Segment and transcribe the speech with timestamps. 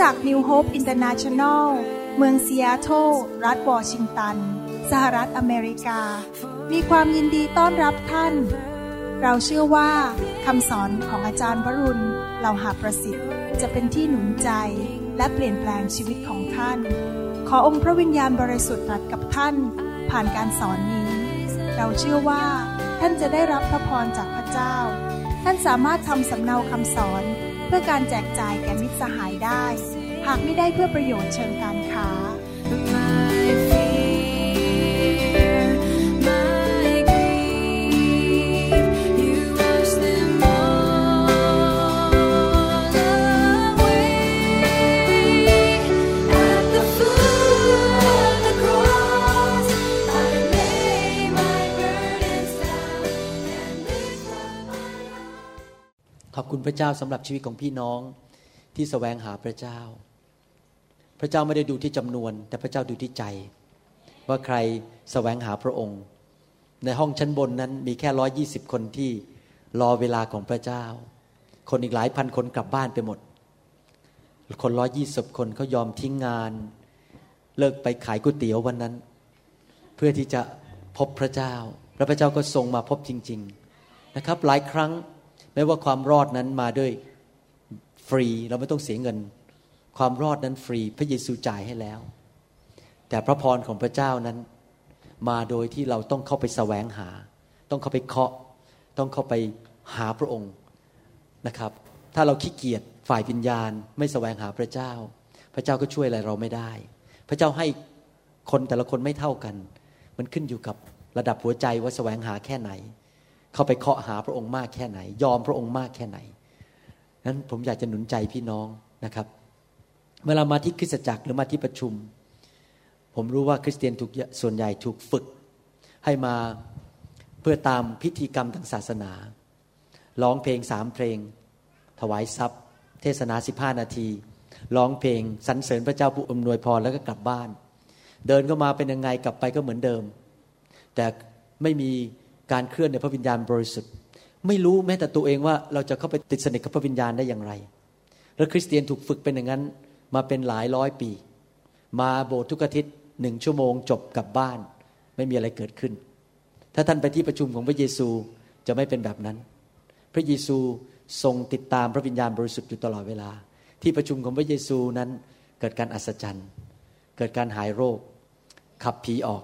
[0.00, 1.68] จักร New Hope International
[2.16, 3.10] เมืองซีแอตเทิล
[3.44, 4.36] รัฐวอชิงตัน
[4.90, 6.00] สหรัฐอเมริกา
[6.72, 8.34] มีความยินดีต้อนรับท่าน
[9.22, 9.90] เราเชื่อว่า
[10.44, 12.04] คำสอนของอาจารย์วรุณ
[12.38, 13.28] เหล่าหาประสิทธิ์
[13.60, 14.50] จะเป็นที่หนุนใจ
[15.16, 16.78] และเปลี่ยนแปลงชีวิตของท่าน
[17.48, 19.54] ขอองค์พระวิญญาณบริสุทธิ์ตรัสกับท่าน
[20.10, 21.10] ผ่านการสอนนี้
[21.76, 22.44] เราเชื่อว่า
[23.00, 24.76] ท่านจะได้รับพระพรจากพระเจ้า
[25.44, 27.24] ท่านสามารถทำสำเนาคำสอน
[27.66, 29.64] เพื่อการแจกจ่ายแก่มิตรสหายได้
[30.26, 32.08] หากไม่ได้เพื่อประโยชน์เชิงการค้า
[56.44, 58.00] อบคุณพระเจ้าสำหรับชีวิตของพี่น้อง
[58.76, 59.78] ที่แสวงหาพระเจ้า
[61.20, 63.24] พระเจ้าไม่ได้ดูที่จำนวน แต่พระเจ้าดูที่ใจ
[64.28, 64.56] ว่าใคร
[65.12, 66.00] แสวงหาพระองค์
[66.84, 69.10] ในห้องชั้นบนนั้นมีแค่ร้อยี่สิบคนที่
[69.80, 70.84] รอเวลาของพระเจ้า
[71.70, 73.18] คนอีกหลายพันคนกลับบ้านไปหมด
[74.62, 76.52] คนร้อยี่สิบคนเขายอมทิ้งงาน
[77.58, 78.94] เลิกไปขายก๋วยเตี๋ยววันนั้น
[79.96, 80.40] เพื่อที่จะ
[80.98, 81.54] พบพระเจ้า
[81.96, 83.40] แล้วพระเจ้าก็ทรงมาพบจริง
[83.78, 84.90] ๆนะครับ หลายครั้ง
[85.54, 86.90] แม้ว่าความรอดนั้นมาด้วย
[88.08, 89.16] ฟรีเราไม่ต้องเสียเงิน
[89.98, 92.00] ความรอดนั้นฟรีพระเยซูจ่ายให้แล้ว
[93.08, 94.38] แต่พระพรของพระเจ้านั้น
[95.28, 97.08] มาโดยที่เราต้องเข้าไปแสวงหา
[97.70, 98.32] ต้องเข้าไปเคาะ
[98.98, 99.34] ต้องเข้าไป
[99.96, 100.52] หาพระองค์
[101.46, 101.72] นะครับ
[102.14, 104.92] ถ้าเราขี้เกียจฝ่ายวิญญาณ ไม่แสวงหาพระเจ้า
[105.54, 106.70] พระเจ้าก็ช่วยอะไรเราไม่ได้
[107.28, 107.66] พระเจ้าให้
[108.50, 109.54] คนแต่ละคนไม่เท่ากัน
[110.18, 110.76] มันขึ้นอยู่กับ
[111.18, 112.70] ระดับหัวใจว่าแสวงหาแค่ไหน
[113.54, 116.18] เข้าไปเคาะหาพระองค์มากแค่ไหน ยอมพระองค์มากแค่ไหน
[117.26, 118.66] นั้นผมอยากจะหนุนใจพี่น้อง
[119.04, 119.26] นะครับ
[120.26, 121.92] เวลามาที่คริสตจักรหรือมาที่ประชุม
[123.14, 124.10] ผมรู้ว่าคริสเตียนถูก
[124.40, 125.24] ส่วนใหญ่ถูกฝึก
[126.04, 126.34] ให้มา
[127.40, 129.12] เพื่อตามพิธีกรรมทางศาสนา
[130.22, 131.18] ร้องเพลงสามเพลง
[132.00, 132.60] ถวายทรัพย์
[133.02, 134.08] เทศนาสิบห้านาที
[134.76, 137.48] ร้องเพลงสรรเสริญพระเจ้าผู้อำนวยพรแล้วก็กลับบ้าน
[138.28, 140.02] เดินก็มาเป็นยังไงกลับไปก็เหมือนเดิม
[140.94, 141.06] แต่
[141.62, 141.90] ไม่มี
[142.52, 143.92] การเคลื่อนในพระวิญญาณบริสุทธิ์
[144.46, 147.52] ไม่รู้แม้แต่ตัวเองว่าเราจะเข้าไปติดสนิทกับพระวิญญาณได้อย่างไร
[148.36, 149.62] แล้วคริสเตียนถูกฝึกเป็นอย่างนั้น
[150.14, 151.10] มาเป็นหลายร้อยปี
[152.00, 154.58] มาโบสถ์ทุกอาทิตย์หนึ่งชั่วโมงจบกลับบ้าน
[155.16, 155.92] ไม่มีอะไรเกิดขึ้น
[156.74, 158.08] ถ้าท่านไปที่ประชุมของพระเยซู
[158.66, 159.36] จะไม่เป็นแบบนั้น
[160.14, 160.56] พระเยซู
[161.22, 163.30] ทรงติดตามพระวิญญาณบริสุทธิ์อยู่ตลอดเวลา
[163.82, 165.08] ที่ประชุมของพระเยซูนั้น
[165.60, 166.46] เกิดการอัศจรรย์
[167.18, 167.98] เกิดการหายโรค
[168.84, 169.42] ขับผีออก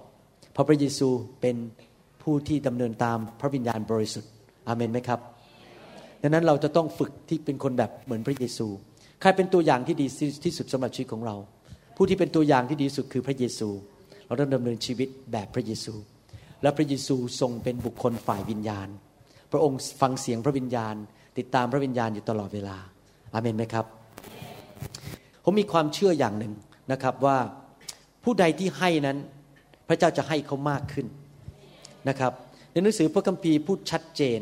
[0.53, 1.09] เพราะพระเยซู
[1.41, 1.57] เป็น
[2.31, 4.31] ผู้ที่ดำเนินตามพระวิญญาณบริสุทธิ์
[4.69, 5.21] อาเมนไหมครับ
[6.23, 8.67] ดังนั้นเราจะต้องฝึกที่เป็นคนแบบเหมือนพระเยซู
[9.21, 10.07] ใครเป็นตัวอย่างที่ดี
[10.45, 11.37] ที่สุดสำหรับชีวิตของเรา
[11.97, 13.69] ผู้ที่เป็นตัวอย่างที่ดีสุดคือพระเยซู
[14.27, 15.95] เราต้องดำเนินชีวิตแบบพระเยซู
[16.63, 18.89] และพระเยซูทรงเป็นบุคคลฝ่ายวิญญาณ
[19.53, 20.95] พระองค์ฟังเสียงพระวิญญาณ
[21.39, 22.77] ติดตามพระวิญญาณอยู่ตลอดเวลา
[23.35, 23.87] อาเมนไหมครับ
[25.45, 26.53] ผมมีความเชื่ออย่างหนึ่ง
[26.93, 27.39] นะครับว่า
[28.25, 29.19] ผู้ใดที่ให้นั้น
[29.89, 31.07] พระเจ้าจะให้เขามากขึ้น
[32.09, 32.33] นะครับ
[32.73, 34.41] ในหนังสือพระคัมภีร์พูดชัดเจน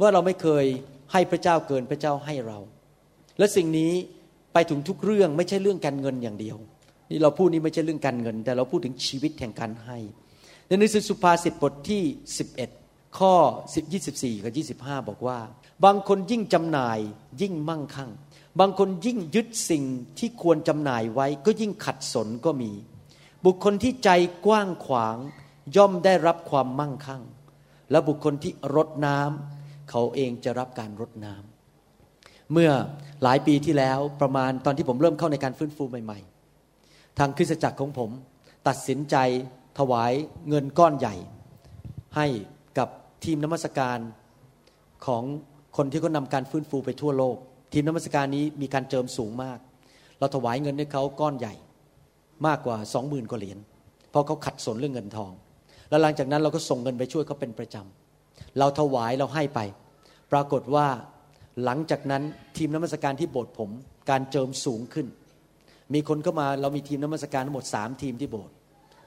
[0.00, 0.64] ว่าเราไม่เคย
[1.12, 2.58] ให้พระเจ้าเกินพระเจ้าให้เรา
[3.38, 3.92] และสิ่งนี้
[4.52, 6.56] ไปถึงทุกเรื่องไม่ใช่เรื่องการเงินอย่างเดียว
[7.10, 9.98] นี่เราพูดนี้ไม่ใช่เรื่องการเงิน แต่เราพูดถึงชีวิตแห่งการให้
[10.66, 12.02] ในหนังสือสุภาษิตบทที่
[12.60, 13.34] 11 ข้อ
[13.74, 15.38] 10 24 กับ 25 บอกว่า
[15.84, 16.98] บางคนยิ่งจำหน่าย
[17.42, 18.10] ยิ่งมั่งคั่ง
[18.60, 19.84] บางคนยิ่งยึดสิ่ง
[20.18, 22.72] ที่ควรจำหน่ายไว้ ก็ยิ่งขัดสนก็มี
[23.44, 24.10] บุคคลที่ใจ
[24.46, 25.16] กว้างขวาง
[25.76, 27.22] ย่อมได้รับความมั่งคั่ง
[27.90, 32.70] และบุคคลที่รดน้ำเขาเองจะรับการรดน้ำเมื่อ
[33.22, 36.18] หลายปีที่แล้วประมาณตอนที่ผมเริ่มเข้าในการฟื้นฟูใหม่
[36.68, 38.10] ๆ ทางคริสตจักรของผม
[38.68, 39.16] ตัดสินใจ
[39.78, 40.12] ถวาย
[40.48, 41.14] เงินก้อนใหญ่
[42.16, 42.26] ให้
[42.78, 42.88] กับ
[43.24, 43.98] ทีมนมัสการ
[45.06, 45.22] ของ
[45.76, 47.36] คนที่เขานำการฟื้นฟูไปทั่วโลก
[47.72, 49.58] ทีมนมัสการนี้มีการเจิมสูงมาก
[50.18, 51.54] เราถวายเงินให้เขาก้อนใหญ่
[52.46, 53.58] มากกว่าสองหมื่นกว่าเหรียญ
[54.10, 55.32] เพราะเขาขัดสนเรื่องเงินทอง
[55.88, 59.60] แล้วหลังจากนั้นเราก็ส่งเงินไปช่วยเขาเป็นประจำเราถวายเราให้ไป
[60.32, 60.86] ปรากฏว่า
[61.64, 62.22] หลังจากนั้น
[62.56, 63.70] ทีมนมัสการที่โบสถ์ผม
[64.10, 65.06] การเจิมสูงขึ้น
[65.94, 68.54] มีคนเข้ามาเรามีทีมนมัสการทั้งหมดสามทีมที่โบสถ์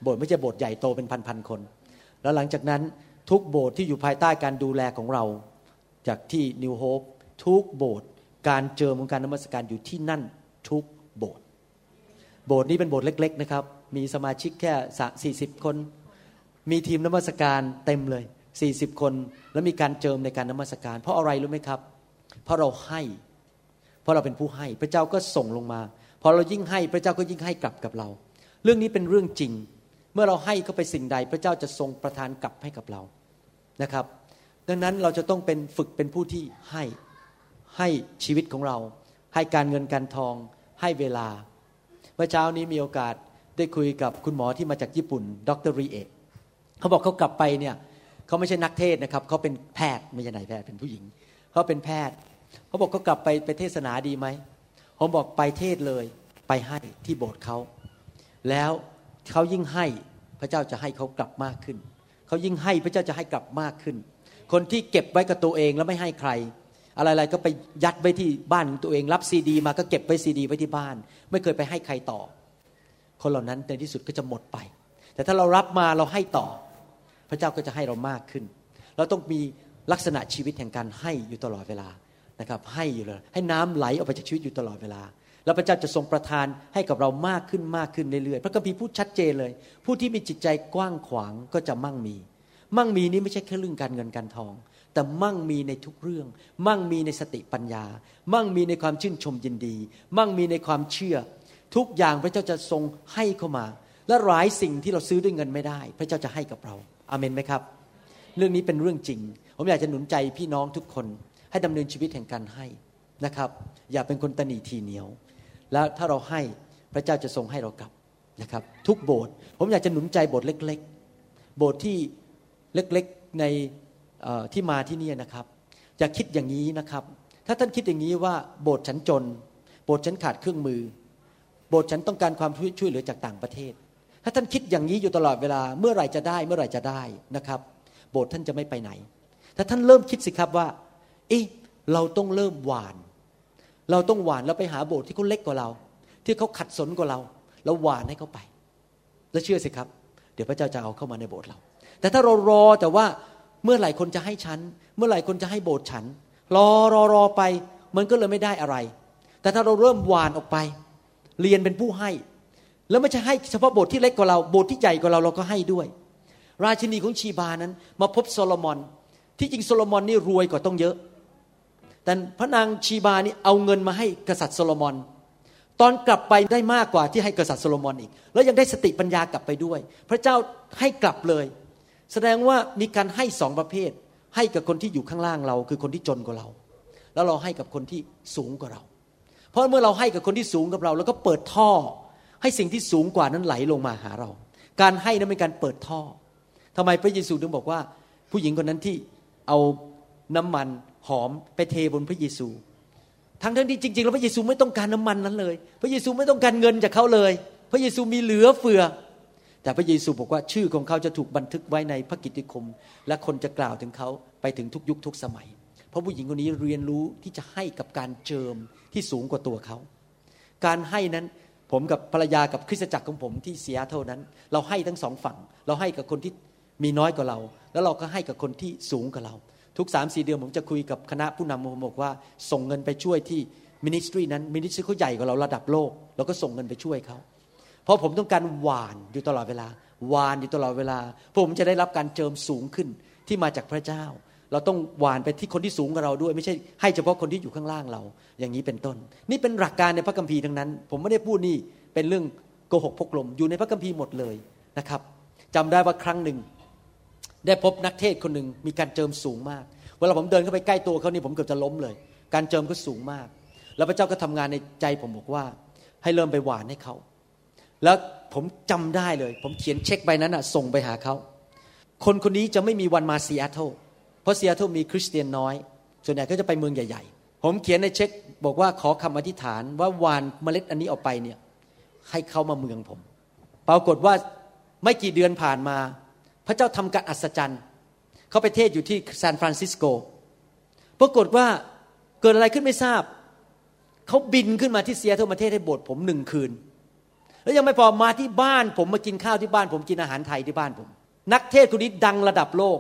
[0.04, 1.62] โบสถ์ไม่ใช่โบสถ์ใหญ่โตเป็นพันๆคน
[2.22, 2.82] แล้วหลังจากนั้น
[3.30, 5.24] ทุกโบสถ์ที่อยู่ภายใต้การดูแลของเรา
[6.08, 7.02] จากที่นิวโฮป
[7.46, 8.08] ทุกโบสถ์
[8.50, 10.22] การเจิมของการนมัสการอยู่ที่นั่น
[10.70, 10.84] ทุก
[11.18, 11.44] โบสถ์
[12.48, 13.64] โบสถ์นี้เป็นโบสถ์เล็ก ๆ นะครับ
[13.96, 14.74] มีสมาชิกแค่
[15.24, 15.76] สี่สิบคน
[16.72, 18.24] มีทีมนมัสการเต็มเลย
[18.62, 19.14] สี่สิบคน
[19.54, 21.80] แล้วมีการเจิมในการนมัสการ เพราะอะไรรู้ไหมครับ
[22.44, 23.02] เพราะเราให้
[24.02, 25.82] เพราะเราเป็นผู้ให้ พระเจ้าก็ส่งลงมา
[26.22, 28.08] พอเรายิ่งให้พระเจ้าก็ยิ่งให้กลับกับเรา
[28.64, 29.52] เรื่องนี้เป็นเรื่องจริง
[30.14, 33.02] เมื่อเราให้เข้าไปสิ่งใด พระเจ้าจะทรงประทานกลับให้กับเรา
[33.82, 34.06] นะครับ
[34.68, 36.84] ดังนั้นเราจะต้องเป็นฝึกเป็นผู้ที่ให้
[37.78, 37.88] ให้
[38.24, 38.78] ชีวิตของเรา
[39.36, 40.36] ให้การเงินการทอง
[40.82, 41.28] ให้เวลา
[42.16, 43.16] เมื่อเช้านี้มีโอกาส
[43.58, 46.08] ได้คุยกับคุณหมอที่มาจากญี่ปุ่น ดรรีเอะ
[46.80, 47.76] เขาบอกเขากลับไปเนี่ย
[48.28, 51.04] เขาไม่ใช่นักเทศนะครับเขาเป็นแพทย์ไม่ใช่นายแพทย์เป็นผู้หญิง
[51.52, 52.16] เขาเป็นแพทย์
[52.68, 54.28] เขาบอกเขากลับไปไปเทศนาดีไหม
[55.00, 56.06] ผมบอกไปเทศเลย
[56.48, 57.58] ไปให้ที่โบสถ์เขา
[58.50, 58.72] แล้ว
[59.32, 59.86] เขายิ่งให้
[60.40, 61.78] พระเจ้าจะให้เขากลับมากขึ้น
[62.28, 63.96] เขายิ่งให้พระเจ้าจะให้กลับมากขึ้น
[64.52, 66.32] คนที่เก็บไว้กับตัวเองแล้วไม่ให้ใคร
[66.98, 67.48] อะไรๆก็ไป
[67.84, 70.96] ยัดไว้ที่บ้านของตัวเอง รับซีดี มาก็เก็บไว้ซีดี ไว้ที่บ้าน
[71.32, 72.20] ไม่เคยไปให้ใครต่อ
[73.22, 74.58] คนเหล่านั้นในที่สุดก็จะหมดไป
[75.14, 76.48] แต่ถ้าเรารับมาเราให้ต่อ
[77.30, 78.44] พระเจ้าก็จะให้เรามากขึ้น
[78.98, 79.42] เราต้องมี
[79.92, 81.90] ลักษณะชีวิตแห่งการให้อยู่ตลอดเวลา
[82.40, 85.02] นะครับให้อยู่เลยให้น้ำไหลออกไปจากชีวิตอยู่ตลอดเวลา
[85.46, 89.52] แล้วพระเจ้าจะทรงประทานให้กับเรามากขึ้นมากขึ้นเรื่อยๆ พระคัมภีร์พูดชัดเจนเลย
[89.86, 92.16] ผู้ที่มีจิตใจกว้างขวางก็จะมั่งมี
[92.78, 94.54] มั่งมีนี้ไม่ใช่แค่เรื่องการเงินการทอง
[94.94, 96.28] แต่มั่งมีในทุกเรื่อง
[96.68, 97.86] มั่งมีในสติปัญญา
[98.34, 99.76] มั่งมีในความชื่นชมยินดี
[100.18, 101.18] มั่งมีในความเชื่อ
[101.76, 102.84] ทุกอย่างพระเจ้าจะทรง
[103.14, 103.66] ให้เข้ามา
[104.08, 106.76] และหลายสิ่งที่เราซื้อด้วยเงินไม่ได้ พระเจ้าจะให้กับเรา
[107.12, 107.62] อาเมนไหมครับ
[108.38, 109.20] เรื่องนี้เป็นเรื่องจริง
[109.58, 111.06] ผมอยากจะหนุนใจพี่น้องทุกคน
[111.52, 112.66] ให้ดำเนินชีวิตแห่งการให้
[113.26, 113.50] นะครับ
[113.94, 115.08] อย่าเป็นคนตนีทีเหนียว
[115.74, 116.42] แล้วถ้าเราให้
[116.94, 117.92] พระเจ้าจะทรงให้เรากลับ
[118.42, 120.80] นะครับ ทุกโบสถ์ผมอยากจะหนุนใจโบสถ์เล็ก
[121.20, 121.98] ๆ โบสถ์ที่
[122.74, 123.46] เล็กๆใน
[124.54, 125.46] ที่มาที่นี่นะครับ
[126.00, 127.04] อย่าคิดอย่างนี้นะครับ
[127.48, 128.34] ถ้าท่านคิดอย่างนี้ว่า
[128.64, 129.24] โบสถ์ฉันจน
[129.86, 130.82] โบสถ์ฉันขาดเครื่องมือ
[131.70, 133.74] โบสถ์ฉันต้องการความช่วยเหลือจากต่างประเทศ
[134.28, 137.02] ถ้าท่านคิดอย่างนี้อยู่ตลอดเวลาเมื่อไหร่จะได้เมื่อไหร่จะได้
[137.36, 137.60] นะครับ
[138.12, 138.92] โบสถ์ท่านจะไม่ไปไหน
[139.58, 140.68] ถ้าท่านเริ่มคิดสิครับว่า
[141.30, 141.44] เอ๊ะ
[141.94, 142.96] เราต้องเริ่มหวาน
[143.92, 145.70] เราต้องหวานแล้วไปหาโบสถ์ที่เขาเล็กกว่าเรา
[146.26, 147.20] ที่เขาขัดสนกว่าเรา
[147.66, 148.40] แล้วหวานให้เขาไป
[149.32, 149.88] แล้วเชื่อสิครับ
[150.34, 151.58] เดี๋ยวพระเจ้าจะเอาเข้ามาในโบสถ์เรา
[152.00, 153.06] แต่ถ้าเรารอแต่ว่า
[153.64, 154.60] เมื่อไหร่คนจะให้ฉัน
[154.98, 156.06] เมื่อไหร่คนจะให้โบสถ์ฉัน
[156.56, 157.42] รอรอรอไป
[157.98, 158.76] มันก็เลยไม่ได้อะไร
[159.42, 160.58] แต่ถ้าเราเริ่มหวานออกไป
[161.42, 162.10] เรียนเป็นผู้ให้
[162.90, 165.86] แล้วไม่ใช่ให้เฉพาะโบสถ์ที่เล็กกว่าเราโบสถ์ที่ใหญ่กว่าเราเราก็ให้ด้วย
[166.64, 168.78] ราชินีของชีบานั้น มาพบโซโลมอน
[169.40, 170.96] ที่จริงโซโลมอนนี่รวยกว่าตั้งเยอะ
[172.04, 174.96] แต่พระนางชีบานี่เอาเงินมาให้กษัตริย์โซโลมอน
[175.82, 179.80] ตอนกลับไปได้มากกว่าที่ให้กษัตริย์โซโลมอนอีก แล้วยังได้สติปัญญากลับไปด้วย
[180.10, 180.36] พระเจ้า
[180.80, 181.46] ให้กลับเลย
[182.14, 183.92] แสดงว่ามีการให้สองประเภท
[184.36, 186.48] ให้กับคนที่อยู่ข้างล่างเรา คือคนที่จนกว่าเรา
[187.14, 188.00] แล้วเราให้กับคนที่
[188.36, 188.82] สูงกว่าเรา
[189.52, 191.72] เพราะเมื่อเราให้กับคนที่สูงกว่าเรา แล้วก็เปิดท่อ
[192.42, 194.30] ให้สิ่งที่สูงกว่านั้นไหลลงมาหาเรา
[194.82, 196.02] การให้นั้นเป็นการเปิดท่อ
[196.78, 197.80] ทำไมพระเยซูถึงบอกว่า
[198.32, 198.96] ผู้หญิงคนนั้นที่
[199.48, 199.58] เอา
[200.36, 200.68] น้ำมัน
[201.08, 202.48] หอมไปเทบนพระเยซู
[203.44, 207.32] ทั้งทั้งที่จริงๆแล้วพระเยซูไม่ต้องการน้ำมันนั้นเลย พระเยซูไม่ต้องการเงินจากเขาเลย
[207.72, 208.82] พระเยซูมีเหลือเฟือ
[209.64, 212.66] แต่พระเยซูบอกว่าชื่อของเขาจะถูกบันทึกไว้ในพระกิตติคม
[213.08, 214.10] และคนจะกล่าวถึงเขา
[214.42, 215.48] ไปถึงทุกยุคทุกสมัย
[215.90, 218.56] เพราะผู้หญิงคนนี้เรียนรู้ที่จะให้กับการเจิม
[218.94, 219.78] ที่สูงกว่าตัวเขา
[220.66, 221.26] การให้นั้น
[221.72, 224.20] ผมกับภรรยากับคริสตจักรของผมที่เสียเท่านั้น
[224.54, 226.32] เราให้ทั้งสองฝั่ง เราให้กับคนที่
[226.84, 227.40] มีน้อยกว่าเรา
[227.74, 229.36] แล้วเราก็ให้กับคนที่สูงกว่าเรา
[229.78, 232.12] ทุกสามสี่เดือนผมจะคุยกับคณะผู้นำผมบอกว่า
[232.52, 233.40] ส่งเงินไปช่วยที่
[233.86, 237.18] มินิสทรีนั้นมินิสทรีเขาใหญ่กว่าเราระดับโลกเราก็ส่งเงินไปช่วยเขา
[237.84, 239.68] เพราะผมต้องการหวานอยู่ตลอดเวลา
[240.10, 241.00] หวานอยู่ตลอดเวลา
[241.36, 242.88] ผมจะได้รับการเจิมสูงขึ้น
[243.28, 244.04] ที่มาจากพระเจ้า
[244.52, 248.02] เราต้องหวานไปที่คนที่สูงกว่าเราด้วย ไม่ใช่ให้เฉพาะคนที่อยู่ข้างล่างเรา
[248.40, 248.96] อย่างนี้เป็นต้น
[249.32, 251.58] นี่เป็นหลักการในพระคัมภีร์ทั้งนั้น ผมไม่ได้พูดนี่
[251.94, 252.26] เป็นเรื่อง
[252.70, 254.36] โกหกพกลมอยู่ในพระคัมภีร์หมดเลย
[254.78, 255.02] นะครับ
[255.56, 256.38] จำได้ว่าครั้งหนึ่ง
[257.48, 259.64] ได้พบนักเทศคนหนึ่งมีการเจิมสูงมาก
[260.00, 261.94] เวลาผมเดินเข้าไปใกล้ตัวเขานี่ผมเกือบจะล้มเลย
[262.34, 263.28] การเจิมก็สูงมาก
[263.78, 265.44] แล้วพระเจ้าก็ทำงานในใจผมบอกว่า
[266.04, 266.96] ให้เริ่มไปหวานให้เขา
[267.84, 267.98] แล้ว
[268.34, 271.16] ผมจำได้เลย ผมเขียนเช็คใบนั้นอะส่งไปหาเขา
[272.06, 273.70] คนคนนี้จะไม่มีวันมาซีแอตเทิล
[274.28, 275.54] เพราะซีแอตเทิลมีคริสเตียนน้อย
[276.06, 278.10] ส่วนใหญ่ก็จะไปเมืองใหญ่ ๆ ผมเขียนในเช็ค
[278.46, 281.38] บอกว่าขอคำอธิษฐานว่าหว่านเมล็ดอันนี้ออกไปเนี่ย
[282.10, 283.00] ให้เขามาเมืองผม
[283.70, 284.14] ปรากฏว่า
[284.84, 285.78] ไม่กี่เดือนผ่านมา
[286.48, 287.60] พระเจ้าทำการอัศจรรย์
[288.30, 289.84] เขาไปเทศน์อยู่ที่ซานฟรานซิสโก
[291.00, 291.48] ปรากฏว่า
[292.22, 293.02] เกิดอะไรขึ้นไม่ทราบ
[294.08, 296.52] เขาบินขึ้นมาที่ซีแอตเทิลมาเทศน์ให้โบสถ์ผมหนึ่งคืน
[297.44, 300.88] แล้วยังไม่พอมาที่บ้านผมมากินข้าวที่บ้านผมกินอาหารไทยที่บ้านผม
[301.34, 302.80] นักเทศคนนี้ดังระดับโลก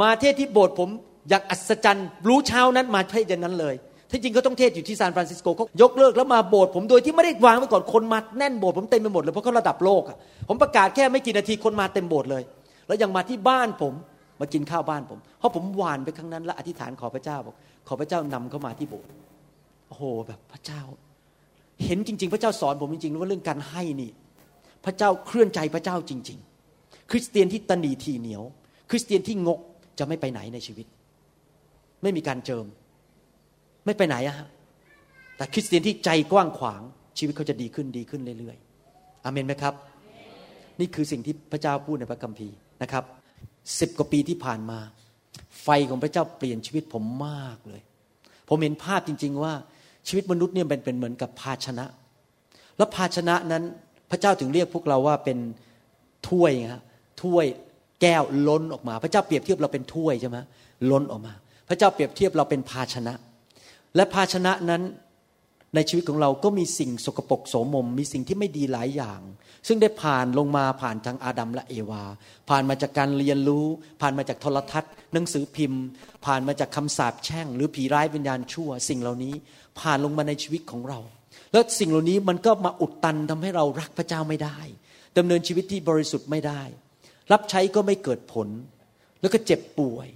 [0.00, 0.88] มาเทศที่โบสถ์ผม
[1.28, 3.74] อย่างอัศจรรย์รู้เช้านั้นมาเทศอย่างนั้นเลย
[4.10, 10.16] ที่จริงเขาต้องเทศอยู่ที่ซานฟรานซิสโกเขายกเลิกแล้วมาโบสถ์ผมโดยที่ไม่ได้วางไว้ก่อนคนมาแน่นโบสถ์ผมเต็มไปหมดเลยเพราะเขาระดับโลกอะ
[10.48, 12.42] ผมประกาศแค่ไม่กี่นาทีคนมาเต็มโบสถ์เลย
[12.86, 13.94] แล้วยังมาที่บ้านผม
[14.40, 17.54] มากินข้าวบ้านผม เพราะผมหวานไปครั้งนั้น และอธิษฐานขอพระเจ้าบอก
[17.88, 19.10] ขอพระเจ้านำเขามาที่โบสถ์
[19.88, 20.82] โอ้โหแบบพระเจ้า
[21.84, 24.10] เห็นจริง ๆ พระเจ้าสอนผมจริงๆว่าเรื่องการให้นี่
[24.84, 26.38] พระเจ้าเคลื่อนใจพระเจ้าจริง
[26.74, 28.42] ๆ คริสเตียนที่ตนีทีเหนียว
[28.90, 29.60] คริสเตียนที่งก
[29.98, 30.86] จะไม่ไปไหนในชีวิต
[32.02, 32.66] ไม่มีการเจิม
[33.86, 34.48] ไม่ไปไหนอะฮะ
[35.36, 36.82] แต่คริสเตียนที่ใจกว้างขวาง
[37.18, 39.74] ชีวิตเขาจะดีขึ้นดีขึ้นเรื่อยๆอเมนไหมครับ
[40.80, 43.04] นี่คือสิ่งที่พระเจ้าพูดในพระคัมภีร์นะครับ
[43.80, 44.78] สิบกว่าปีที่ผ่านมา
[45.62, 47.80] ไฟของพระเจ้าเปลี่ยนชีวิตผมมากเลย
[48.48, 49.52] ผมเห็นภาพจริง ๆ ว่า
[50.08, 51.84] ชีวิตมนุษย์เนี่ยเป็นเป็นเหมือนกับภาชนะ
[52.76, 53.62] แล้วภาชนะนั้น
[54.10, 55.38] พระเจ้าถึงเรียกพวกเราว่าเป็น
[56.28, 56.82] ถ้วยฮะ
[57.22, 57.44] ถ้วย
[58.00, 60.38] แก้วล้นออกมา พระเจ้าเปรียบเทียบเราเป็นถ้วยใช่ไหม
[60.90, 61.32] ล้นออกมา
[61.68, 63.14] พระเจ้าเปรียบเทียบเราเป็นภาชนะ
[63.96, 64.82] และภาชนะนั้น
[65.74, 69.20] ในชีวิตของเราก็มีสิ่งสกปรกโสมม มีสิ่งที่ไม่ดีหลายอย่าง
[69.66, 72.02] ซึ่งได้ผ่านลงมาผ่านทางอาดัมและเอวา
[72.50, 73.66] ผ่านมาจากการเรียนรู้
[74.00, 75.82] ผ่านมาจากโทรทัศน์ หนังสือพิมพ์
[76.26, 79.34] ผ่านมาจากคำสาปแช่ง หรือผีร้ายวิญญาณชั่ว สิ่งเหล่านี้
[79.80, 80.98] ผ่านลงมาในชีวิตของเรา
[81.52, 84.58] แล้วสิ่งเหล่านี้มันก็มาอุดตันทำให้เรารักพระเจ้าไม่ได้
[85.18, 86.62] ดำเนินชีวิตที่บริสุทธิ์ไม่ได้
[87.32, 88.48] รับใช้ก็ไม่เกิดผล
[89.20, 90.08] แล้วก็เจ็บป่วย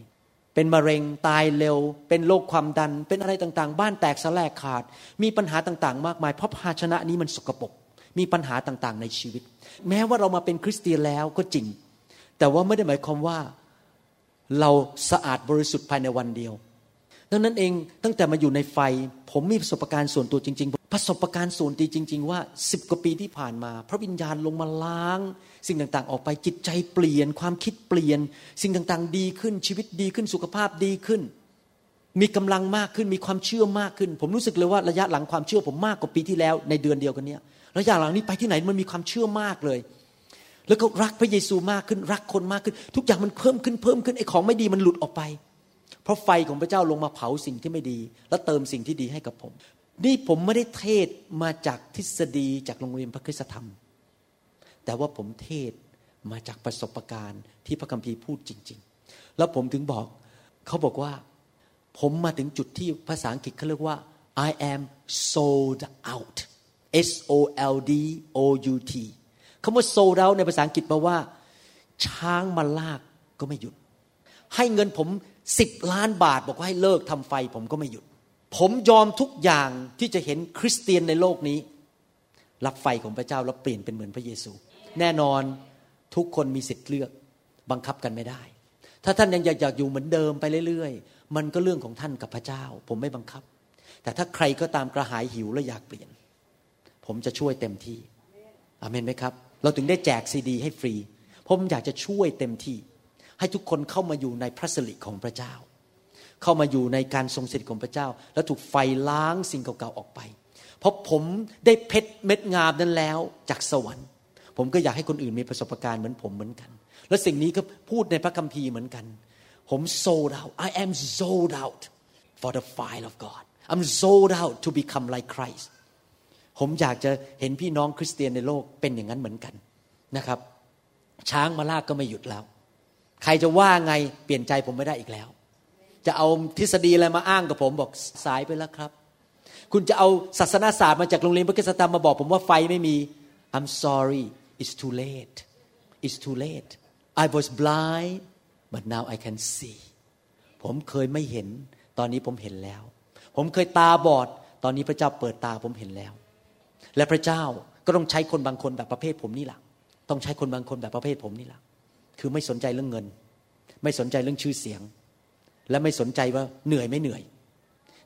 [0.55, 4.83] เป็นมะเร็งตายเร็ว เป็นโรคความดัน เป็นอะไรต่างๆ บ้านแตกสลายขาด
[5.23, 7.73] มีปัญหาต่างๆ มากมาย เพราะภาชนะนี้มันสกปรก
[8.19, 9.43] มีปัญหาต่างๆ ในชีวิต
[9.89, 11.67] แม้ว่าเรามาเป็นคริสเตียนแล้วก็จริง
[12.39, 13.39] แต่ว่าไม่ได้หมายความว่า
[14.61, 14.71] เรา
[15.11, 16.53] สะอาดบริสุทธิ์ภายในวันเดียว
[17.33, 17.73] ดังนั้นเอง
[18.05, 18.79] ตั้งแต่มาอยู่ในไฟ
[19.33, 22.39] ผมมีประสบการณ์ส่วนตัวจริง ๆ ประสบการณ์ส่วนตัวจริง ๆ ว่า
[22.71, 25.21] สิบกว่าปีที่ผ่านมา พระวิญญาณลงมาล้าง
[25.67, 28.21] สิ่งต่างๆ ออกไปจิตใจเปลี่ยน ความคิดเปลี่ยน
[28.63, 31.21] สิ่งต่างๆ ดีขึ้นชีวิตดีขึ้นสุขภาพดีขึ้น
[32.21, 37.41] มีกำลังมากขึ้นมีความเชื่อมากขึ้น ผมรู้สึกเลยว่าระยะหลังความเชื่อผมมากกว่าปีที่แล้วในเดือนเดียวกันเนี้ย
[37.79, 39.79] ระยะหลังนี้ไปที่ไหนมันมีความเชื่อมากเลย
[40.69, 45.23] แล้วก็รักพระเยซูมากขึ้นรักคนมากขึ้น ทุกอย่างมันเพิ่มขึ้นเพิ่มขึ้นไอ้ของไม่ดีมันหลุดออกไป
[46.03, 49.53] เพราะไฟของพระเจ้าลงมาเผาสิ่งที่ไม่ดี แล้วเติมสิ่งที่ดีให้กับผม
[50.05, 51.09] นี่ผมไม่ได้เทศ
[51.43, 53.67] มาจากทฤษฎีจากโรงเรียนพระคุณธรรม
[54.85, 55.73] แต่ว่าผมเทศ
[56.31, 58.79] มาจากประสบการณ์ที่พระคัมภีร์พูดจริง
[59.09, 60.07] ๆ แล้วผมถึงบอก
[60.67, 61.13] เขาบอกว่า
[61.99, 63.97] ผมมาถึงจุดที่ภาษาอังกฤษเขาเรียกว่า
[64.49, 64.81] I am
[65.33, 65.81] sold
[66.15, 66.37] out
[67.09, 67.39] S O
[67.75, 67.93] L D
[68.37, 68.41] O
[68.73, 68.93] U T
[69.63, 71.17] คำว่า sold out ในภาษาอังกฤษแปลว่า
[72.05, 73.01] ช้างมาลาก
[73.41, 73.75] ก็ไม่หยุด
[74.55, 75.09] ให้เงินผม
[75.59, 78.05] สิบล้านบาทบอกว่าให้เลิกทำไฟ ผมก็ไม่หยุด
[78.57, 81.59] ผมยอมทุกอย่างที่จะเห็นคริสเตียนในโลกนี้
[82.67, 84.53] รับไฟของพระเจ้าแล้วเปลี่ยนเป็นเหมือนพระเยซู
[85.01, 85.43] แน่นอน
[86.15, 87.11] ทุกคนมีสิทธิ์เลือก
[87.71, 88.43] บังคับกันไม่ได้
[89.05, 93.43] ถ้าท่านยังอยากอยากอยู่เหมือนเดิมไปเรื่อยๆ มันก็เรื่องของท่านกับพระเจ้า ผมไม่บังคับ
[94.03, 96.09] แต่ถ้าใครก็ตามกระหายหิวและอยากเปลี่ยน
[97.07, 97.99] ผมจะช่วยเต็มที่
[98.83, 99.33] อเมนไหมครับ
[99.63, 100.95] เราถึงได้แจกซีดี ให้ฟรี
[101.49, 102.77] ผมอยากจะช่วยเต็มที่
[103.41, 105.53] ให้ทุกคนเข้ามาอยู่ในพระสิริของพระเจ้า
[106.43, 108.75] เข้ามาอยู่ในการทรงสิทธิ์ของพระเจ้า แล้วถูกไฟ
[109.09, 110.21] ล้างสิ่งเก่าๆออกไป
[110.79, 111.23] เพราะผม
[111.67, 113.19] ได้เพชรเม็ดงามนั้นแล้ว
[113.51, 114.07] จากสวรรค์
[114.57, 116.71] ผมก็อยากให้คนอื่นมีประสบการณ์เหมือนผมเหมือนกัน
[117.09, 119.05] และสิ่งนี้ก็พูดในพระคัมภีร์เหมือนกัน
[119.71, 121.83] ผม sold out I am sold out
[122.41, 123.43] for the fire of God
[123.73, 125.67] I'm sold out to become like Christ
[126.59, 129.55] ผมอยากจะเห็นพี่น้องคริสเตียนในโลกเป็นอย่างนั้นเหมือนกัน
[130.17, 130.39] นะครับ
[131.31, 132.43] ช้างมาลากก็ไม่หยุดแล้ว
[133.25, 133.93] ใครจะว่าไง
[134.25, 135.29] เปลี่ยนใจผมไม่ได้อีกแล้ว
[136.07, 136.27] จะเอา
[136.59, 137.91] ทฤษฎีอะไรมาอ้างกับผมบอก
[138.25, 138.91] สายไปแล้วครับ
[139.73, 140.09] คุณจะเอา
[140.39, 142.97] ศาสนาศาสตร์มาจากโรงเรียนพระคุณธรรมมาบอกผมว่าไฟไม่มี
[143.57, 144.25] I'm sorry
[144.61, 145.39] it's too late
[146.05, 146.71] it's too late
[147.23, 148.21] I was blind
[148.75, 149.81] but now I can see
[150.63, 151.49] ผมเคยไม่เห็น
[151.99, 152.83] ตอนนี้ผมเห็นแล้ว
[153.37, 154.29] ผมเคยตาบอด
[154.65, 156.13] ตอนนี้พระเจ้าเปิดตาผมเห็นแล้ว
[156.97, 157.43] และพระเจ้า
[157.87, 159.59] ก็ต้องใช้คนบางคนแบบประเภทผมนี่แหละ
[160.11, 161.61] ต้องใช้คนบางคนแบบประเภทผมนี่แหละ
[162.21, 163.07] คือไม่สนใจเรื่องเงิน
[163.83, 164.81] ไม่สนใจเรื่องชื่อเสียง
[165.71, 167.23] และไม่สนใจว่าเหนื่อยไม่เหนื่อย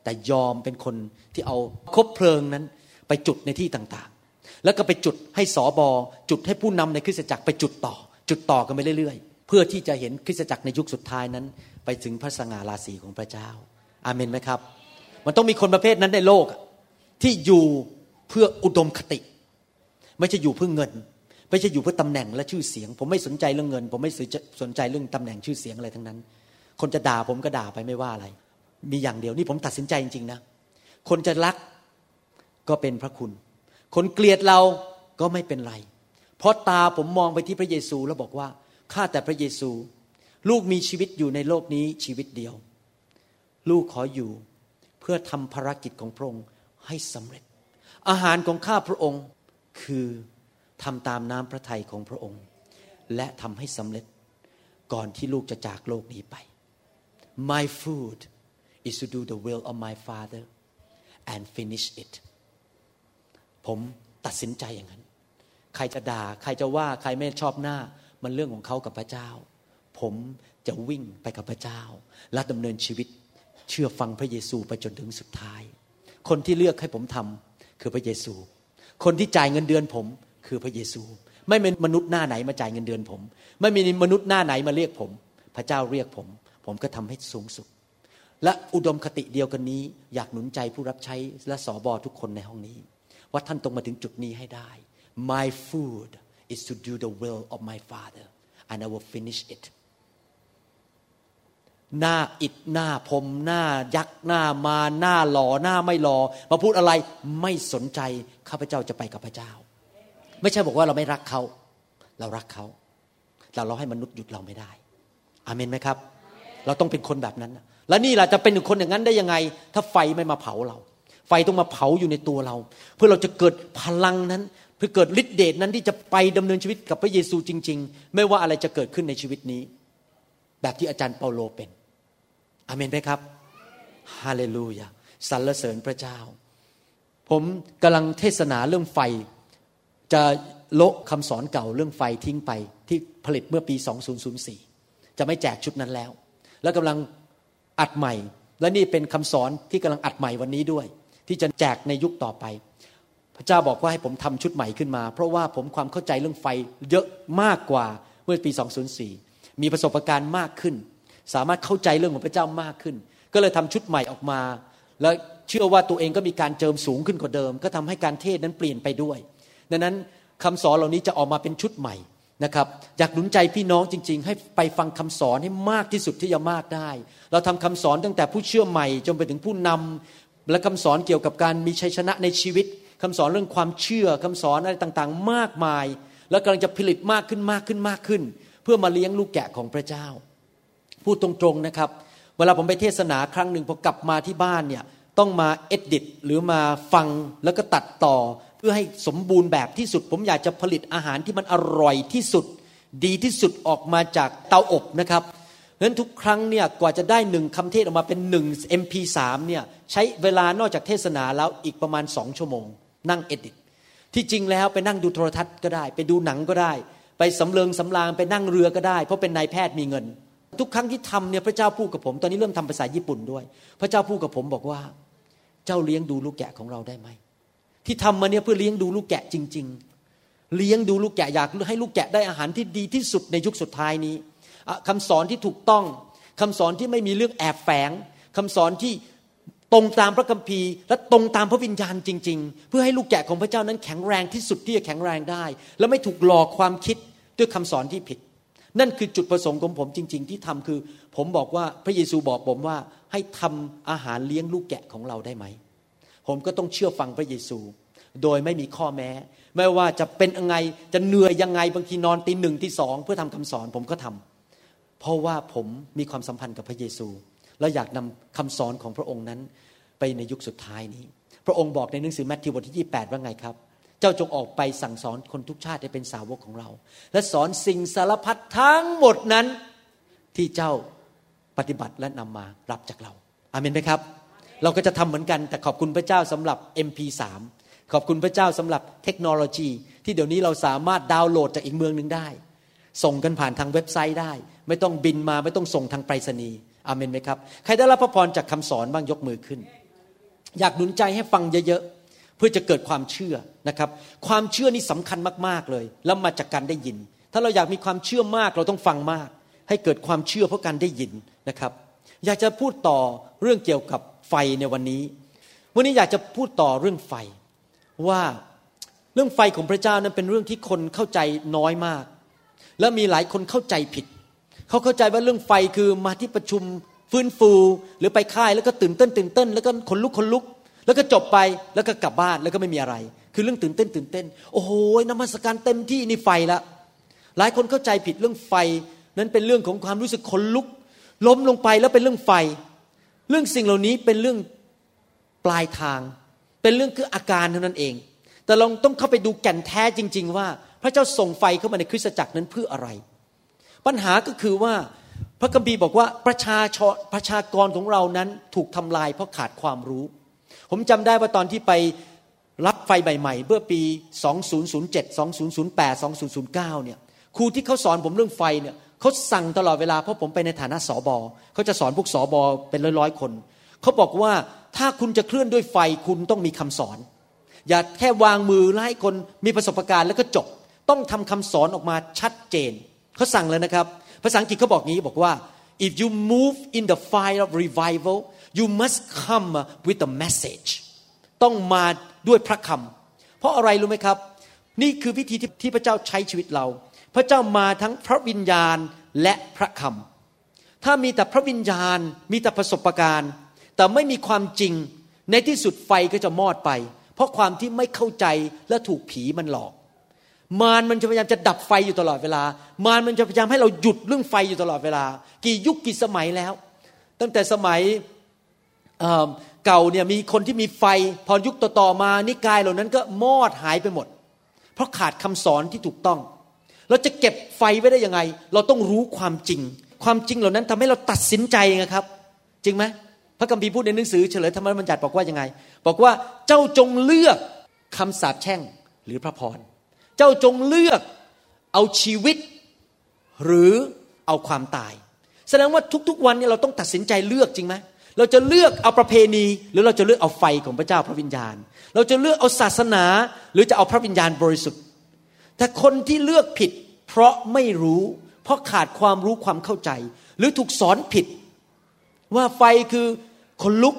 [0.05, 0.97] แต่ยอมเป็นคน
[1.35, 1.57] ที่เอา
[1.95, 2.65] คบเพลิงนั้น
[3.09, 5.89] ไปจุดในที่ต่างๆ แล้วก็ไปจุดให้สอบอ
[6.31, 7.95] จุดให้ผู้นำในคริสตจักรไปจุดต่อ
[8.31, 11.45] จุดต่อกันไปเรื่อยๆ เพื่อที่จะเห็นคริสตจักรในยุคสุดท้ายนั้น
[11.85, 13.49] ไปถึงพระสง่าราศีของพระเจ้า
[14.07, 14.61] อาเมนไหมครับ
[15.27, 16.47] มันต้องมีคนประเภทนั้นในโลก
[17.23, 17.65] ที่อยู่
[18.29, 19.19] เพื่ออุดมคติ
[20.19, 20.91] ไม่ใช่อยู่เพื่อเงิน
[21.55, 24.13] ไม่ใช่อยู่เพื่อตำแหน่งและชื่อเสียง ผมไม่สนใจเรื่องเงิน ผมไม่
[24.63, 26.19] สนใจเรื่องตำแหน่งชื่อเสียงอะไรทั้งนั้น
[26.81, 28.27] คนจะด่าผมก็ด่าไปไม่ว่าอะไร
[28.91, 30.39] มีอย่างเดียวนี่ผมตัดสินใจจริงๆนะ
[31.09, 31.57] คนจะรัก
[32.69, 33.31] ก็เป็นพระคุณ
[33.95, 34.61] คนเกลียดเรา
[35.21, 35.75] ก็ไม่เป็นไร
[36.39, 38.49] เพราะตาผมมองไปที่พระเยซูแล้วบอกว่า
[38.93, 39.71] ข้าแต่พระเยซู
[40.49, 42.55] ลูกมีชีวิตอยู่ในโลกนี้ชีวิตเดียว
[43.71, 44.31] ลูกขออยู่
[45.01, 46.45] เพื่อทำภารกิจของพระองค์
[46.87, 47.43] ให้สำเร็จ
[48.09, 49.23] อาหารของข้าพระองค์
[49.83, 50.07] คือ
[50.83, 52.43] ทำตามน้ำพระทัยของพระองค์
[53.15, 54.05] และทำให้สำเร็จ
[54.93, 56.37] ก่อนที่ลูกจะจากโลกนี้ไป
[57.51, 58.19] My food
[58.89, 60.43] is to do the will of my Father
[61.33, 62.13] and finish it
[63.67, 63.79] ผม
[64.27, 65.03] ตัดสินใจอย่างนั้น
[65.77, 67.77] ใครจะด่า ใครจะว่า ใครไม่ชอบหน้า
[68.23, 69.29] มันเรื่องของเขากับพระเจ้า
[70.01, 70.15] ผม
[70.67, 71.81] จะวิ่งไปกับพระเจ้า
[72.33, 73.09] และดำเนินชีวิต
[73.71, 75.63] เชื่อฟังพระเยซูไปจนถึงสุดท้าย
[76.29, 78.35] คนที่เลือกให้ผมทำคือพระเยซู
[79.05, 80.07] คนที่จ่ายเงินเดือนผม
[80.47, 81.03] คือพระเยซู
[81.49, 83.21] ไม่เป็นมนุษย์หน้าไหนมาจ่ายเงินเดือนผม
[83.61, 85.11] ไม่มีมนุษย์หน้าไหนมาเรียกผม
[85.57, 86.27] พระเจ้าเรียกผม
[86.67, 87.67] ผมก็ทำให้สูงสุด
[88.45, 89.83] และอุดมคติเดียวกันนี้
[90.15, 91.17] อยากหนุนใจผู้รับใช้
[91.49, 92.79] และสอบอทุกคนในห้องนี้
[93.33, 94.71] ว่าท่านต้องมาถึงจุดนี้ให้ได้
[95.33, 96.11] My food
[96.55, 98.27] is to do the will of my Father
[98.71, 99.65] and I will finish it
[102.01, 103.63] หน้าอิดหน้าผมหน้า
[103.97, 106.19] ยักษ์หน้ามาหน้าหล่อหน้าไม่หล่อ
[106.51, 106.93] มาพูดอะไร
[107.41, 108.01] ไม่สนใจ
[108.49, 109.51] ข้าพเจ้าจะไปกับพระเจ้า
[110.45, 111.41] ไม่ใช่บอกว่าเราไม่รักเขา
[112.21, 112.65] เรารักเขา
[113.53, 114.71] แต่เราให้มนุษย์หยุดเราไม่ได้
[115.47, 115.97] อาเมนไหมครับ
[116.67, 117.53] เราต้องเป็นคนแบบนั้น
[117.89, 119.35] แล้วนี่แหละจะเป็นคนอย่างนั้นได้ยังไง
[119.75, 120.77] ถ้าไฟไม่มาเผาเรา
[121.29, 122.57] ไฟต้องมาเผาอยู่ในตัวเรา
[122.97, 124.43] เพื่อเราจะเกิดพลังนั้น
[124.77, 129.63] เพื่อเกิดฤทธิเดชนั้นที่จะไปดำเนินชีวิตกับพระเยซูจริง ๆ ไม่ว่าอะไรจะเกิดขึ้นในชีวิตนี้
[130.63, 131.71] แบบที่อาจารย์เปาโลเป็น
[132.69, 133.21] อาเมนไหมครับ
[134.21, 134.87] ฮาเลลูยา
[135.29, 136.19] สรรเสริญพระเจ้า
[137.31, 137.43] ผม
[137.83, 138.99] กำลังเทศนาเรื่องไฟ
[140.15, 140.23] จะ
[140.77, 142.53] โละคำสอนเก่าเรื่องไฟทิ้งไป
[142.89, 143.75] ที่ผลิตเมื่อปี
[144.47, 146.11] 2004 จะไม่แจกชุดนั้นแล้ว
[146.63, 146.97] แล้วกำลัง
[147.81, 148.15] อัดใหม่
[148.61, 150.87] และนี่เป็นคำสอนที่กำลังอัดใหม่วันนี้ด้วย
[151.29, 152.45] ที่จะแจกในยุคต่อไป
[153.37, 156.47] พระเจ้าบอกว่าให้ผมทำชุดใหม่ขึ้นมา เพราะว่าผมความเข้าใจเรื่องไฟ
[156.91, 157.07] เยอะ
[157.43, 157.87] มากกว่า
[158.25, 158.51] เมื่อปี
[159.07, 160.75] 2004 มีประสบการณ์มากขึ้น
[161.35, 162.97] สามารถเข้าใจเรื่องของพระเจ้ามากขึ้น
[163.35, 164.41] ก็เลยทำชุดใหม่ออกมา
[165.03, 165.15] แล้ว
[165.49, 169.19] เชื่อว่าตัวเองก็มีการเจิมสูงขึ้นกว่าเดิม ก็ทำให้การเทศนั้นเปลี่ยนไปด้วย
[169.75, 169.97] ดังนั้น
[170.45, 171.95] คำสอนเหล่านี้จะออกมาเป็นชุดใหม่
[172.45, 172.67] นะครับ
[172.99, 176.91] อยากหนุนใจพี่น้องจริง ๆ ให้ไปฟังคำสอนให้มากที่สุดที่จะมากได้
[177.33, 182.67] เราทำคำสอนตั้งแต่ผู้เชื่อใหม่จนไปถึงผู้นำและคำสอนเกี่ยวกับการมีชัยชนะในชีวิต
[183.03, 185.87] คำสอนเรื่องความเชื่อคำสอนอะไรต่างๆ มากมาย
[186.31, 188.23] แล้วกำลังจะผลิตมากขึ้นมากขึ้นมากขึ้น
[188.63, 190.07] เพื่อมาเลี้ยงลูกแกะของพระเจ้า
[191.05, 191.91] พูดตรงๆนะครับ
[192.39, 194.83] เวลาผมไปเทศนาครั้งหนึ่งพอกลับมาที่บ้านเนี่ย
[195.19, 196.61] ต้องมาเอดิตหรือมา
[196.93, 197.09] ฟัง
[197.45, 198.17] แล้วก็ตัดต่อ
[198.67, 202.45] พื่อให้สมบูรณ์แบบที่สุด ผมอยากจะผลิตอาหารที่มันอร่อยที่สุด
[203.05, 208.47] ดีที่สุดออกมาจากเตาอบนะครับเพราะฉะนั้นทุกครั้งเนี่ยกว่าจะได้หนึ่งคำเทศออกมาเป็นหนึ่ง
[208.81, 212.65] MP3 เนี่ยใช้เวลานอกจากเทศนาแล้วอีกประมาณสองชั่วโมง
[213.11, 213.55] นั่งเอดิต
[214.15, 216.73] ที่จริงแล้วไปนั่งดูโทรทัศน์ก็ได้ ไปดูหนังก็ได้
[217.19, 220.05] ไปสำเริงสำราญไปนั่งเรือก็ได้ เพราะเป็นนายแพทย์มีเงิน
[220.61, 223.45] ทุกครั้งที่ทำเนี่ยพระเจ้าพูดกับผม ตอนนี้เริ่มทำภาษาญี่ปุ่นด้วย
[223.81, 224.81] พระเจ้าพูดกับผมบอกว่า
[225.67, 227.09] เจ้าเลี้ยงดูลูกแกะของเราได้ไหม
[227.87, 229.67] ที่ทำมาเนี่ยเพื่อเลี้ยงดูลูกแกะจริง
[230.11, 234.15] ๆ เลี้ยงดูลูกแกะอยากให้ลูกแกะได้อาหารที่ดีที่สุดในยุคสุดท้ายนี้
[234.69, 235.85] อะคำสอนที่ถูกต้อง
[236.41, 237.91] คำสอนที่ไม่มีเรื่องแอบแฝง
[238.37, 238.93] คำสอนที่
[239.73, 245.45] ตรงตามพระคัมภีร์ และตรงตามพระวิญญาณจริง ๆ เพื่อให้ลูกแกะของพระเจ้านั้นแข็งแรงที่สุดที่จะแข็งแรงได้
[245.79, 246.97] และไม่ถูกหลอกความคิด
[247.39, 248.19] ด้วยคำสอนที่ผิด
[248.81, 250.79] นั่นคือจุดประสงค์ของผมจริง ๆ ที่ทำคือ
[251.17, 252.77] ผมบอกว่าพระเยซูบอกผมว่า
[253.13, 255.45] ให้ทำอาหารเลี้ยงลูกแกะของเราได้ไหม
[256.27, 257.59] ผมก็ต้องเชื่อฟังพระเยซู
[258.23, 259.11] โดยไม่มีข้อแม้
[259.57, 260.57] ไม่ว่าจะเป็นยังไง
[260.95, 265.67] จะเหนื่อยยังไงบางทีนอนตีหนึ่งตีสองเพื่อทำคำสอนผมก็ทำเพราะว่าผม
[265.99, 267.09] มีความสัมพันธ์กับพระเยซู
[267.61, 269.41] และอยากนำคำสอนของพระองค์นั้น
[269.99, 271.05] ไปในยุคสุดท้ายนี้
[271.47, 273.55] พระองค์บอกในหนังสือแมทธิวบทที่ 28 ว่าไงครับ
[274.01, 276.69] เจ้าจงออกไปสั่งสอนคนทุกชาติให้เป็นสาวกของเรา
[277.13, 279.47] และสอนสิ่งสารพัดทั้งหมดนั้น
[280.37, 280.73] ที่เจ้า
[281.59, 283.13] ปฏิบัติและนำมารับจากเรา
[283.53, 284.01] อาเมนไหมครับ
[284.63, 287.23] เราก็จะทำเหมือนกัน แต่ขอบคุณพระเจ้าสำหรับ MP3
[287.93, 289.69] ขอบคุณพระเจ้าสำหรับเทคโนโลยี
[290.05, 292.27] ที่เดี๋ยวนี้เราสามารถดาวน์โหลดจากอีกเมืองหนึ่งได้
[293.05, 294.33] ส่งกันผ่านทางเว็บไซต์ได้
[294.69, 299.61] ไม่ต้องบินมาไม่ต้องส่งทางไปรษณีย์อาเมนไหมครับ ใครได้รับพระพรจากคำสอนบ้างยกมือขึ้น
[300.59, 303.35] อยากหนุนใจให้ฟังเยอะๆเพื่อจะเกิดความเชื่อ
[303.69, 303.89] นะครับ
[304.27, 306.97] ความเชื่อนี่สำคัญมากๆเลย แล้วมาจากการได้ยิน
[307.33, 309.29] ถ้าเราอยากมีความเชื่อมากเราต้องฟังมาก
[309.69, 311.13] ให้เกิดความเชื่อเพราะการได้ยิน
[311.49, 311.73] นะครับ
[312.25, 312.99] อยากจะพูดต่อ
[313.43, 315.03] เรื่องเกี่ยวกับ ไฟในวันนี้
[315.75, 317.13] วันนี้อยากจะพูดต่อเรื่องไฟ
[318.09, 318.21] ว่า
[319.15, 321.19] เรื่องไฟของพระเจ้านั้นเป็นเรื่องที่คนเข้าใจ
[321.57, 322.05] น้อยมาก
[322.81, 324.05] และมีหลายคนเข้าใจผิด
[324.69, 326.63] เขาเข้าใจว่าเรื่องไฟคือมาที่ประชุม
[327.13, 327.53] ฟื้นฟู
[327.99, 330.45] หรือไปค่ายแล้วก็ตื่นเต้นตื่นเต้น แล้วก็ขนลุกขนลุก
[330.87, 331.39] แล้วก็จบไป
[331.75, 332.95] แล้วก็กลับบ้านแล้วก็ไม่มีอะไร
[333.35, 334.71] คือเรื่องตื่นเต้นตื่นเต้น โอ้โห
[335.11, 336.59] นมัสการเต็มที่นี่ไฟละ
[337.39, 338.55] หลายคนเข้าใจผิดเรื่องไฟ
[339.19, 340.67] นั้นเป็นเรื่องของความรู้สึกขนลุก
[341.27, 342.33] ล้มลงไปแล้วเป็นเรื่องไฟ
[343.31, 344.39] เรื่องสิ่งเหล่านี้เป็นเรื่อง
[345.45, 346.01] ปลายทาง
[346.63, 347.95] เป็นเรื่องคืออาการเท่านั้นเอง
[348.47, 350.47] แต่เราต้องเข้าไปดูแก่นแท้จริง ๆ ว่า
[350.83, 352.89] พระเจ้าส่งไฟเข้ามาในคริสตจักรนั้นเพื่ออะไร
[353.87, 354.75] ปัญหาก็คือว่า
[355.41, 360.05] พระคัมภีร์บอกว่าประชาชนประชากรของเรานั้นถูกทำลายเพราะขาดความรู้
[360.71, 361.73] ผมจำได้ว่าตอนที่ไป
[362.67, 363.81] รับไฟใหม่ๆเมื่อปี
[364.45, 365.19] 2007
[365.59, 366.03] 2008
[366.45, 366.99] 2009 เนี่ย
[367.37, 371.17] ครูที่เขาสอนผมเรื่องไฟเนี่ยเขาสั่งตลอดเวลาเพราะผมไปในฐานะสอบอ
[371.55, 373.33] เขาจะสอนพวกสอบอเป็นร้อยๆคน
[373.83, 374.33] เขาบอกว่า
[374.77, 375.77] ถ้าคุณจะเคลื่อนด้วยไฟ
[376.07, 376.99] คุณต้องมีคำสอน
[377.69, 380.47] อย่าแค่วางมือแล้วให้คนมีประสบการณ์แล้วก็จบ
[380.91, 382.73] ต้องทำคำสอนออกมาชัดเจน
[383.17, 383.87] เขาสั่งเลยนะครับ
[384.25, 385.33] ภาษาอังกฤษเขาบอกงี้บอกว่า
[385.87, 388.17] if you move in the fire of revival
[388.59, 389.51] you must come
[389.87, 390.69] with a message
[391.43, 391.85] ต้องมา
[392.29, 394.17] ด้วยพระคำเพราะอะไรรู้ไหมครับ
[394.83, 396.67] นี่คือวิธีที่พระเจ้าใช้ชีวิตเรา
[397.15, 398.79] พระเจ้ามาทั้งพระวิญญาณ
[399.23, 401.99] และพระคำถ้ามีแต่พระวิญญาณ
[402.33, 403.31] มีแต่ประสบการณ์
[403.77, 404.73] แต่ไม่มีความจริง
[405.31, 406.71] ในที่สุดไฟก็จะมอดไป
[407.15, 408.27] เพราะความที่ไม่เข้าใจ
[408.69, 409.73] และถูกผีมันหลอก
[410.61, 412.43] มารมันจะพยายามจะดับไฟอยู่ตลอดเวลา
[412.87, 415.05] มารมันจะพยายามให้เราหยุดเรื่องไฟอยู่ตลอดเวลา
[415.45, 416.53] กี่ยุคกี่สมัยแล้ว
[417.21, 417.81] ตั้งแต่สมัย
[419.01, 420.85] เเก่าเนี่ยมีคนที่มีไฟ
[421.27, 424.07] พอยุคต่อๆมานิกายเหล่านั้นก็มอดหายไปหมด
[424.75, 426.19] เพราะขาดคำสอนที่ถูกต้อง
[426.91, 428.21] เราจะเก็บไฟไว้ได้ยังไง
[428.55, 429.61] เราต้องรู้ความจริง
[430.05, 432.05] ความจริงเหล่านั้นทำให้เราตัดสินใจไงครับ
[432.65, 432.85] จริงไหม
[433.39, 435.43] พระคัมภีร์พูดในหนังสือเฉลยธรรมบัญญัติบอกว่ายังไง
[435.87, 436.13] บอกว่า
[436.49, 437.39] เจ้าจงเลือก
[437.97, 438.61] คำสาปแช่ง
[439.07, 439.59] หรือพระพร
[440.19, 441.01] เจ้าจงเลือก
[441.73, 442.37] เอาชีวิต
[443.45, 443.73] หรือ
[444.27, 444.93] เอาความตาย
[445.51, 447.75] แสดงว่าทุกๆวันนี่ยเราต้องตัดสินใจเลือกจริงไหม
[448.19, 451.57] เราจะเลือกเอาประเพณี หรือเราจะเลือกเอาไฟของพระเจ้าพระวิญญาณ
[451.95, 453.05] เราจะเลือกเอาศาสนา
[453.55, 454.81] หรือจะเอาพระวิญญาณบริสุทธิ์
[455.57, 456.71] แต่คนที่เลือกผิด
[457.09, 458.03] เพราะไม่รู้
[458.45, 459.91] เพราะขาดความรู้ความเข้าใจ
[460.39, 461.27] หรือถูกสอนผิด
[462.37, 462.63] ว่าไฟ
[462.93, 463.07] คือ
[463.63, 463.97] คนลุก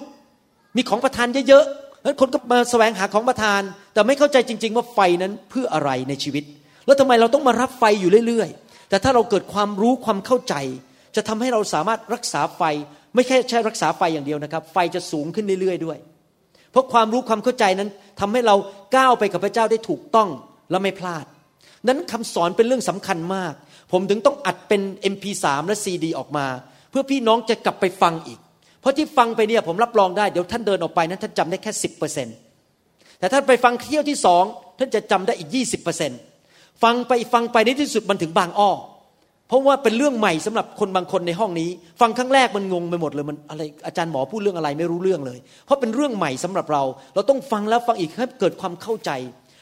[0.75, 3.61] มีของประทานเยอะๆแล้วคนก็มาแสวงหาของประทาน
[3.93, 6.43] แต่ไม่เข้าใจจริง ๆ ว่าไฟนั้นเพื่ออะไรในชีวิต
[6.85, 10.55] แล้วทำไมเราต้องมารับไฟอยู่เรื่อยๆ แต่ถ้าเราเกิดความรู้ความเข้าใจ
[11.15, 12.61] จะทำให้เราสามารถรักษาไฟ
[13.15, 15.97] ไม่แค่แค่รักษาไฟอย่างเดียวนะครับ ไฟจะสูงขึ้นเรื่อยๆด้วย
[16.71, 17.89] เพราะความรู้ความเข้าใจนั้น
[18.19, 18.55] ทำให้เรา
[18.95, 20.29] ก้าวไปกับพระเจ้าได้ถูกต้อง
[20.69, 21.25] และไม่พลาด
[21.87, 23.53] นั้นคำสอนเป็นเรื่องสำคัญมาก
[23.91, 24.81] ผมถึงต้องอัดเป็น
[25.13, 26.47] MP3 และ CD ออกมา
[26.91, 28.39] เพื่อพี่น้องจะกลับไปฟังอีก
[28.81, 32.27] เพราะที่ฟังไปเนี่ยผมรับรองได้เดี๋ยวท่านเดินออกไปนั้นท่านจำได้แค่สิบเปอร์เซ็น
[33.19, 34.43] แต่ท่านไปฟังเที่ยวที่สอง
[34.79, 36.11] ท่านจะจำได้อีกยี่สิบเปอร์เซ็น
[36.83, 38.71] ฟังไปฟังไปในที่สุดมันถึงบางอ้อ
[39.47, 41.69] เพราะว่าเป็นเรื่องใหม่สำหรับคนบางคนในห้องนี้
[42.01, 46.83] ฟังครั้งแรกมันงงไปหมดเลยมันอะไรอาจารย์หมอพูดเรื่องอะไรไม่รู้เรื่องเลย เพราะเป็นเรื่องใหม่สำหรับเรา
[47.15, 49.11] เราต้องฟังแล้วฟังอีกให้เกิดความเข้าใจ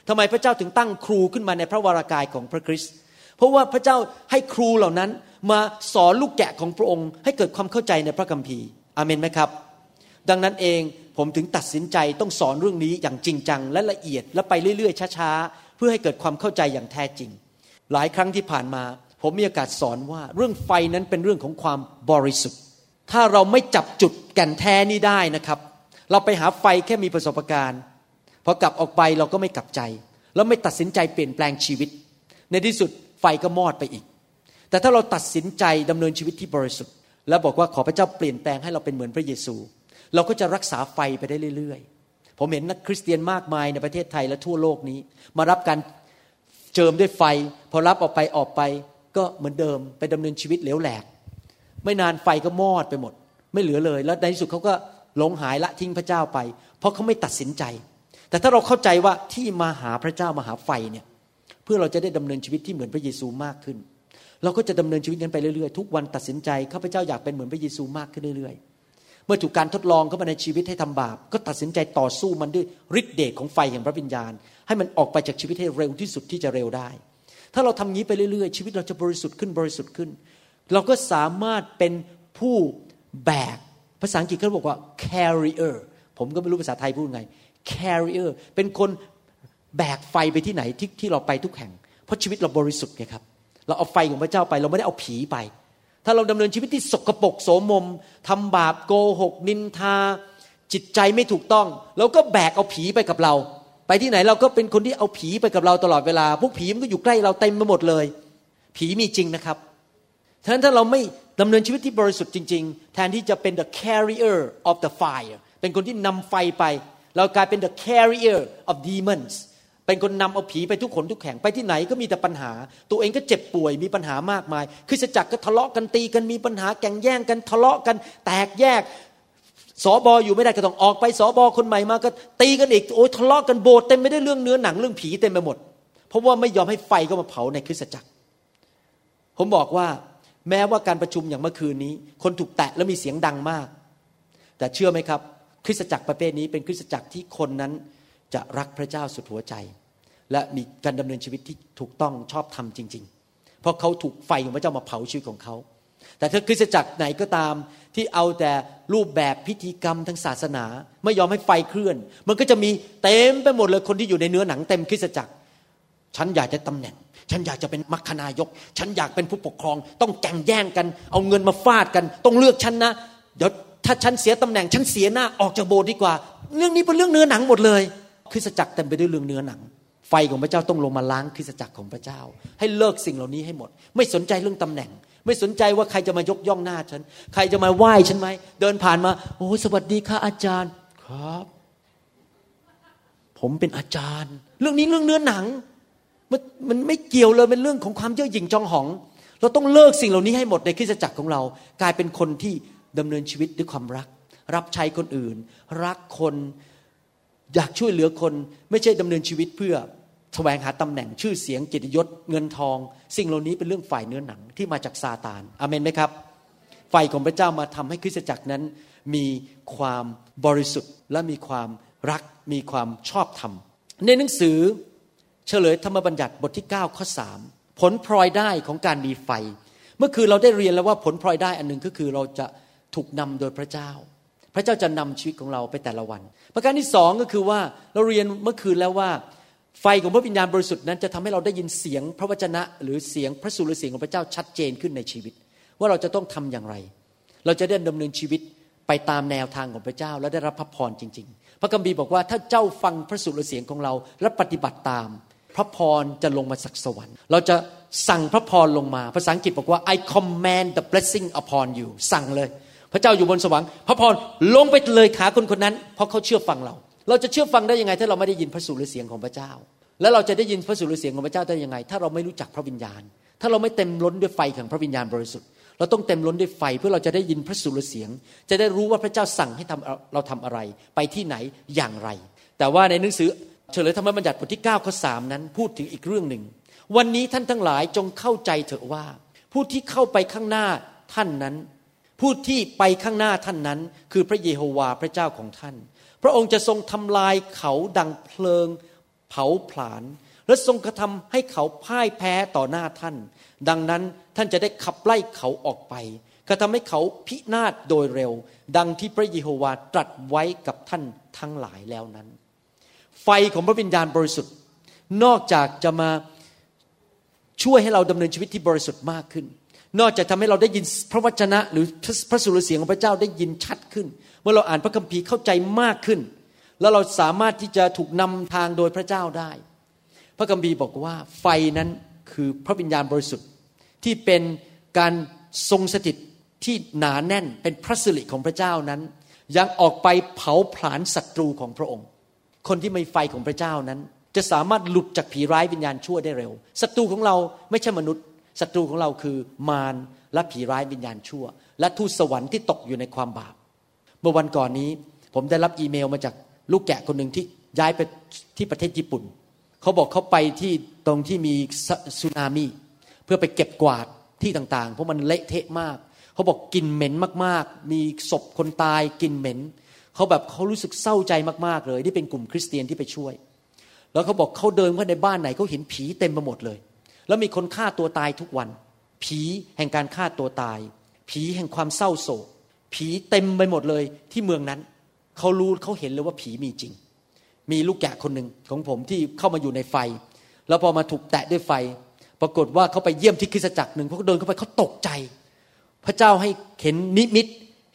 [0.07, 2.93] ทำไมพระเจ้าถึงตั้งครูขึ้นมาในพระวรากายของพระคริสต์
[3.37, 3.97] เพราะว่าพระเจ้า
[4.31, 5.09] ให้ครูเหล่านั้น
[5.51, 5.59] มา
[5.93, 9.49] สอนลูกแกะของพระองค์ ให้เกิดความเข้าใจในพระคัมภีร์อาเมนไหมครับ
[10.29, 10.81] ดังนั้นเอง
[11.17, 17.29] ผมถึงตัดสินใจต้องสอนเรื่องนี้อย่างจริงจังและละเอียดและไปเรื่อยๆช้าๆเพื่อให้เกิดความเข้าใจอย่างแท้จริง
[17.93, 18.83] หลายครั้งที่ผ่านมา
[19.21, 21.79] ผมมีโอกาสสอนว่าเรื่องไฟนั้นเป็นเรื่องของความ
[22.11, 22.59] บริสุทธิ์
[23.11, 25.59] ถ้าเราไม่จับจุดแก่นแท้นี้ได้นะครับ
[26.11, 27.79] เราไปหาไฟแค่มีประสบการณ์
[28.45, 29.81] พอกลับออกไปเราก็ไม่กลับใจ
[30.35, 31.89] แล้วไม่ตัดสินใจเปลี่ยนแปลงชีวิต
[32.51, 32.89] ในที่สุด
[33.21, 34.03] ไฟก็มอดไปอีก
[34.69, 36.93] แต่ถ้าเราตัดสินใจดำเนินชีวิตที่บริสุทธิ์
[37.29, 39.55] แล้วบอกว่าขอพระเจ้าเปลี่ยนแปลงให้เราเป็นเหมือนพระเยซู
[40.15, 44.99] เราก็จะรักษาไฟไปได้เรื่อยๆ ผมเห็นนักคริสเตียนมากมายในประเทศไทยและทั่วโลกนี้
[45.37, 45.79] มารับการ
[46.75, 47.23] เจิมด้วยไฟ
[47.71, 48.61] พอรับออกไปออกไป
[49.17, 51.03] ก็เหมือนเดิมไปดำเนินชีวิตเหลวแหลก
[51.83, 53.13] ไม่นานไฟก็มอดไปหมด
[53.53, 54.73] ไม่เหลือเลย แล้วในที่สุดเขาก็
[55.17, 56.39] หลงหายละทิ้งพระเจ้าไป
[56.79, 57.63] เพราะเขาไม่ตัดสินใจ
[58.33, 61.05] แต่ถ้าเราเข้าใจว่าที่มาหาพระเจ้ามาหาไฟเนี่ย
[61.63, 63.77] เพื่อเราจะได้ดำเนินชีวิตที่เหมือนพระเยซูมากขึ้น
[64.43, 72.65] เราก็จะดำเนินชีวิตนั้นไปเรื่อยๆ ทุกวันตัดสินใจข้าพเจ้าอยากเป็นเหมือนพระเยซูมากขึ้นเรื่อยๆ เมื่อถูกการทดลองเข้ามาในชีวิตให้ทำบาป ก็ตัดสินใจต่อสู้มันด้วย
[72.99, 74.31] ฤทธิเดชของไฟแห่งพระวิญญาณ
[74.67, 76.89] ให้มันออกไปจากชีวิตให้เร็วที่สุดที่จะเร็วได้
[77.53, 80.09] ถ้าเราทำงี้ไปเรื่อยๆ ชีวิตเราจะบริสุทธิ์ขึ้นบริสุทธิ์ขึ้น
[80.73, 81.93] เราก็สามารถเป็น
[82.39, 82.55] ผู้
[83.25, 83.57] แบก
[84.01, 85.75] ภาษาอังกฤษเขาบอกว่า carrier
[86.17, 87.21] ผมก็ไม่รู้ภาษาไทยพูดไง
[87.71, 88.89] carrier เป็นคน
[89.77, 91.71] แบกไฟไปที่ไหนที่ที่เราไปทุกแห่ง
[92.05, 93.23] เพราะชีวิตเราบริสุทธิ์ไงครับ
[93.67, 95.37] เราเอาไฟของพระเจ้าไป เราไม่ได้เอาผีไป
[96.05, 97.85] ถ้าเราดำเนินชีวิตที่สกปรกโสมม
[98.27, 99.95] ทำบาปโกหก นินทา
[100.73, 103.33] จิตใจไม่ถูกต้อง เราก็แบกเอาผีไปกับเรา
[103.87, 108.05] ไปที่ไหนเราก็เป็นคนที่เอาผีไปกับเราตลอดเวลา พวกผีมันก็อยู่ใกล้เราเต็มไปหมดเลย
[108.77, 109.57] ผีมีจริงนะครับ
[110.43, 111.01] ฉะนั้นถ้าเราไม่
[111.41, 114.37] ดำเนินชีวิตที่บริสุทธิ์จริง ๆ แทนที่จะเป็น the carrier
[114.69, 116.63] of the fire เป็นคนที่นำไฟไป
[117.17, 119.33] เรากลายเป็น the carrier of demons
[119.85, 122.51] เป็นคนนำเอาผีไปทุกขนทุกแห่งไปที่ไหนก็มีแต่ปัญหา
[122.91, 127.95] ตัวเองก็เจ็บป่วยมีปัญหามากมายคริสตจักรก็ทะเลาะกันตีกันมีปัญหาแก่งแย่งกันทะเลาะกัน
[128.25, 128.81] แตกแยก
[129.83, 132.09] สอบออยู่ไม่ได้ก็ต้องออกไปสอบอคนใหม่มาก็
[132.41, 135.57] ตีกันอีกโอ้ทะเลาะกันโบสถ์เต็มไปด้วยเรื่องเนื้อหนังเรื่องผีเต็มไปหมด
[136.09, 138.07] เพราะว่าไม่ยอมให้ไฟก็มาเผาในคริสตจักร
[139.37, 139.87] ผมบอกว่า
[140.49, 143.67] แม้ว่าการประชุมอย่างเมื่อคืนนี้ คนถูกแตะแล้วมีเสียงดังมาก
[144.57, 145.21] แต่เชื่อไหมครับ
[145.65, 147.71] คริสตจักรประเภทนี้เป็นคริสตจักรที่คนนั้น
[148.33, 149.53] จะรักพระเจ้าสุดหัวใจ
[150.31, 155.55] และมีการดำเนินชีวิตที่ถูกต้องชอบธรรมจริง ๆ เพราะเขาถูกไฟของพระเจ้ามาเผาชีวิตของเขา
[156.19, 157.53] แต่ถ้าคริสตจักรไหนก็ตาม
[157.95, 158.51] ที่เอาแต่
[158.93, 160.65] รูปแบบพิธีกรรมทางศาสนา
[161.03, 161.95] ไม่ยอมให้ไฟเคลื่อน
[162.27, 162.69] มันก็จะมี
[163.03, 165.31] เต็มไปหมดเลยคนที่อยู่ในเนื้อหนังเต็มคริสตจักร
[166.17, 166.95] ฉันอยากจะตำแหน่ง
[167.31, 172.91] ฉันอยากจะเป็นมัคคณายก ฉันอยากเป็นผู้ปกครอง ต้องแข่งแย่งกัน เอาเงินมาฟาดกัน ต้องเลือกฉันนะ
[173.37, 173.51] เดี๋ยว
[173.85, 176.13] ถ้าฉันเสียตำแหน่งฉันเสียหน้าออกจากโบสถ์ดีกว่า
[176.57, 177.81] เรื่องนี้เป็นเรื่องเนื้อหนังหมดเลย
[178.31, 179.59] คริสตจักรเต็มไปด้วยเรื่องเนื้อหนัง
[180.09, 182.19] ไฟของพระเจ้าต้องลงมาล้างคริสตจักรของพระเจ้า
[182.59, 184.89] ให้เลิกสิ่งเหล่านี้ให้หมด ไม่สนใจเรื่องตำแหน่ง
[185.25, 187.01] ไม่สนใจว่าใครจะมายกย่องหน้าฉัน
[187.33, 188.27] ใครจะมาไหว้ฉันไหม
[188.61, 190.71] เดินผ่านมาโอ้สวัสดีค่ะอาจารย์
[191.03, 191.45] ครับ
[193.39, 195.43] ผมเป็นอาจารย์ เรื่องนี้เรื่องเนื้อหนัง
[196.31, 198.87] มันมันไม่เกี่ยวเลยเป็นเรื่องของความเย่อหยิ่งจองหอง
[199.41, 201.41] เราต้องเลิกสิ่งเหล่านี้ให้หมดในคริสตจักรของเรา
[201.81, 202.53] กลายเป็นคนที่
[202.99, 204.07] ดำเนินชีวิตด้วยความรัก
[204.55, 205.35] รับใช้คนอื่น
[205.83, 206.35] รักคน
[207.55, 208.33] อยากช่วยเหลือคน
[208.71, 209.75] ไม่ใช่ดำเนินชีวิตเพื่อ
[210.35, 212.77] แสวงหาตำแหน่งชื่อเสียงเกียรติยศเงินทอง
[213.17, 216.09] สิ่งเหล่านี้เป็นเรื่องฝ่ายเนื้อหนังที่มาจากซาตานอเมนไหมครับ
[216.91, 218.63] ไฟของพระเจ้ามาทำให้คริสตจักรนั้น
[219.15, 219.25] มี
[219.75, 220.05] ความ
[220.45, 221.69] บริสุทธิ์และมีความ
[222.11, 222.21] รัก
[222.53, 223.53] มีความชอบธรรม
[224.05, 224.57] ในหนังสือ
[225.47, 227.05] เฉลยธรรมบัญญัติบทที่ 9 ข้อ
[227.43, 229.29] 3 ผลพลอยได้ของการมีไฟ
[229.97, 232.45] เมื่อคืนเราได้เรียนแล้วว่าผลพลอยได้อันหนึ่งก็คือเราจะ
[232.95, 233.89] ถูกนำโดยพระเจ้า
[234.55, 236.21] พระเจ้าจะนำชีวิตของเราไปแต่ละวัน
[236.55, 237.59] ประการที่สองก็คือว่า
[237.93, 239.09] เราเรียนเมื่อคืนแล้วว่า
[239.81, 245.33] ไฟของพระวิญญาณบริสุทธิ์นั้นจะทำให้เราได้ยินเสียงพระวจนะ หรือเสียงพระสุรเสียงของพระเจ้าชัดเจนขึ้นในชีวิต
[245.79, 246.75] ว่าเราจะต้องทำอย่างไร
[247.45, 248.41] เราจะได้ดำเนินชีวิต
[248.87, 255.09] ไปตามแนวทางของพระเจ้าและได้รับพระพรจริง ๆ พระคัมภีบอกว่าถ้าเจ้าฟังพระสุรเสียงของเราและปฏิบัติตาม
[255.55, 257.55] พระพรจะลงมาจากสวรรค์ เราจะ
[258.09, 262.49] สั่งพระพรลงมา ภาษาอังกฤษบอกว่า I command the blessing upon you สั่งเลย
[262.93, 264.13] พระเจ้าอยู่บนสวรรค์พระพร
[264.55, 266.73] ลงไปเลยขาคนคนนั้น เพราะเขาเชื่อฟังเรา
[267.09, 269.51] เราจะเชื่อฟังได้ยังไง ถ้าเราไม่ได้ยินพระสุรเสียงของพระเจ้า
[270.01, 273.01] แล้วเราจะได้ยินพระสุรเสียงของพระเจ้าได้ยังไง ถ้าเราไม่รู้จักพระวิญญาณ
[273.41, 275.47] ถ้าเราไม่เต็มล้นด้วยไฟของพระวิญญาณบริสุทธิ์
[275.79, 278.09] เราต้องเต็มล้นด้วยไฟเพื่อเราจะได้ยินพระสุรเสียง
[278.49, 280.59] จะได้รู้ว่าพระเจ้าสั่งให้ทำเราทำอะไร
[280.95, 281.35] ไปที่ไหน
[281.75, 282.09] อย่างไร
[282.57, 283.29] แต่ว่าในหนังสือ
[283.73, 286.43] เฉลยธรรมบัญญัติบทที่9ข้อ3นั้นพูดถึงอีกเรื่องหนึ่ง
[286.95, 289.05] วันนี้ท่านทั้งหลายจงเข้าใจเถอะว่า
[289.53, 290.65] ผู้ที่เข้าไปข้างหน้า
[291.13, 291.55] ท่านนั้น
[292.25, 293.79] ผู้ที่ไปข้างหน้าท่านนั้น
[294.13, 295.75] คือพระเยโฮวาห์พระเจ้าของท่าน
[296.23, 298.67] พระองค์จะทรงทำลายเขาดังเพลิง
[299.29, 300.03] เผาผลาญ
[300.47, 303.15] และทรงกระทำให้เขาพ่ายแพ้ต่อหน้าท่าน
[303.69, 304.01] ดังนั้น
[304.35, 305.95] ท่านจะได้ขับไล่เขาออกไป
[306.49, 308.31] กระทำให้เขาพินาศโดยเร็ว
[308.77, 311.03] ดังที่พระเยโฮวาห์ตรัสไว้กับท่าน
[311.39, 312.27] ทั้งหลายแล้วนั้น
[313.23, 314.53] ไฟของพระวิญญาณบริสุทธิ์
[315.23, 316.09] นอกจากจะมา
[317.63, 319.45] ช่วยให้เราดำเนินชีวิตที่บริสุทธิ์มากขึ้น
[319.99, 321.85] นอกจากทำให้เราได้ยินพระวจนะ หรือ
[322.29, 324.07] พระสุรเสียงของพระเจ้าได้ยินชัดขึ้น
[324.41, 325.51] เมื่อเราอ่านพระคัมภีร์เข้าใจ
[325.81, 326.19] มากขึ้น
[326.81, 329.51] แล้วเราสามารถที่จะถูกนำทางโดยพระเจ้าได้
[330.37, 331.45] พระคัมภีร์บอกว่าไฟ
[331.77, 331.89] นั้น
[332.31, 333.47] คือพระวิญญาณบริสุทธิ์
[334.03, 334.41] ที่เป็น
[334.99, 335.13] การ
[335.69, 336.15] ทรงสถิต
[336.65, 339.01] ที่หนาแน่นเป็นพระสิริของพระเจ้านั้น
[339.57, 342.07] ยังออกไปเผาผลาญศัตรูของพระองค์
[342.67, 343.99] คนที่มีไฟของพระเจ้านั้น
[344.35, 346.51] จะสามารถหลุดจากผีร้ายวิญญาณชั่วได้เร็ว
[346.81, 347.35] ศัตรูของเรา
[347.71, 348.23] ไม่ใช่มนุษย์
[348.59, 349.37] ศัตรูของเราคือ
[349.69, 349.95] มาร
[350.33, 351.45] และผีร้ายวิญญาณชั่ว
[351.79, 353.55] และทูตสวรรค์ที่ตกอยู่ในความบาป
[354.21, 354.89] เมื่อวันก่อนนี้
[355.33, 356.33] ผมได้รับอีเมลมาจาก
[356.71, 357.43] ลูกแกะคนหนึ่งที่
[357.79, 358.01] ย้ายไป
[358.57, 359.23] ที่ประเทศญี่ปุ่น
[359.81, 360.73] เขาบอกเขาไปที่
[361.07, 361.55] ตรงที่มี
[362.19, 362.65] สึนามิ
[363.25, 364.05] เพื่อไปเก็บกวาด
[364.41, 365.97] ที่ต่างๆ เพราะมันเละเทะมาก
[366.33, 367.13] เขาบอกกลิ่นเหม็น
[367.45, 369.59] มากๆ มีศพคนตายกลิ่นเหม็น
[370.15, 371.33] เขาแบบเขารู้สึกเศร้าใจ
[371.67, 373.33] มากๆเลยที่เป็นกลุ่มคริสเตียนที่ไปช่วย
[374.13, 376.77] แล้วเขาบอกเขาเดินเข้าในบ้านไหนเขาเห็นผีเต็มไปหมดเลย
[377.27, 378.69] แล้วมีคนฆ่าตัวตายทุกวัน
[379.23, 379.39] ผี
[379.77, 380.79] แห่งการฆ่าตัวตาย
[381.29, 382.45] ผีแห่งความเศร้าโศก
[382.93, 384.79] ผีเต็มไปหมดเลยที่เมืองนั้น
[385.37, 386.93] เขารู้เขาเห็นเลยว่าผีมีจริง
[387.71, 389.95] มีลูกแกะคนหนึ่งของผมที่เข้ามาอยู่ในไฟ
[390.67, 391.71] แล้วพอมาถูกแตะด้วยไฟ
[392.41, 395.09] ปรากฏว่าเขาไปเยี่ยมที่คริสตจักรหนึ่งพอเขาเดินเข้าไปเขาตกใจ
[396.05, 396.49] พระเจ้าให้
[396.81, 397.47] เห็นนิมิต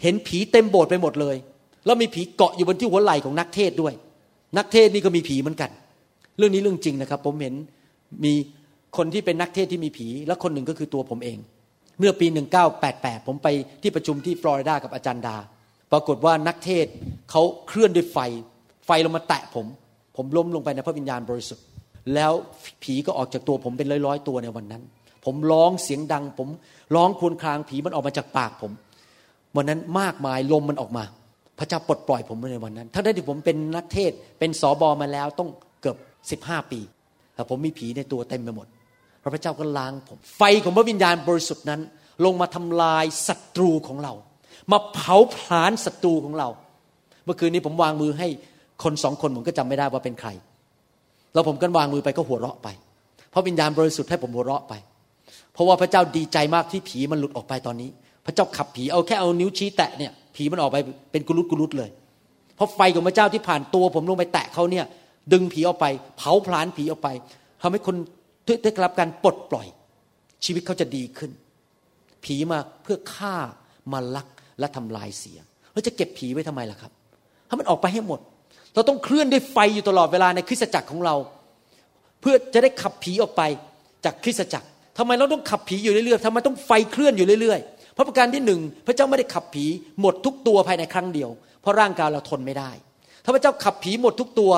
[0.02, 1.36] เห็นผีเต็มโบสถ์ไปหมดเลย
[1.84, 3.94] แล้วมีผีเกาะอยู่บนที่หัวไหล่ของนักเทศด้วย
[4.56, 5.70] นักเทศนี่ก็มีผีเหมือนกัน
[6.38, 7.54] เรื่องนี้เรื่องจริงนะครับ ผมเห็น
[8.24, 8.32] มี
[8.96, 11.38] คนที่เป็นนักเทศที่มีผี และคนหนึ่งก็คือตัวผมเอง
[11.98, 12.26] เมื่อปี
[12.76, 13.48] 1988 ผมไป
[13.82, 15.36] ที่ประชุมที่ฟลอริดากับอาจารย์ดา
[15.92, 16.86] ปรากฏว่านักเทศ
[17.30, 18.18] เขาเคลื่อนด้วยไฟ
[18.86, 19.66] ไฟลงมาแตะผม
[20.16, 21.64] ผมล้มลงไปในพระวิญญาณบริสุทธิ์
[22.14, 22.32] แล้ว
[22.82, 24.82] ผีก็ออกจากตัวผมเป็นร้อยๆตัวในวันนั้น
[25.24, 26.48] ผมร้องเสียงดัง ผม
[26.94, 28.72] ร้องครวญครางผีมันออกมาจากปากผม
[29.56, 31.04] วันนั้นมากมายลมมันออกมา
[31.58, 35.48] พระเจ้าปลดปล่อยผมในวันนั้นทั้งที่ผมเป็นนักเทศเป็นสอบอมาแล้วต้อง
[35.80, 35.96] เกือบ
[36.30, 36.80] สิบห้าปี
[37.34, 38.66] แต่ผมมีผีในตัวเต็มไปหมด
[39.22, 41.80] พระเจ้าก็ล้างผม ไฟของพระวิญญาณบริสุทธิ์นั้น
[42.24, 44.12] ลงมาทำลายศัตรูของเรา
[44.72, 46.48] มาเผาผลาญศัตรูของเรา
[47.24, 48.28] เมื่อคืนนี้ผมวางมือให้
[48.82, 50.30] คนสองคนผมก็จำไม่ได้ว่าเป็นใคร
[51.34, 52.68] แล้วผมก็วางมือไปก็หัวเราะไป
[53.30, 54.74] เพราะวิญญาณบริสุทธิ์ให้ผมหัวเราะไป
[55.52, 57.90] เพราะว่าพระเจ้าดีใจมากที่ผีมันหลุดออกไปตอนนี้
[58.26, 60.76] พระเจ้าขับผีเอาแค่เอานิ้วชี้แตะเนี่ยผีมันออกไป
[61.12, 61.90] เป็นกุลุตกุลุตเลย
[62.56, 64.84] เพราะไฟของพระเจ้าที่ผ่านตัวผมลงไปแตะเขาเนี่ย
[65.32, 67.08] ดึงผีออกไป เผาผลาญผีออกไป
[67.62, 67.96] ทำให้คน
[68.64, 69.66] ได้รับการปลดปล่อย
[70.44, 71.30] ชีวิตเขาจะดีขึ้น
[72.24, 73.34] ผีมาเพื่อฆ่า
[73.92, 74.26] มาลัก
[74.58, 75.38] และทำลายเสีย
[75.72, 76.92] เราจะเก็บผีไว้ทำไมล่ะครับ
[77.46, 78.20] ให้มันออกไปให้หมด
[78.74, 81.14] เราต้องเคลื่อนด้วยไฟอยู่ตลอดเวลาในคริสตจักรของเรา
[82.20, 83.42] เพื่อจะได้ขับผีออกไป
[84.04, 84.66] จากคริสตจักร
[84.98, 89.64] ทำไมเราต้องขับผีอยู่เรื่อยๆทำไมต้องไฟเคลื่อนอยู่เรื่อยๆ เพราะประการที่หนึ่งพระเจ้าไม่ได้ขับผี
[90.00, 91.30] หมดทุกตัวภายในครั้งเดียว
[91.60, 92.70] เพราะร่างกายเราทนไม่ได้
[93.24, 94.52] ถ้าพระเจ้าขับผีหมดทุกตัว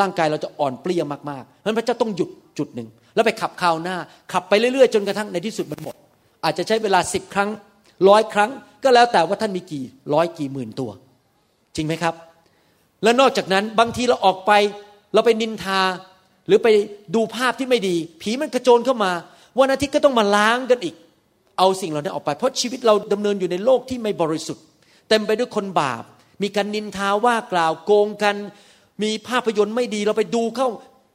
[0.00, 3.96] ร่างกายเราจะอ่อนเปลี้ยมากๆเพราะพระเจ้าต้องหยุดจุดหนึ่ง แล้วไปขับคราวหน้า
[4.32, 5.96] ขับไปเรื่อยๆ จนกระทั่งในที่สุดมันหมด
[6.44, 7.50] อาจจะใช้เวลาสิบครั้ง
[8.08, 8.50] ร้อยครั้ง
[8.84, 10.90] ก็แล้วแต่ว่าท่านมีกี่ร้อยกี่หมื่นตัว
[11.76, 12.14] จริงไหมครับ
[13.02, 14.52] แล้วนอกจากนั้นบางทีเราออกไป
[15.14, 15.80] เราไปนินทา
[16.46, 16.68] หรือไป
[17.14, 19.12] ดูภาพที่ไม่ดี ผีมันกระโจนเข้ามา
[19.58, 20.94] วันอาทิตย์ก็ต้องมาล้างกันอีก
[21.58, 24.64] เอาสิ่งเหล่านี้นออกไปเพราะชีวิตเราดำเนินอยู่ในโลกที่ไม่บริสุทธิ์
[25.08, 26.02] เต็มไปด้วยคนบาป
[26.42, 28.36] มีการนินทาว่ากล่าวโกงกัน
[29.02, 30.68] มีภาพยนตร์ไม่ดีเราไปดูเข้า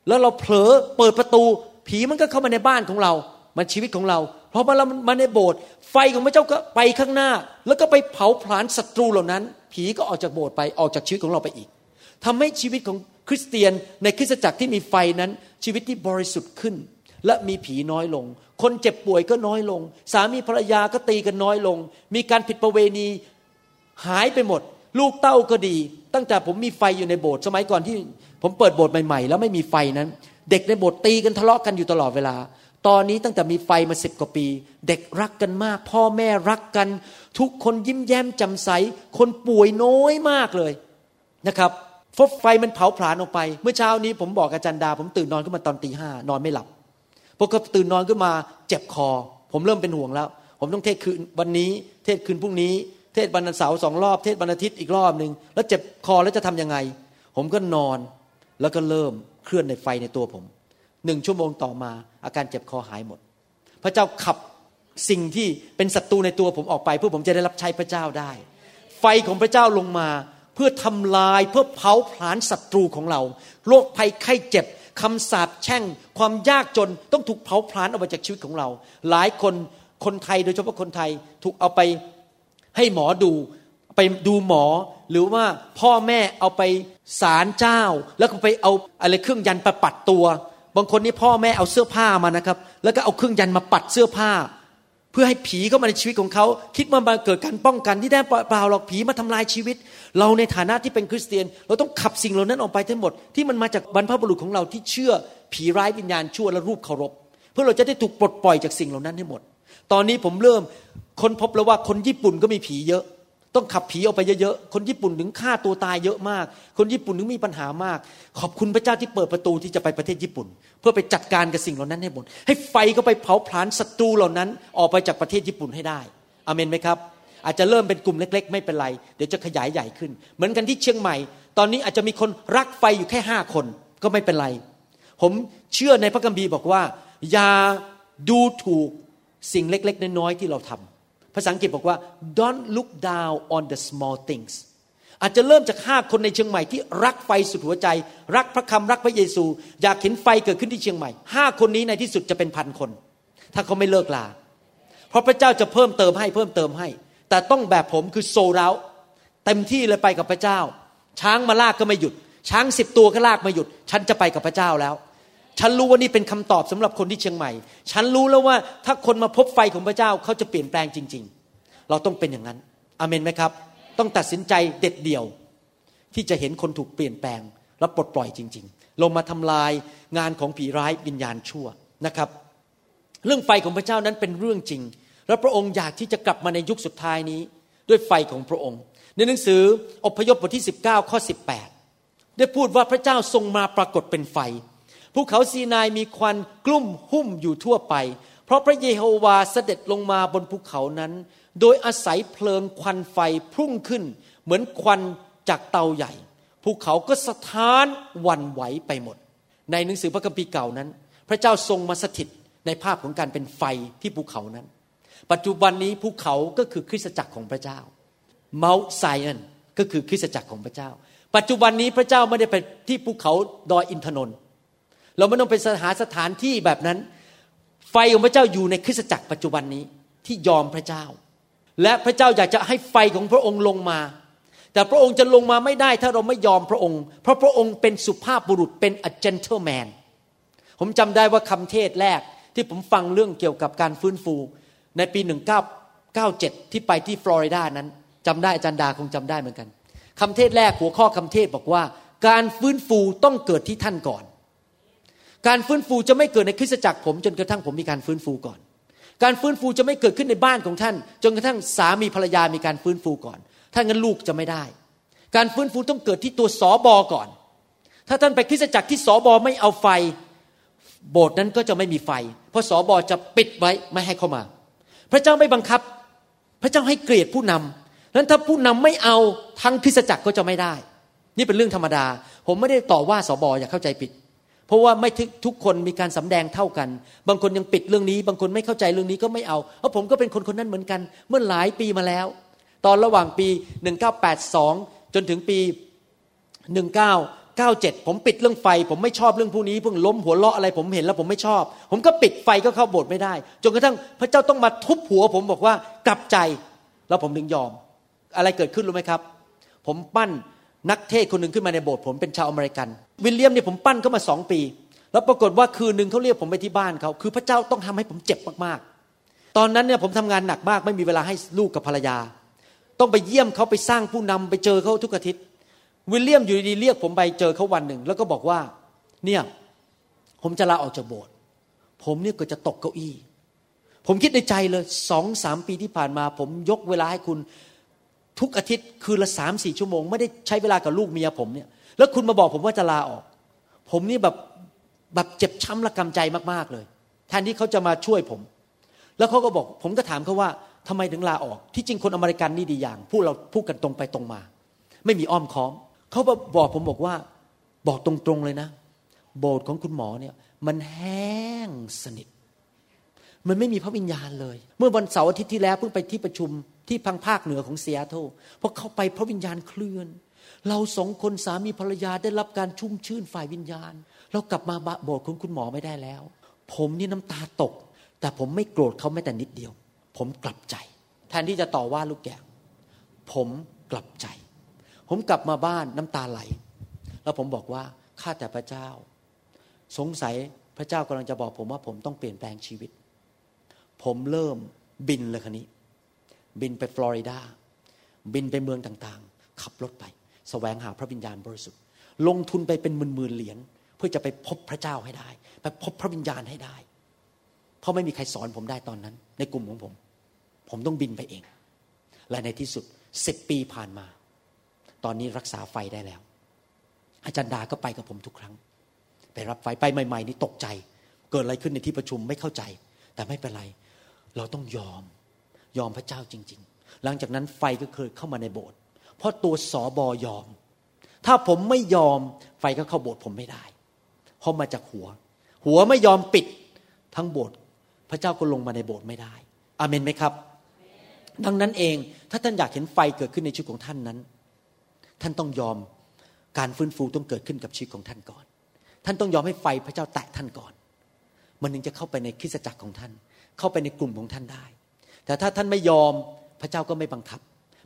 [0.08, 1.44] แล้วเราเผลอเปิดประตู
[1.88, 3.14] ผีมันก็เข้ามาในบ้านของเรา
[3.58, 4.20] มันชีวิตของเรา
[4.52, 5.60] เพราะมาเรามาในโบสถ์
[5.92, 7.30] ไฟของพระเจ้าก็ไปข้างหน้า
[7.68, 9.44] แล้วก็ไปเผาผลาญศัตรูเหล่านั้น
[9.74, 11.68] ผีก็ออกจากโบสถ์ไปออกจากชีวิตของเราไปอีก
[12.26, 13.72] ทำให้ชีวิตของคริสเตียน
[14.04, 15.32] ในคริสตจักรที่มีไฟนั้น
[15.64, 16.76] ชีวิตที่บริสุทธิ์ขึ้น
[17.26, 18.26] และมีผีน้อยลง
[18.62, 19.82] คนเจ็บป่วยก็น้อยลง
[20.14, 21.78] สามีภรรยาก็ตีกันน้อยลง
[22.16, 23.08] มีการผิดประเวณี
[24.06, 24.62] หายไปหมด
[25.00, 25.78] ลูกเต้าก็ดี
[26.14, 27.96] ตั้งแต่ผมมีไฟอยู่ในโบสถ์สมัยก่อนที่
[28.42, 30.10] ผมเปิดโบสถ์ใหม่ๆ แล้วไม่มีไฟนั้น
[30.52, 32.36] เด็กในโบสถ์ตีกันทะเลาะกันอยู่ตลอดเวลา
[32.88, 34.48] ตอนนี้ตั้งแต่มีไฟมาสิบกว่าปี
[34.88, 36.88] เด็กรักกันมาก พ่อแม่รักกัน
[37.40, 38.70] ทุกคนยิ้มแย้มแจ่มใส
[39.18, 40.74] คนป่วยน้อยมากเลย
[41.48, 41.72] นะครับ
[42.18, 46.68] ฟบไฟมันเผาผลาญออกไป เมื่อเช้านี้ผมบอกอาจารย์ดา ผมตื่นนอนขึ้นมาตอนตีห้านอนไม่หลับ
[47.38, 48.32] พอก็ตื่นนอนขึ้นมา
[48.68, 49.10] เจ็บคอ
[49.54, 50.28] ผมเริ่มเป็นห่วงแล้ว
[50.60, 51.72] ผมต้องเทศคืนวันนี้
[52.06, 52.74] เทศคืนพรุ่งนี้
[53.14, 56.78] เทศวันเสาร์สองรอบ เทศวันอาทิตย์อีกรอบหนึ่งแล้วเจ็บคอแล้วจะทำยังไง
[57.36, 57.98] ผมก็นอน
[58.62, 59.14] แล้วก็เริ่ม
[59.46, 60.44] เคลื่อนในไฟในตัวผม
[61.06, 61.92] หนึ่งชั่วโมงต่อมา
[62.26, 63.20] อาการเจ็บคอหายหมด
[63.84, 64.38] พระเจ้าขับ
[65.10, 68.32] สิ่งที่เป็นศัตรูในตัวผมออกไป เพื่อผมจะได้รับใช้พระเจ้าได้
[69.00, 70.10] ไฟของพระเจ้าลงมา
[70.56, 73.22] เพื่อทำลายเพื่อเผาผลาญศัตรูของเรา
[73.68, 74.66] โรคภัยไข้เจ็บ
[75.02, 75.84] คำสาปแช่ง
[76.18, 78.68] ความยากจนต้องถูกเผาผลาญออกไปจากชีวิตของเรา
[79.10, 79.54] หลายคน
[80.06, 81.10] คนไทยโดยเฉพาะคนไทย
[81.44, 81.82] ถูกเอาไป
[82.78, 83.32] ให้หมอดู
[83.96, 84.64] ไปดูหมอ
[85.12, 85.44] หรือว่า
[85.80, 86.62] พ่อแม่เอาไป
[87.22, 87.82] ศาลเจ้า
[88.20, 90.26] แล้วก็ไปเอาอะไรเครื่องยันประปัดตัว
[90.76, 94.32] บางคนนี่พ่อแม่เอาเสื้อผ้ามานะครับ แล้วก็เอาเครื่องยันมาปัดเสื้อผ้า
[95.12, 96.46] เพื่อให้ผีเข้ามาในชีวิตของเขา
[96.78, 99.76] คิดว่ามาเกิดการป้องกันที่ได้เปล่าหรอกผีมาทำลายชีวิต
[100.20, 105.12] เราในฐานะที่เป็นคริสเตียน เราต้องขับสิ่งเหล่านั้นออกไปทั้งหมดที่มันมาจากบรรพบุรุษของเราที่เชื่อ
[105.54, 107.12] ผีร้ายวิญญาณชั่วและรูปเคารพ
[107.52, 109.42] เพื่อเราจะได้ถูกปลดปล่อยจากสิ่งเหล่านั้นให้หมด
[109.92, 110.62] ตอนนี้ผมเริ่ม
[111.22, 113.04] ค้นพบแล้วว่าคนญี่ปุ่นก็มีผีเยอะ
[113.56, 116.46] ต้องขับผีออกไปเยอะๆ คนญี่ปุ่นถึงฆ่าตัวตายเยอะมาก
[116.78, 118.00] คนญี่ปุ่นถึงมีปัญหามาก
[118.40, 120.48] ขอบคุณพระเจ้าที่เปิดประตูที่จะไปประเทศญี่ปุ่น
[120.80, 126.00] เพื่อไปจัดการกับสิ่งเหล่านั้นให้หมด ให้ไฟก็ไปเผาผลาญศัตรูเหล่านั้น ออกไปจากประเทศญี่ปุ่นให้ได้
[126.48, 126.98] อเมนไหมครับ
[127.46, 131.16] อาจจะเริ่มเป็นกลุ่มเล็ก ๆ ไม่เป็นไร เดี๋ยวจะขยายใหญ่ขึ้น เหมือนกันที่เชียงใหม่
[131.58, 133.66] ตอนนี้อาจจะมีคนรักไฟอยู่แค่ห้าคน
[134.04, 134.48] ก็ไม่เป็นไร
[135.22, 135.32] ผม
[135.74, 136.82] เชื่อในพระคัมภีร์บอกว่า
[137.32, 137.52] อย่า
[138.30, 138.90] ดูถูก
[139.54, 140.95] สิ่งเล็ก ๆ น้อยๆที่เราทำ
[141.36, 141.98] ภาษาอังกฤษบอกว่า
[142.40, 144.54] don't look down on the small things
[145.22, 147.88] อาจจะเริ่มจากห้าคนในเชียงใหม่ที่รักไฟสุดหัวใจ
[148.36, 149.46] รักพระคำรักพระเยซู
[149.84, 152.90] อยากเห็นไฟเกิดขึ้นที่เชียงใหม่ห้าคนนี้ในที่สุดจะเป็นพันคน
[153.54, 154.26] ถ้าเขาไม่เลิกลา
[155.10, 156.88] เพราะพระเจ้าจะเพิ่มเติมให้เพิ่มเติมให้
[157.30, 158.78] แต่ต้องแบบผมคือโซล out
[159.46, 160.60] เต็มที่เลยไปกับพระเจ้า
[161.22, 162.14] ช้างมาลากก็ไม่หยุด
[162.50, 164.94] ช้างสิบตัวก็ลากไม่หยุด ฉันจะไปกับพระเจ้าแล้ว
[165.60, 167.52] ฉันรู้ว่านี่เป็นคำตอบสำหรับคนที่เชียงใหม่
[167.92, 171.24] ฉันรู้แล้วว่าถ้าคนมาพบไฟของพระเจ้าเขาจะเปลี่ยนแปลงจริง
[171.56, 172.58] ๆ เราต้องเป็นอย่างนั้น
[173.00, 173.52] อเมนไหมครับ
[174.00, 175.24] ต้องตัดสินใจเด็ดเดี่ยว
[176.16, 177.42] ที่จะเห็นคนถูกเปลี่ยนแปลง
[177.80, 179.72] และปลดปล่อยจริงๆลงมาทำลาย
[180.18, 181.66] งานของผีร้ายวิญญาณชั่ว
[182.06, 182.30] นะครับ
[183.26, 184.82] เรื่องไฟของพระเจ้านั้นเป็นเรื่องจริง
[185.28, 187.42] และพระองค์อยากที่จะกลับมาในยุคสุดท้ายนี้
[187.90, 188.80] ด้วยไฟของพระองค์
[189.16, 189.62] ในหนังสือ
[190.06, 191.20] อพยพบทที่ 19ข้อ
[191.78, 194.38] 18 ได้พูดว่าพระเจ้าทรงมาปรากฏเป็นไฟ
[195.16, 197.96] ภูเขาซีนายมีควันกลุ่มหุ้มอยู่ทั่วไป
[198.46, 201.12] เพราะพระเยโฮวาเสด็จลงมาบนภูเขานั้น
[201.62, 203.18] โดยอาศัยเพลิงควันไฟ
[203.54, 204.04] พุ่งขึ้น
[204.44, 205.02] เหมือนควัน
[205.50, 206.12] จากเตาใหญ่
[206.64, 207.86] ภูเขาก็สะท้าน
[208.28, 209.18] วันไหวไปหมด
[209.72, 210.90] ในหนังสือพระคัมภีร์เก่านั้น
[211.30, 212.28] พระเจ้าทรงมาสถิต
[212.66, 213.64] ในภาพของการเป็นไฟ
[214.02, 214.66] ที่ภูเขานั้น
[215.32, 217.80] ปัจจุบันนี้ภูเขาก็คือคริสตจักรของพระเจ้า
[218.58, 219.40] เมาส์ไซออน
[219.78, 220.90] ก็คือคริสตจักรของพระเจ้า
[221.36, 222.56] ปัจจุบันนี้พระเจ้าไม่ได้ไป
[222.88, 223.34] ที่ภูเขา
[223.72, 224.38] ดอยอินทนนท์
[225.18, 226.98] เราไม่ต้องไปหาสถานที่แบบนั้น
[227.92, 229.84] ไฟของพระเจ้าอยู่ในคริสตจักรปัจจุบันนี้
[230.26, 231.04] ที่ยอมพระเจ้า
[231.82, 234.00] และพระเจ้าอยากจะให้ไฟของพระองค์ลงมา
[234.74, 239.88] แต่พระองค์จะลงมาไม่ได้ถ้าเราไม่ยอมพระองค์ เพราะพระองค์เป็นสุภาพบุรุษเป็น a gentleman
[240.80, 242.22] ผมจำได้ว่าคำเทศแรก
[242.56, 244.36] ที่ผมฟังเรื่องเกี่ยวกับการฟื้นฟู
[244.98, 245.20] ในปี
[245.76, 247.88] 1997 ที่ไปที่ฟลอริดานั้น
[248.28, 249.68] จำได้อาจารย์ดาคงจำได้เหมือนกัน
[250.22, 251.84] คำเทศแรกหัวข้อคำเทศบอกว่า
[252.28, 254.24] การฟื้นฟูต้องเกิดที่ท่านก่อน
[255.48, 258.60] การฟื้นฟูจะไม่เกิดในคริสตจักรผม จนกระทั่งผมมีการฟื้นฟูก่อน
[259.24, 263.40] การฟื้นฟูจะไม่เกิดขึ้นในบ้านของท่าน จนกระทั่งสามีภรรยามีการฟื้นฟูก่อน
[263.74, 264.64] ถ้างั้นลูกจะไม่ได้
[265.36, 267.28] การฟื้นฟูต้องเกิดที่ตัวสอบอก่อน
[268.10, 269.88] ถ้าท่านไปคริสตจักรที่สอบอไม่เอาไฟ
[271.12, 272.12] โบสถ์นั้นก็จะไม่มีไฟ
[272.52, 274.42] เพราะสอบอจะปิดไว้ไม่ให้เข้ามา
[275.12, 275.82] พระเจ้าไม่บังคับ
[276.62, 279.18] พระเจ้าให้เกลียดผู้นำนั้นถ้าผู้นำไม่เอา
[279.62, 280.74] ทั้งคริสตจักรก็จะไม่ได้
[281.38, 282.06] นี่เป็นเรื่องธรรมดา
[282.48, 284.12] ผมไม่ได้ต่อว่าสอบออย่าเข้าใจผิด
[284.68, 286.90] เพราะว่าไม่ทุกทุกคนมีการสำแดงเท่ากัน
[287.28, 292.26] บางคนยังปิดเรื่องนี้ บางคนไม่เข้าใจเรื่องนี้ก็ไม่เอาเพราะผมก็เป็นคนคนนั้นเหมือนกัน เมื่อหลายปีมาแล้ว
[292.86, 293.48] ตอนระหว่างปี
[294.32, 295.60] 1982 จนถึงปี
[296.84, 305.74] 1997 ผมปิดเรื่องไฟ ผมไม่ชอบเรื่องพวกนี้เพิ่งล้มหัวเราะอะไร ผมเห็นแล้วผมไม่ชอบ ผมก็ปิดไฟก็เข้าโบสถ์ไม่ได้ จนกระทั่งพระเจ้าต้องมาทุบหัว ผมบอกว่า
[306.08, 306.38] กลับใจ
[307.10, 307.72] แล้วผมถึงยอม
[308.38, 309.22] อะไรเกิดขึ้นรู้ไหมครับ
[309.88, 310.32] ผมปั้น
[310.90, 312.88] นักเทศคนหนึ่งขึ้นมาในโบสถ์ผมเป็นชาวอเมริกัน
[313.24, 314.60] วิลเลียมเนี่ยผมปั้นเขามาสองปี
[315.12, 322.18] แล้วปรากฏว่าคืนหนึ่งเขาเรียกผมไปที่บ้านเขาคือพระเจ้าต้องทำให้ผมเจ็บมากๆ ตอนนั้นเนี่ยผมทำงานหนักมากไม่มีเวลาให้ลูกกับภรรยา
[323.00, 325.42] ต้องไปเยี่ยมเขาไปสร้างผู้นำไปเจอเขาทุกอาทิตย์
[326.12, 328.60] วิลเลียมอยู่ดีเรียกผมไปเจอเขาวันหนึ่ง แล้วก็บอกว่า
[329.26, 329.42] เนี่ย
[330.44, 331.32] ผมจะลาออกจากโบสถ์
[332.04, 333.14] ผมเนี่ยก็จะตกเก้าอี้
[334.08, 337.38] ผมคิดในใจเลยสองสามปีที่ผ่านมา ผมยกเวลาให้คุณ
[338.40, 341.68] ทุกอาทิตย์คืนละสามสี่ชั่วโมง ไม่ได้ใช้เวลากับลูกเมียผมเนี่ย
[341.98, 343.24] แล้วคุณมาบอกผมว่าจะลาออก
[343.92, 344.36] ผมนี่แบบ
[345.16, 346.20] แบบเจ็บช้ำระกำใจ
[346.52, 346.86] มากๆเลย
[347.30, 348.42] แทนที่เขาจะมาช่วยผม
[349.18, 350.50] แล้วเขาก็บอก ผมก็ถามเขาว่า
[350.88, 354.40] ทำไมถึงลาออก ที่จริงคนอเมริกันนี่ดีอย่างพูดเราพูดกันตรงไปตรงมา
[355.06, 355.72] ไม่มีอ้อมค้อม
[356.12, 356.22] เขา
[356.56, 357.14] บอกผมบอกว่า
[357.88, 358.68] บอกตรงๆเลยนะ
[359.40, 360.34] โบสถ์ของคุณหมอเนี่ย
[360.68, 361.70] มันแห้ง
[362.04, 362.28] สนิท
[363.48, 366.50] มันไม่มีพระวิญญาณเลย เมื่อวันเสาร์อาทิตย์ที่แล้วเพิ่งไปที่ประชุม
[366.88, 368.20] ที่พังภาคเหนือของเซียโตร
[368.62, 370.08] พอเข้าไปพระวิญญาณเคลื่อน
[370.70, 373.94] เราสองคนสามีภรรยาได้รับการชุ่มชื่นฝ่ายวิญญาณ
[374.32, 376.22] เรากลับมาโบสถ์ของคุณหมอไม่ได้แล้ว
[376.74, 377.74] ผมนี่น้ำตาตก
[378.20, 379.72] แต่ผมไม่โกรธเขาแม้แต่นิดเดียว
[380.18, 380.76] ผมกลับใจ
[381.30, 382.40] แทนที่จะต่อว่าลูกแกะ
[383.34, 383.48] ผม
[383.92, 384.28] กลับใจ
[385.10, 386.40] ผมกลับมาบ้านน้ำตาไหล
[387.24, 387.84] แล้วผมบอกว่า
[388.22, 388.88] ข้าแต่พระเจ้า
[389.98, 390.36] สงสัย
[390.78, 392.90] พระเจ้ากำลังจะบอกผมว่าผมต้องเปลี่ยนแปลงชีวิต
[394.04, 394.58] ผมเริ่ม
[395.10, 395.66] บินเลยคันนี้
[396.62, 397.38] บินไปฟลอริดา
[398.34, 400.06] บินไปเมืองต่างๆ ขับรถไป
[400.50, 401.80] แสวงหาพระวิญญาณบริสุทธิ์
[402.28, 403.58] ลงทุนไปเป็นหมื่นๆเหรียญ
[403.98, 405.30] เพื่อจะไปพบพระเจ้าให้ได้
[405.62, 406.76] ไปพบพระวิญญาณให้ได้
[407.80, 409.94] เพราะไม่มีใครสอนผมได้ตอนนั้น ในกลุ่มของผม
[410.70, 411.44] ผมต้องบินไปเอง
[412.30, 412.84] และในที่สุด
[413.26, 414.06] สิบปีผ่านมา
[415.06, 416.20] ตอนนี้รักษาไฟได้แล้ว
[417.26, 418.54] อาจารย์ดาก็ไปกับผมทุกครั้ง
[419.34, 420.68] ไปรับไฟไปใหม่ ๆ นี่ตกใจ
[421.32, 422.64] เกิดอะไรขึ้นในที่ประชุมไม่เข้าใจ
[423.16, 423.64] แต่ไม่เป็นไร
[424.38, 425.04] เราต้องยอม
[425.78, 428.78] ยอมพระเจ้าจริง ๆ หลังจากนั้นไฟก็เคยเข้ามาในโบสถ์
[429.18, 430.46] เพราะตัวสอบอยอม
[431.26, 432.20] ถ้าผมไม่ยอม
[432.60, 433.64] ไฟก็เข้าโบสถ์ผมไม่ได้
[434.40, 435.08] เพราะมาจากหัว
[435.66, 436.46] หัวไม่ยอมปิด
[437.16, 437.56] ทั้งโบสถ์
[438.10, 439.34] พระเจ้าก็ลงมาในโบสถ์ไม่ได้
[439.80, 440.34] อาเมนไหมครับ
[441.46, 441.96] ดังนั้นเอง
[442.32, 444.18] ถ้าท่านอยากเห็นไฟเกิดขึ้นในชีวิตของท่านนั้น
[445.22, 445.78] ท่านต้องยอม
[446.58, 448.44] การฟื้นฟูต้องเกิดขึ้นกับชีวิตของท่านก่อน
[449.06, 450.74] ท่านต้องยอมให้ไฟพระเจ้าแตะท่านก่อน
[451.62, 453.12] มันถึงจะเข้าไปในคริสตจักรของท่าน
[453.60, 454.66] เข้าไปในกลุ่มของท่านได้
[455.26, 456.14] แต่ถ้าท่านไม่ยอม
[456.62, 457.40] พระเจ้าก็ไม่บังคับ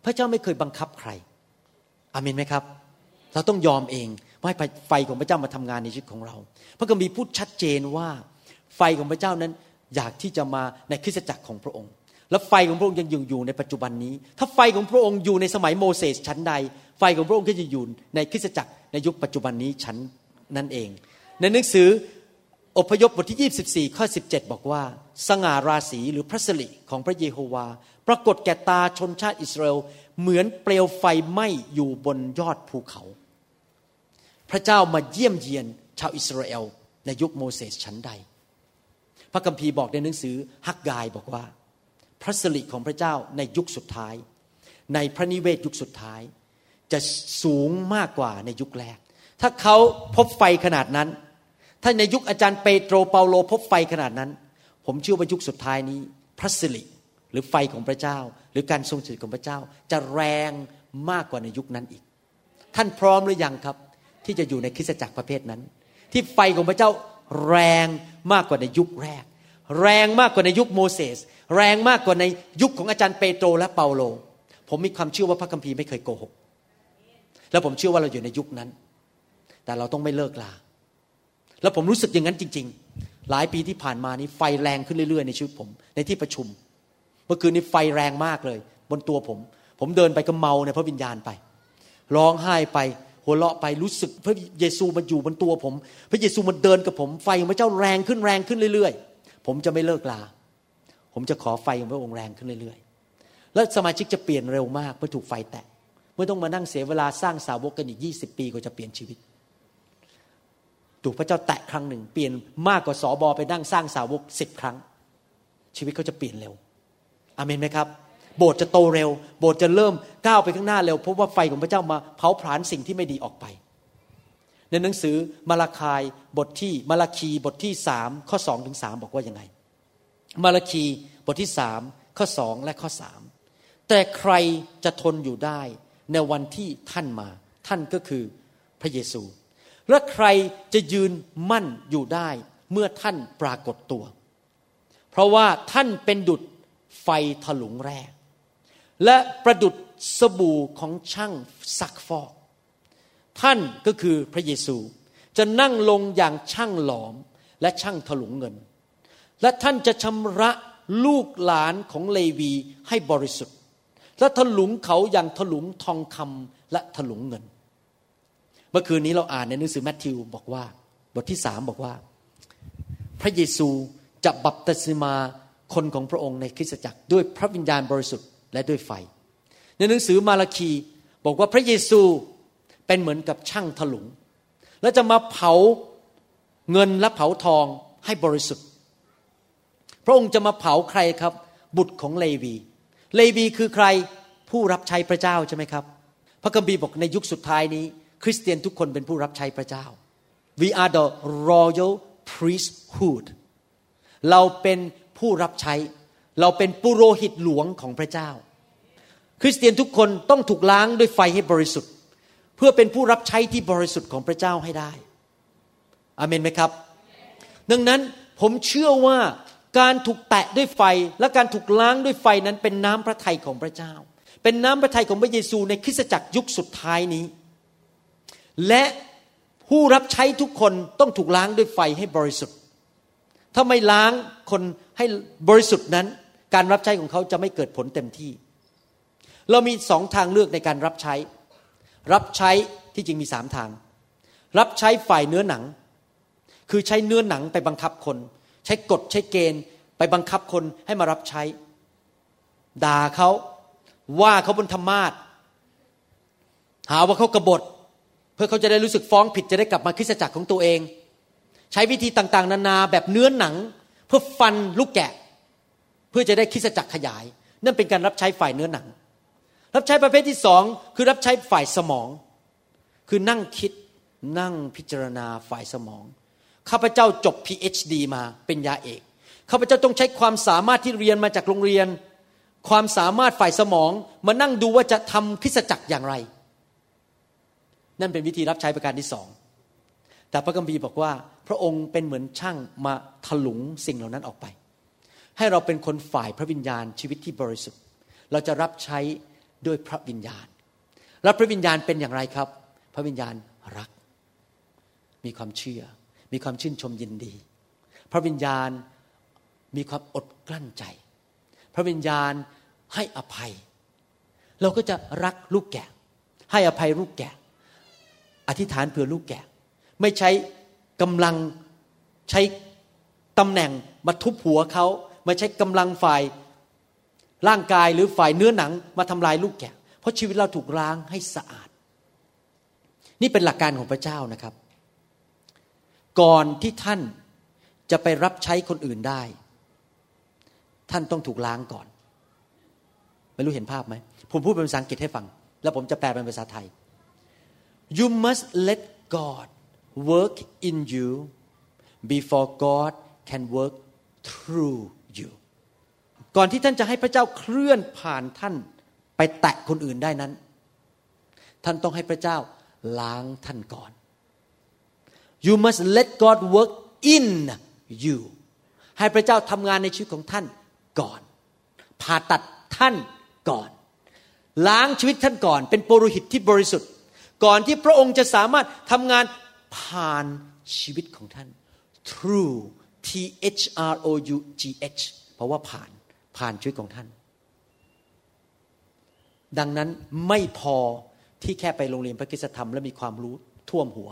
[0.05, 1.09] พระเจ้าไม่เคยบังคับใคร
[2.13, 2.63] อาเมนไหมครับ
[3.33, 4.07] เราต้องยอมเอง
[4.39, 6.35] ว่าให้ไฟของพระเจ้ามาทำงานในชีวิตของเรา
[6.79, 8.09] พระคัมภีร์พูดชัดเจนว่า
[8.77, 9.51] ไฟของพระเจ้านั้น
[9.95, 11.91] อยากที่จะมาในคริสตจักรของพระองค์
[12.31, 16.53] และไฟของพระองค์ยังอยู่อยู่ในปัจจุบันนี้ ถ้าไฟของพระองค์อยู่ในสมัยโมเสสชั้นใด
[16.99, 17.83] ไฟของพระองค์ก็จะอยู่
[18.15, 19.97] ในคริสตจักรในยุคปัจจุบันนี้ชั้น
[20.57, 20.89] นั่นเอง
[21.39, 21.87] ในหนังสือ
[22.77, 24.83] อพยพบทที่ 24 ข้อ 17 บอกว่า
[25.27, 27.67] สง่าราศีหรือพระสิริของพระเยโฮวา
[28.07, 29.77] ปรากฏแก่ตาชนชาติอิสราเอล
[30.19, 33.03] เหมือนเปลวไฟไหม้อยู่บนยอดภูเขา
[34.49, 35.65] พระเจ้ามาเยี่ยมเยียน
[35.99, 36.63] ชาวอิสราเอล
[37.05, 38.11] ในยุคโมเสสชั้นใด
[39.33, 40.35] พระคัมภีร์บอกในหนังสือ
[40.67, 41.43] ฮักกายบอกว่า
[42.21, 44.15] พระสิริของพระเจ้าในยุคสุดท้าย
[44.93, 46.21] ในพระนิเวศยุคสุดท้าย
[46.91, 46.99] จะ
[47.43, 48.97] สูงมากกว่าในยุคแรก
[49.41, 49.75] ถ้าเขา
[50.15, 51.09] พบไฟขนาดนั้น
[51.83, 54.29] ถ้าในยุคอาจารย์เปโตรเปาโลพบไฟขนาดนั้น
[54.85, 55.99] ผมเชื่อว่ายุคสุดท้ายนี้
[56.39, 56.83] พระสิริ
[57.31, 58.17] หรือไฟของพระเจ้า
[58.51, 59.57] หรือการทรงสถิตของพระเจ้า
[59.91, 60.51] จะแรง
[61.11, 62.03] มากกว่าในยุคนั้นอีก
[62.75, 63.75] ท่านพร้อมหรือยังครับ
[64.25, 65.61] ที่จะอยู่ในคริสตจักรประเภทนั้น
[66.11, 66.89] ที่ไฟของพระเจ้า
[67.47, 67.87] แรง
[68.33, 69.23] มากกว่าในยุคแรก
[69.81, 71.17] แรงมากกว่าในยุคโมเสส
[71.55, 72.23] แรงมากกว่าใน
[72.61, 74.01] ยุคของอาจารย์เปโตรและเปาโล
[74.69, 76.31] ผมมีความเชื่อว่าพระคัมภีร์ไม่เคยโกหก
[77.51, 78.69] แล้วผมเชื่อว่าเราอยู่ในยุคนั้น
[79.65, 80.51] แต่เราต้องไม่เลิกลา
[81.61, 82.65] แล้วผมรู้สึกอย่างนั้นจริง
[82.99, 86.47] ๆ หลายปีที่ผ่านมานี้ไฟแรงขึ้นเรื่อยๆ ในชีวิตผม ในที่ประชุม
[87.25, 88.59] เมื่อคืนนี้ไฟแรงมากเลย
[88.91, 89.37] บนตัวผม
[89.79, 91.29] ผมเดินไปก็เมาในพระวิญญาณไป
[92.15, 92.79] ร้องไห้ไป
[93.25, 95.73] หัวเราะไปรู้สึกพระเยซูมันอยู่บนตัวผม
[96.11, 100.21] พระเยซูมันเดินกับผม ไฟของพระเจ้าแรงขึ้นแรงขึ้นเรื่อยๆ ผมจะไม่เลิกลา
[101.13, 105.65] ผมจะขอไฟของพระองค์แรงขึ้นเรื่อยๆ แล้วสมาชิกจะเปลี่ยนเร็วมากเมื่อถูกไฟแตะ
[106.15, 109.17] ไม่ต้องมานั่งเสียเวลาสร้างสาวกกันอีก 20 ปีก็จะเปลี่ยนชีวิต
[111.03, 112.31] ถูกพระเจ้าแตะครั้งหนึ่ง เปลี่ยน
[112.69, 114.75] มากกว่าสอบอไปนั่งสร้างสาวกสิบครั้ง
[115.77, 116.53] ชีวิตเขาจะเปลี่ยนเร็ว
[117.37, 117.87] อาเมนไหมครับ
[118.37, 119.93] โบสถ์จะโตเร็ว โบสถ์จะเริ่ม
[120.27, 123.45] ก้าวไปข้างหน้าเร็วเพราะว่าไฟของพระเจ้ามาเผาผลาญสิ่งที่ไม่ดีออกไป
[124.69, 125.15] ในหนังสือ
[125.49, 126.01] มาลาคาย
[126.37, 129.41] บทที่มาลาคีบทที่สามข้อสองถึงสามบอกว่ายังไง
[130.43, 130.83] มาลาคี
[131.25, 131.81] บทที่สาม
[132.17, 133.21] ข้อสองและข้อสาม
[133.89, 134.33] แต่ใคร
[134.83, 135.61] จะทนอยู่ได้
[136.13, 137.27] ในวันที่ท่านมา
[137.67, 138.23] ท่านก็คือ
[138.81, 139.21] พระเยซู
[139.89, 140.25] และใคร
[140.73, 141.11] จะยืน
[141.49, 142.29] มั่นอยู่ได้
[142.71, 144.03] เมื่อท่านปรากฏตัว
[145.11, 146.41] เพราะว่าท่านเป็นดุจ
[147.01, 147.07] ไฟ
[147.43, 147.99] ถลุงแร่
[149.05, 149.75] และประดุจ
[150.19, 151.33] สบู่ของช่าง
[151.79, 152.31] ซักฟอก
[153.41, 154.77] ท่านก็คือพระเยซู
[155.37, 157.15] จะนั่งลงอย่างช่างหลอม
[157.61, 158.55] และช่างถลุงเงิน
[159.41, 160.51] และท่านจะชำระ
[161.05, 162.51] ลูกหลานของเลวี
[162.87, 163.57] ให้บริสุทธิ์
[164.19, 167.43] และถลุงเขาอย่างถลุงทองคำและถลุงเงิน
[168.71, 170.63] เมื่อคืนนี้เราอ่านในหนังสือแมทธิวบอกว่า
[171.15, 171.93] บทที่สามบอกว่า
[173.21, 173.67] พระเยซู
[174.25, 175.13] จะบัพติศมา
[175.73, 178.91] คนของพระองค์ในคริสตจักรด้วยพระวิญญาณบริสุทธิ์และด้วยไฟ
[179.77, 180.71] ในหนังสือมาราคี
[181.25, 182.01] บอกว่าพระเยซู
[182.87, 184.05] เป็นเหมือนกับช่างถลุง
[184.81, 185.53] และจะมาเผา
[186.71, 187.65] เงินและเผาทอง
[188.05, 188.65] ให้บริสุทธิ์
[190.05, 191.33] พระองค์จะมาเผาใครครับ
[191.77, 192.55] บุตรของเลวี
[193.15, 193.85] เลวีคือใคร
[194.49, 195.83] ผู้รับใช้พระเจ้าใช่ไหมครับ
[196.43, 197.85] พระคัมภีร์บอกในยุคสุดท้ายนี้
[198.23, 199.85] คริสเตียนทุกคนเป็นผู้รับใช้พระเจ้า
[200.61, 201.05] we are the
[201.49, 201.93] royal
[202.33, 203.25] priesthood
[204.29, 204.79] เราเป็น
[205.19, 205.75] ผู้รับใช้
[206.41, 208.29] เราเป็นปุโรหิตหลวงของพระเจ้า
[209.41, 211.91] คริสเตียนทุกคนต้องถูกล้างด้วยไฟให้บริสุทธิ์
[212.57, 214.91] เพื่อเป็นผู้รับใช้ที่บริสุทธิ์ของพระเจ้าให้ได้
[216.19, 216.71] อเมนไหมครับ
[217.71, 217.99] ดังนั้น
[218.41, 219.17] ผมเชื่อว่า
[219.79, 220.81] การถูกแตะด้วยไฟ
[221.19, 223.93] และการถูกล้างด้วยไฟนั้นเป็นน้ำพระทัยของพระเจ้า
[224.43, 227.25] เป็นน้ำพระทัยของพระเยซูในคริสตจักรยุคสุดท้ายนี้
[228.67, 228.83] และ
[229.69, 232.57] ผู้รับใช้ทุกคนต้องถูกล้างด้วยไฟให้บริสุทธิ์
[233.55, 234.11] ถ้าไม่ล้าง
[234.51, 234.61] คน
[234.97, 235.05] ให้
[235.49, 236.07] บริสุทธิ์นั้น
[236.53, 238.31] การรับใช้ของเขาจะไม่เกิดผลเต็มที่
[239.51, 241.15] เรามีสองทางเลือกในการรับใช้
[242.13, 242.51] รับใช้
[242.95, 243.69] ที่จริงมีสามทาง
[244.59, 245.63] รับใช้ฝ่ายเนื้อหนัง
[246.69, 248.17] คือใช้เนื้อหนังไปบังคับคน
[248.65, 249.61] ใช้กฎใช้เกณฑ์
[249.97, 251.41] ไปบังคับคนให้มารับใช้
[252.85, 253.29] ด่าเขา
[254.21, 255.13] ว่าเขาบนธรรมาท
[256.91, 257.61] หาว่าเขากบฏ
[258.41, 260.79] พื่อเขาจะได้รู้สึกฟ้องผิดจะได้กลับมาคริสตจักรของตัวเอง
[261.73, 263.55] ใช้วิธีต่างๆ นานาแบบเนื้อหนัง
[264.07, 265.11] เพื่อฟันลูกแกะ
[266.11, 267.23] เพื่อจะได้คริสตจักรขยาย
[267.63, 268.85] นั่นเป็นการรับใช้ฝ่ายเนื้อหนัง
[269.75, 270.63] รับใช้ประเภทที่สอง
[270.95, 272.07] คือรับใช้ฝ่ายสมอง
[273.09, 273.71] คือนั่งคิด
[274.39, 276.03] นั่งพิจารณาฝ่ายสมอง
[276.69, 279.01] ข้าพเจ้าจบ PhD มาเป็นยาเอก
[279.51, 281.87] ข้าพเจ้าต้องใช้ความสามารถที่เรียนมาจากโรงเรียน
[282.69, 283.91] ความสามารถฝ่ายสมอง
[284.27, 286.13] มานั่งดูว่าจะทำคริสตจักรอย่างไร
[288.01, 289.27] นั่นเป็นวิธีรับใช้ประการที่สอง
[290.31, 291.11] แต่พระคัมภีร์บอกว่า
[291.47, 292.93] พระองค์เป็นเหมือนช่างมา
[293.25, 294.45] ถลุงสิ่งเหล่านั้นออกไป
[295.37, 297.81] ให้เราเป็นคนฝ่ายพระวิญญาณชีวิตที่บริสุทธิ์
[298.31, 298.99] เราจะรับใช้
[299.67, 300.45] ด้วยพระวิญญาณ
[301.23, 302.47] แล้วพระวิญญาณเป็นอย่างไรครับ
[302.93, 303.33] พระวิญญาณ
[303.77, 303.89] รัก
[305.25, 305.81] มีความเชื่อ
[306.33, 307.33] มีความชื่นชมยินดี
[308.11, 308.69] พระวิญญาณ
[309.77, 310.83] มีความอดกลั้นใจ
[311.75, 312.33] พระวิญญาณ
[312.95, 313.53] ให้อภัย
[314.61, 315.87] เราก็จะรักลูกแกะ
[316.51, 317.33] ให้อภัยลูกแกะ
[318.49, 319.43] อธิษฐานเผื่อลูกแกะ
[320.01, 320.29] ไม่ใช้
[321.01, 321.35] กำลัง
[322.29, 322.41] ใช้
[323.39, 323.71] ตำแหน่ง
[324.07, 324.85] มาทุบหัวเขา
[325.25, 326.21] ไม่ใช้กำลังฝ่าย
[327.47, 331.69] ร่างกายหรือฝ่ายเนื้อหนังมาทำลายลูกแกะ เพราะชีวิตเราถูกล้างให้สะอาด
[333.21, 334.53] นี่เป็นหลักการของพระเจ้านะครับ
[336.21, 336.99] ก่อนที่ท่าน
[337.91, 339.21] จะไปรับใช้คนอื่นได้
[340.91, 341.87] ท่านต้องถูกล้างก่อน
[343.35, 343.95] ไม่รู้เห็นภาพไหม
[344.31, 345.25] ผมพูดเป็นภาษาอังกฤษให้ฟัง
[345.63, 346.65] แล้วผมจะแปลเป็นภาษาไทย
[347.97, 348.79] you must let
[349.17, 349.47] God
[350.11, 351.09] work in you
[352.13, 352.93] before God
[353.29, 353.75] can work
[354.27, 354.79] through
[355.19, 355.29] you
[356.35, 358.55] ก่อนที่ท่านจะให้พระเจ้าเคลื่อนผ่านท่าน
[359.17, 360.31] ไปแตะคนอื่นได้นั้น
[361.65, 362.37] ท่านต้องให้พระเจ้า
[362.99, 363.91] ล้างท่านก่อน
[365.45, 366.71] you must let God work
[367.15, 367.27] in
[368.05, 368.19] you
[368.99, 370.45] ให้พระเจ้าทำงานในชีวิตของท่าน
[370.99, 371.21] ก่อน
[372.01, 372.41] ผ่าตัด
[372.77, 372.95] ท่าน
[373.49, 373.69] ก่อน
[374.67, 376.89] ล้างชีวิตท่านก่อน เป็นปุโรหิตที่บริสุทธิ์
[377.43, 379.25] ก่อนที่พระองค์จะสามารถทำงาน
[379.77, 380.25] ผ่าน
[380.79, 381.47] ชีวิตของท่าน
[382.09, 382.55] through
[383.07, 383.09] T
[383.59, 384.63] H R O U G
[384.97, 385.01] H
[385.35, 385.89] เพราะว่าผ่าน
[386.37, 387.07] ผ่านชีวิตของท่าน
[389.59, 389.89] ดังนั้น
[390.27, 390.77] ไม่พอ
[391.43, 393.33] ที่แค่ไปโรงเรียนพระคุณธรรม แล้วมีความรู้
[393.69, 394.09] ท่วมหัว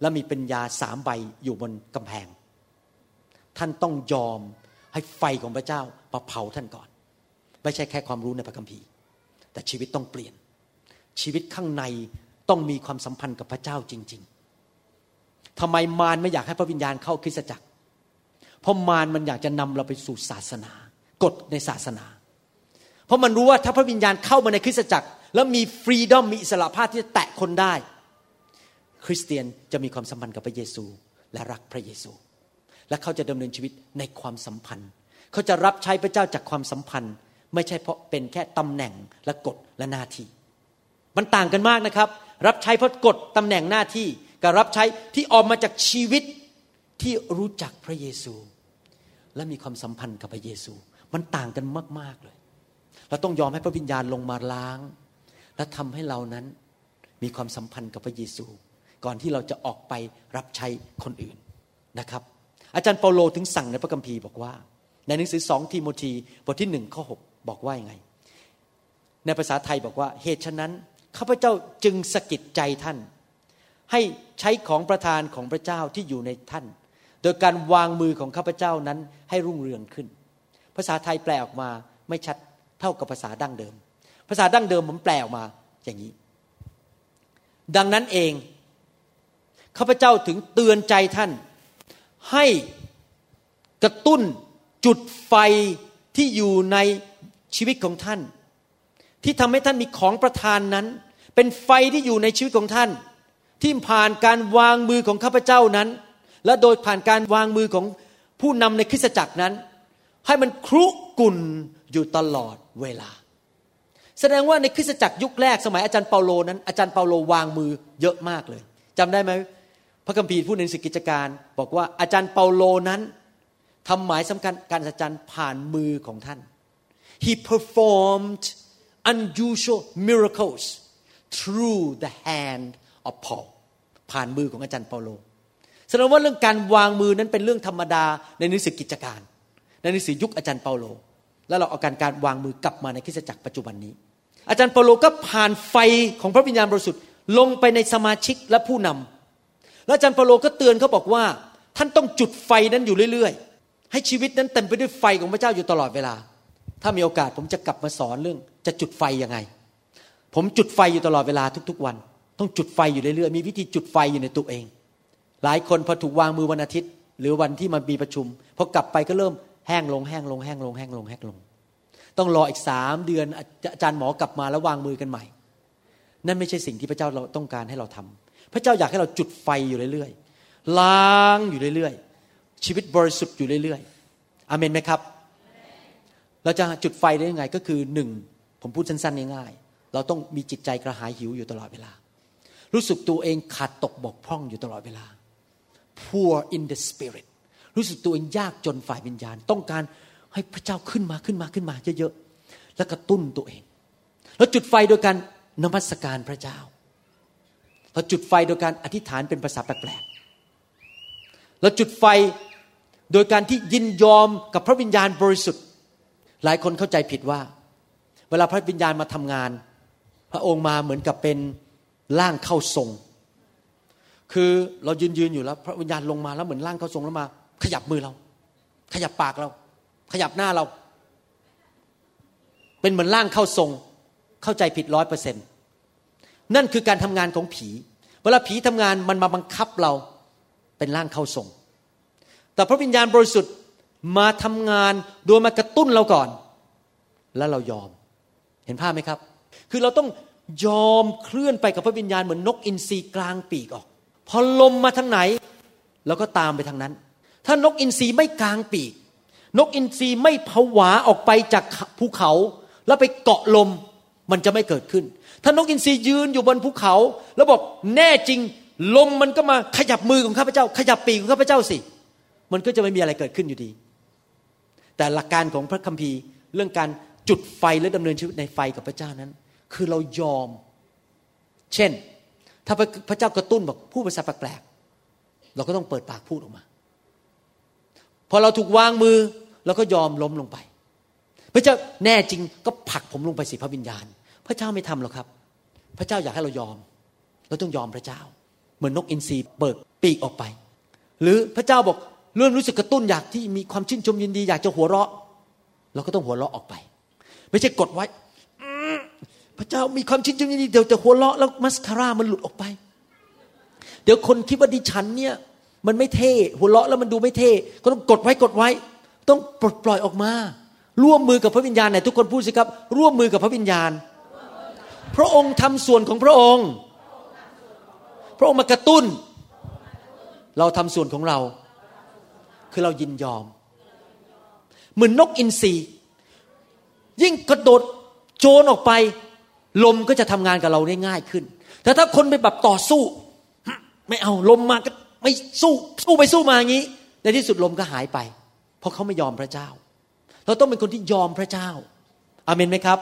[0.00, 1.10] แล้วมีปัญญาสามใบ
[1.44, 2.26] อยู่บนกำแพง
[3.58, 4.40] ท่านต้องยอม
[4.92, 5.80] ให้ไฟของพระเจ้า
[6.12, 6.88] มาเผาท่านก่อน
[7.62, 8.86] ไม่ใช่แค่ความรู้ในพระคัมภีร์
[9.52, 10.34] แต่ชีวิตต้องเปลี่ยน
[11.20, 11.84] ชีวิตข้างใน
[12.50, 14.22] ต้องมีความสัมพันธ์กับพระเจ้าจริง
[14.90, 17.64] ๆทำไมมารไม่อยากให้พระวิญญาณเข้าคริสตจักร
[18.62, 20.72] เพราะมารมันอยากจะนำเราไปสู่ศาสนา
[21.22, 22.04] กฎในศาสนา
[23.06, 27.74] เพราะมันรู้ว่าถ้าพระวิญญาณเข้ามาในคริสตจักร แล้วมีฟรีดอมมีอิสระภาพที่จะแตะคนได้
[29.06, 30.84] คริสเตียนจะมีความสัมพันธ์กับพระเยซู
[31.32, 32.12] และรักพระเยซู
[32.88, 34.90] และเขาจะดำเนินชีวิตในความสัมพันธ์
[35.32, 37.14] เขาจะรับใช้พระเจ้าจากความสัมพันธ์
[37.54, 38.94] ไม่ใช่เพราะเป็นแค่ตำแหน่ง
[39.26, 40.26] และกฎและหน้าที่
[41.16, 42.08] มันต่างกันมากนะครับ
[42.46, 44.08] รับใช้เพราะกฎตำแหน่งหน้าที่
[44.42, 44.84] กับรับใช้
[45.14, 46.22] ที่ออกมาจากชีวิต
[47.02, 48.34] ที่รู้จักพระเยซู
[49.36, 50.72] และมีความสัมพันธ์กับพระเยซู
[51.14, 51.64] มันต่างกัน
[51.98, 52.36] มาก ๆเลย
[53.08, 54.78] เราต้องยอมให้พระวิญญาณลงมาล้าง
[55.56, 56.44] และทำให้เรานั้น
[57.22, 58.46] มีความสัมพันธ์กับพระเยซู
[59.04, 59.92] ก่อนที่เราจะออกไป
[60.36, 60.68] รับใช้
[61.02, 61.36] คนอื่น
[61.98, 62.22] นะครับ
[62.74, 64.52] อาจารย์เปาโลถึงสั่งในพระคัมภีร์บอกว่า
[65.06, 66.12] ในหนังสือสองทีโมธี
[66.44, 67.12] บทที่หนึ่งข้อห
[67.48, 67.94] บอกว่ายังไง
[69.26, 70.72] ในภาษาไทยบอกว่าเหตุฉะนั้น
[71.18, 71.52] ข้าพเจ้า
[71.84, 72.98] จึงสะกิดใจท่าน
[73.92, 74.00] ให้
[74.40, 76.64] ใช้ของประทานของพระเจ้าที่อยู่ในท่าน
[77.22, 78.98] โดยการวางมือของข้าพเจ้านั้น
[79.30, 80.06] ให้รุ่งเรืองขึ้น
[80.76, 81.68] ภาษาไทยแปลออกมา
[82.08, 82.36] ไม่ชัด
[82.80, 83.74] เท่ากับภาษาดั้งเดิม
[84.28, 85.44] ภาษาดั้งเดิมผมแปลออกมา
[85.84, 86.12] อย่างนี้
[87.76, 88.32] ดังนั้นเอง
[89.78, 91.30] ข้าพเจ้าถึงเตือนใจท่าน
[92.32, 92.46] ให้
[93.82, 94.20] กระตุ้น
[94.84, 95.34] จุดไฟ
[96.16, 96.78] ที่อยู่ใน
[97.56, 98.20] ชีวิตของท่าน
[99.24, 100.86] ที่ทำให้ท่านมีของประทานนั้น
[101.34, 102.90] เป็นไฟที่อยู่ในชีวิตของท่าน
[103.62, 105.88] ที่ผ่านการวางมือของข้าพเจ้านั้น
[106.46, 107.84] และโดยผ่านการวางมือของ
[108.40, 109.52] ผู้นำในคริสตจักรนั้น
[110.26, 110.84] ให้มันครุ
[111.20, 111.38] กุ่น
[111.92, 113.10] อยู่ตลอดเวลา
[114.20, 118.62] แสดงว่าในคริสตจักรยุคแรกสมัยอาจารย์เปาโลนั้น อาจารย์เปาโลวางมือเยอะมากเลย
[118.98, 119.32] จำได้ไหม
[120.06, 123.00] พระคัมภีร์พูดในหนังสือกิจการ บอกว่าอาจารย์เปาโลนั้น
[123.88, 126.38] ทำหมายสำคัญการสัจจันผ่านมือของท่าน
[127.24, 128.44] he performed
[129.12, 130.64] unusual miracles
[131.36, 132.70] through the hand
[133.08, 133.46] of Paul
[134.10, 135.08] ผ่านมือของอาจารย์เปาโล
[135.88, 138.04] แสดงว่าเรื่องการวางมือนั้นเป็นเรื่องธรรมดา
[138.38, 139.20] ในหนังสือกิจการ
[139.82, 140.84] ในหนังสือยุคอาจารย์เปาโล
[141.48, 143.92] แล้วเราเอาการการวางมือกลับมาในคริสตจักรปัจจุบันนี้
[144.48, 145.76] อาจารย์เปาโลก็ผ่านไฟ
[146.20, 147.00] ของพระวิญญาณบริสุทธิ์
[147.38, 151.24] ลงไปในสมาชิกและผู้นำแล้วอาจารย์เปาโลก็เตือนเขาบอกว่า
[151.76, 153.32] ท่านต้องจุดไฟนั้นอยู่เรื่อย
[153.62, 156.14] ๆ ให้ชีวิตนั้นเต็มไปด้วยไฟของพระเจ้าอยู่ตลอดเวลา
[156.82, 159.38] ถ้ามีโอกาสผมจะกลับมาสอนเรื่อง จะจุดไฟยังไง
[160.34, 161.96] ผมจุดไฟอยู่ตลอดเวลาทุกๆวัน
[162.38, 164.64] ต้องจุดไฟอยู่เรื่อยๆมีวิธีจุดไฟอยู่ในตัวเอง
[165.44, 166.90] หลายคนพอถูกวางมือวันอาทิตย์
[167.20, 169.34] หรือวันที่มันมีประชุมพอกลับไปก็เริ่ม
[169.68, 171.36] แห้งลงแห้งลงแห้งลงแห้งลงแห้งลง
[172.18, 173.26] ต้องรออีกสามเดือน
[173.72, 175.24] อาจารย์หมอกลับมาแล้ววางมือกันใหม่
[176.26, 185.00] นั่นไม่ใช่สิ่งที่พระเจ้าเราต้องการให้เราทำพระเจ้าอยากให้เราจุดไฟอยู่เรื่อยๆล้างอยู่เรื่อยๆชีวิตบริสุทธิ์อยู่เรื่อยๆอเมนไหมครับ
[186.44, 188.08] เราจะจุดไฟได้ยังไงก็คือหนึ่ง
[188.62, 191.92] ผมพูดสั้นๆง่ายๆเราต้องมีจิตใจกระหายหิวอยู่ตลอดเวลา
[192.74, 195.06] รู้สึกตัวเองขาดตกบกพร่องอยู่ตลอดเวลา
[196.02, 197.26] poor in the spirit
[197.76, 199.82] รู้สึกตัวเองยากจนฝ่ายวิญญาณ ต้องการ
[200.34, 203.62] ให้พระเจ้าขึ้นมาขึ้นมาขึ้นมาเยอะๆแล้วกระตุ้นตัวเอง
[204.38, 205.16] แล้วจุดไฟโดยการ
[205.64, 206.58] นมัสการพระเจ้า
[207.92, 212.04] เราจุดไฟโดยการอธิษฐานเป็นภาษาแปลกๆเราจุดไฟ
[213.12, 215.64] โดยการที่ยินยอมกับพระวิญญาณบริสุทธิ์
[216.44, 217.40] หลายคนเข้าใจผิดว่า
[218.30, 219.50] เวลาพระวิญญาณมาทำงาน
[220.32, 221.38] พระองค์มาเหมือนกับเป็น
[222.20, 222.88] ร่างเข้าทรง
[224.32, 224.50] คือ
[224.84, 227.26] เรายืนยืนอยู่แล้ว พระวิญญาณลงมาแล้วเหมือนร่างเข้าทรงแล้วมา
[227.62, 228.12] ขยับมือเรา
[228.94, 229.48] ขยับปากเรา
[230.12, 230.64] ขยับหน้าเรา
[232.80, 233.70] เป็นเหมือนร่างเข้าทรง
[234.42, 235.44] เข้าใจผิดร้อยเปอร์เซ็นต์
[236.54, 237.68] นั่นคือการทำงานของผี
[238.22, 239.92] เวลาผีทำงานมันมาบังคับเรา
[240.78, 241.46] เป็นร่างเข้าทรง
[242.54, 243.52] แต่พระวิญญาณบริสุทธิ์
[244.18, 244.92] มาทำงาน
[245.26, 246.28] โดยมากระตุ้นเราก่อน
[247.36, 247.90] แล้วเรายอม
[248.70, 249.18] เห็นภาพไหมครับ
[249.70, 250.08] คือเราต้อง
[250.66, 253.86] ยอมเคลื่อนไปกับพระวิญญาณเหมือนนกอินทรีกลางปีกออก
[254.28, 255.18] พอลมมาทางไหน
[256.06, 256.92] เราก็ตามไปทางนั้น
[257.46, 258.92] ถ้านกอินทรีไม่กลางปีก
[259.58, 261.64] นกอินทรีไม่ผวาออกไปจาก
[261.98, 262.32] ภูเขา
[262.86, 263.68] แล้วไปเกาะลม
[264.30, 265.04] มันจะไม่เกิดขึ้น
[265.44, 266.94] ถ้านกอินทรียืนอยู่บนภูเขา
[267.36, 267.60] แล้วบอก
[267.96, 268.40] แน่จริง
[268.96, 271.78] ลมมันก็มาขยับมือของข้าพเจ้า ขยับปีกของข้าพเจ้าสิ
[272.52, 273.70] มันก็จะไม่มีอะไรเกิดขึ้นอยู่ดี
[274.96, 276.18] แต่หลักการของพระคัมภีร์
[276.54, 276.88] เรื่องการ
[277.30, 279.30] จุดไฟและดำเนินชีวิตในไฟกับพระเจ้านั้น
[279.74, 280.48] คือเรายอม
[281.74, 281.90] เช่น
[282.66, 286.62] ถ้าพระพระเจ้ากระตุ้นบอกพูดภาษาแปลกๆเราก็ต้องเปิดปากพูดออกมา
[288.30, 289.16] พอเราถูกวางมือ
[289.66, 290.56] เราก็ยอมล้มลงไป
[291.54, 291.74] พระเจ้า
[292.04, 294.04] แน่จริงก็ผลักผมลงไปสิพระวิญญาณ
[294.46, 295.26] พระเจ้าไม่ทำหรอกครับ
[295.98, 296.76] พระเจ้าอยากให้เรายอม
[297.48, 298.20] เราต้องยอมพระเจ้า
[298.78, 300.44] เหมือนนกอินทรีเปิดปีกออกไป
[301.22, 301.96] หรือพระเจ้าบอก
[302.36, 305.10] เรื่องรู้สึกกระตุ้นอยากที่มีความชื่นชมยินดีอยากจะหัวเราะ
[305.94, 306.74] เราก็ต้องหัวเราะออกไป
[307.50, 308.04] ไม่ใช่กดไว้
[309.58, 312.64] พระเจ้ามีความชื่นชมยินดีเดี๋ยวจะหัวเราะแล้วมัสคาร่ามันหลุดออกไป
[314.04, 315.34] เดี๋ยวคนคิดว่าดิฉันเนี่ย
[315.86, 317.50] มันไม่เท่ หัวเราะแล้วมันดูไม่เท่
[317.82, 318.68] ก็ต้องกดไว้กดไว้
[319.28, 320.32] ต้องปลดปล่อยออกมา
[321.04, 323.90] ร่วมมือกับพระวิญญาณไหนทุกคนพูดสิครับ ร่วมมือกับพระวิญญาณ
[325.16, 326.68] พระองค์ทำส่วนของพระองค์
[328.38, 329.04] พระองค์มากระตุ้น
[330.58, 331.38] เราทำส่วนของเรา
[332.72, 333.44] คือเรายินยอม
[334.94, 335.74] เหมือนนกอินทรี
[337.22, 337.80] ยิ่งกระโดด
[338.40, 338.92] โจรออกไป
[339.84, 341.44] ลมก็จะทำงานกับเราได้ง่ายขึ้น
[341.82, 343.02] แต่ถ้าคนไปแบบต่อสู้
[344.08, 344.90] ไม่เอาลมมาก็
[345.22, 345.72] ไม่สู้
[346.04, 346.84] สู้ไปสู้มาอย่างนี้
[347.22, 348.18] ในที่สุดลมก็หายไป
[348.80, 349.68] เพราะเขาไม่ยอมพระเจ้า
[350.46, 351.68] เราต้องเป็นคนที่ยอมพระเจ้า
[352.48, 352.98] อาเมนไหมครับ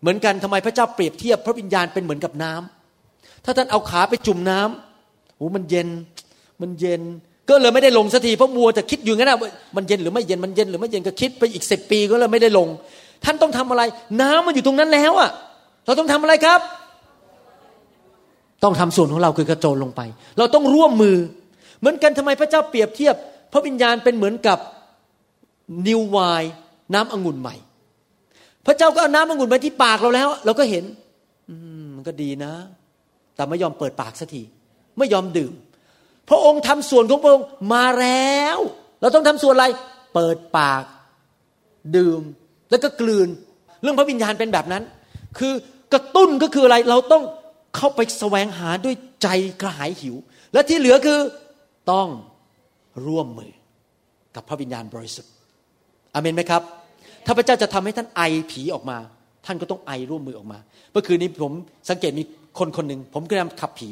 [0.00, 5.88] เหมือนกันทำไมพระเจ้าเปรียบเทียบพระวิญญาณเป็นเหมือนกับน้ำถ้าท่านเอาขาไปจุ่มน้ำโอ้มันเย็น
[6.60, 7.02] มันเย็น
[7.48, 9.38] ก็เลยไม่ได้ลงสักทีเพราะมัวแต่คิดอยู่งั้นนะ
[9.76, 12.68] มันเย็นหรือไม่เย็นมันเย็นหรือไม่เย็นก็คิดไปอีกสิบปีก็เลยไม่ได้ลง
[13.24, 13.82] ท่านต้องทำอะไร
[14.20, 15.30] น้ำมันอยู่ตรงนั้นแล้วอะ
[15.86, 16.60] เราต้องทำอะไรครับ
[18.62, 20.00] ต้องทำส่วนของเราคือกระโจนลงไป
[20.38, 21.16] เราต้องร่วมมือ
[21.80, 23.14] เหมือนกันทำไมพระเจ้าเปรียบเทียบ
[23.52, 24.58] พระวิญญาณเป็นเหมือนกับ
[25.86, 26.52] นิวไวน์
[26.94, 27.54] น้ำองุ่นใหม่
[28.66, 30.84] พระเจ้าก็เอาน้ำองุ่นมาที่ปากเราแล้ว เราก็เห็น
[31.50, 32.52] อืมมันก็ดีนะ
[33.34, 34.42] แต่ไม่ยอมเปิดปากสักที
[34.98, 35.52] ไม่ยอมดื่ม
[36.28, 38.58] พระองค์ทำส่วนของพระองค์มาแล้ว
[39.00, 39.66] เราต้องทำส่วนอะไร
[40.14, 40.84] เปิดปาก
[41.96, 42.22] ดื่ม
[42.70, 43.28] แล้วก็กลืน
[43.82, 44.82] เรื่องพระวิญญาณเป็นแบบนั้น
[45.38, 45.52] คือ
[45.92, 47.24] กระตุ้นก็คืออะไรเราต้อง
[47.76, 49.28] เข้าไปแสวงหาด้วยใจ
[49.60, 50.16] กระหายหิว
[50.52, 51.20] และที่เหลือคือ
[51.92, 52.08] ต้อง
[53.06, 53.52] ร่วมมือ
[54.34, 55.32] กับพระวิญญาณบริสุทธิ์
[56.14, 56.62] อเมนไหมครับ
[57.26, 58.98] ถ้าพระเจ้าจะทำให้ท่านไอผีออกมา
[59.46, 60.58] ท่านก็ต้องไอร่วมมือออกมา
[60.92, 61.52] เมื่อคืนนี้ผม
[61.90, 62.24] สังเกตมี
[62.58, 63.88] คนคนหนึ่งผมกำลังขับผี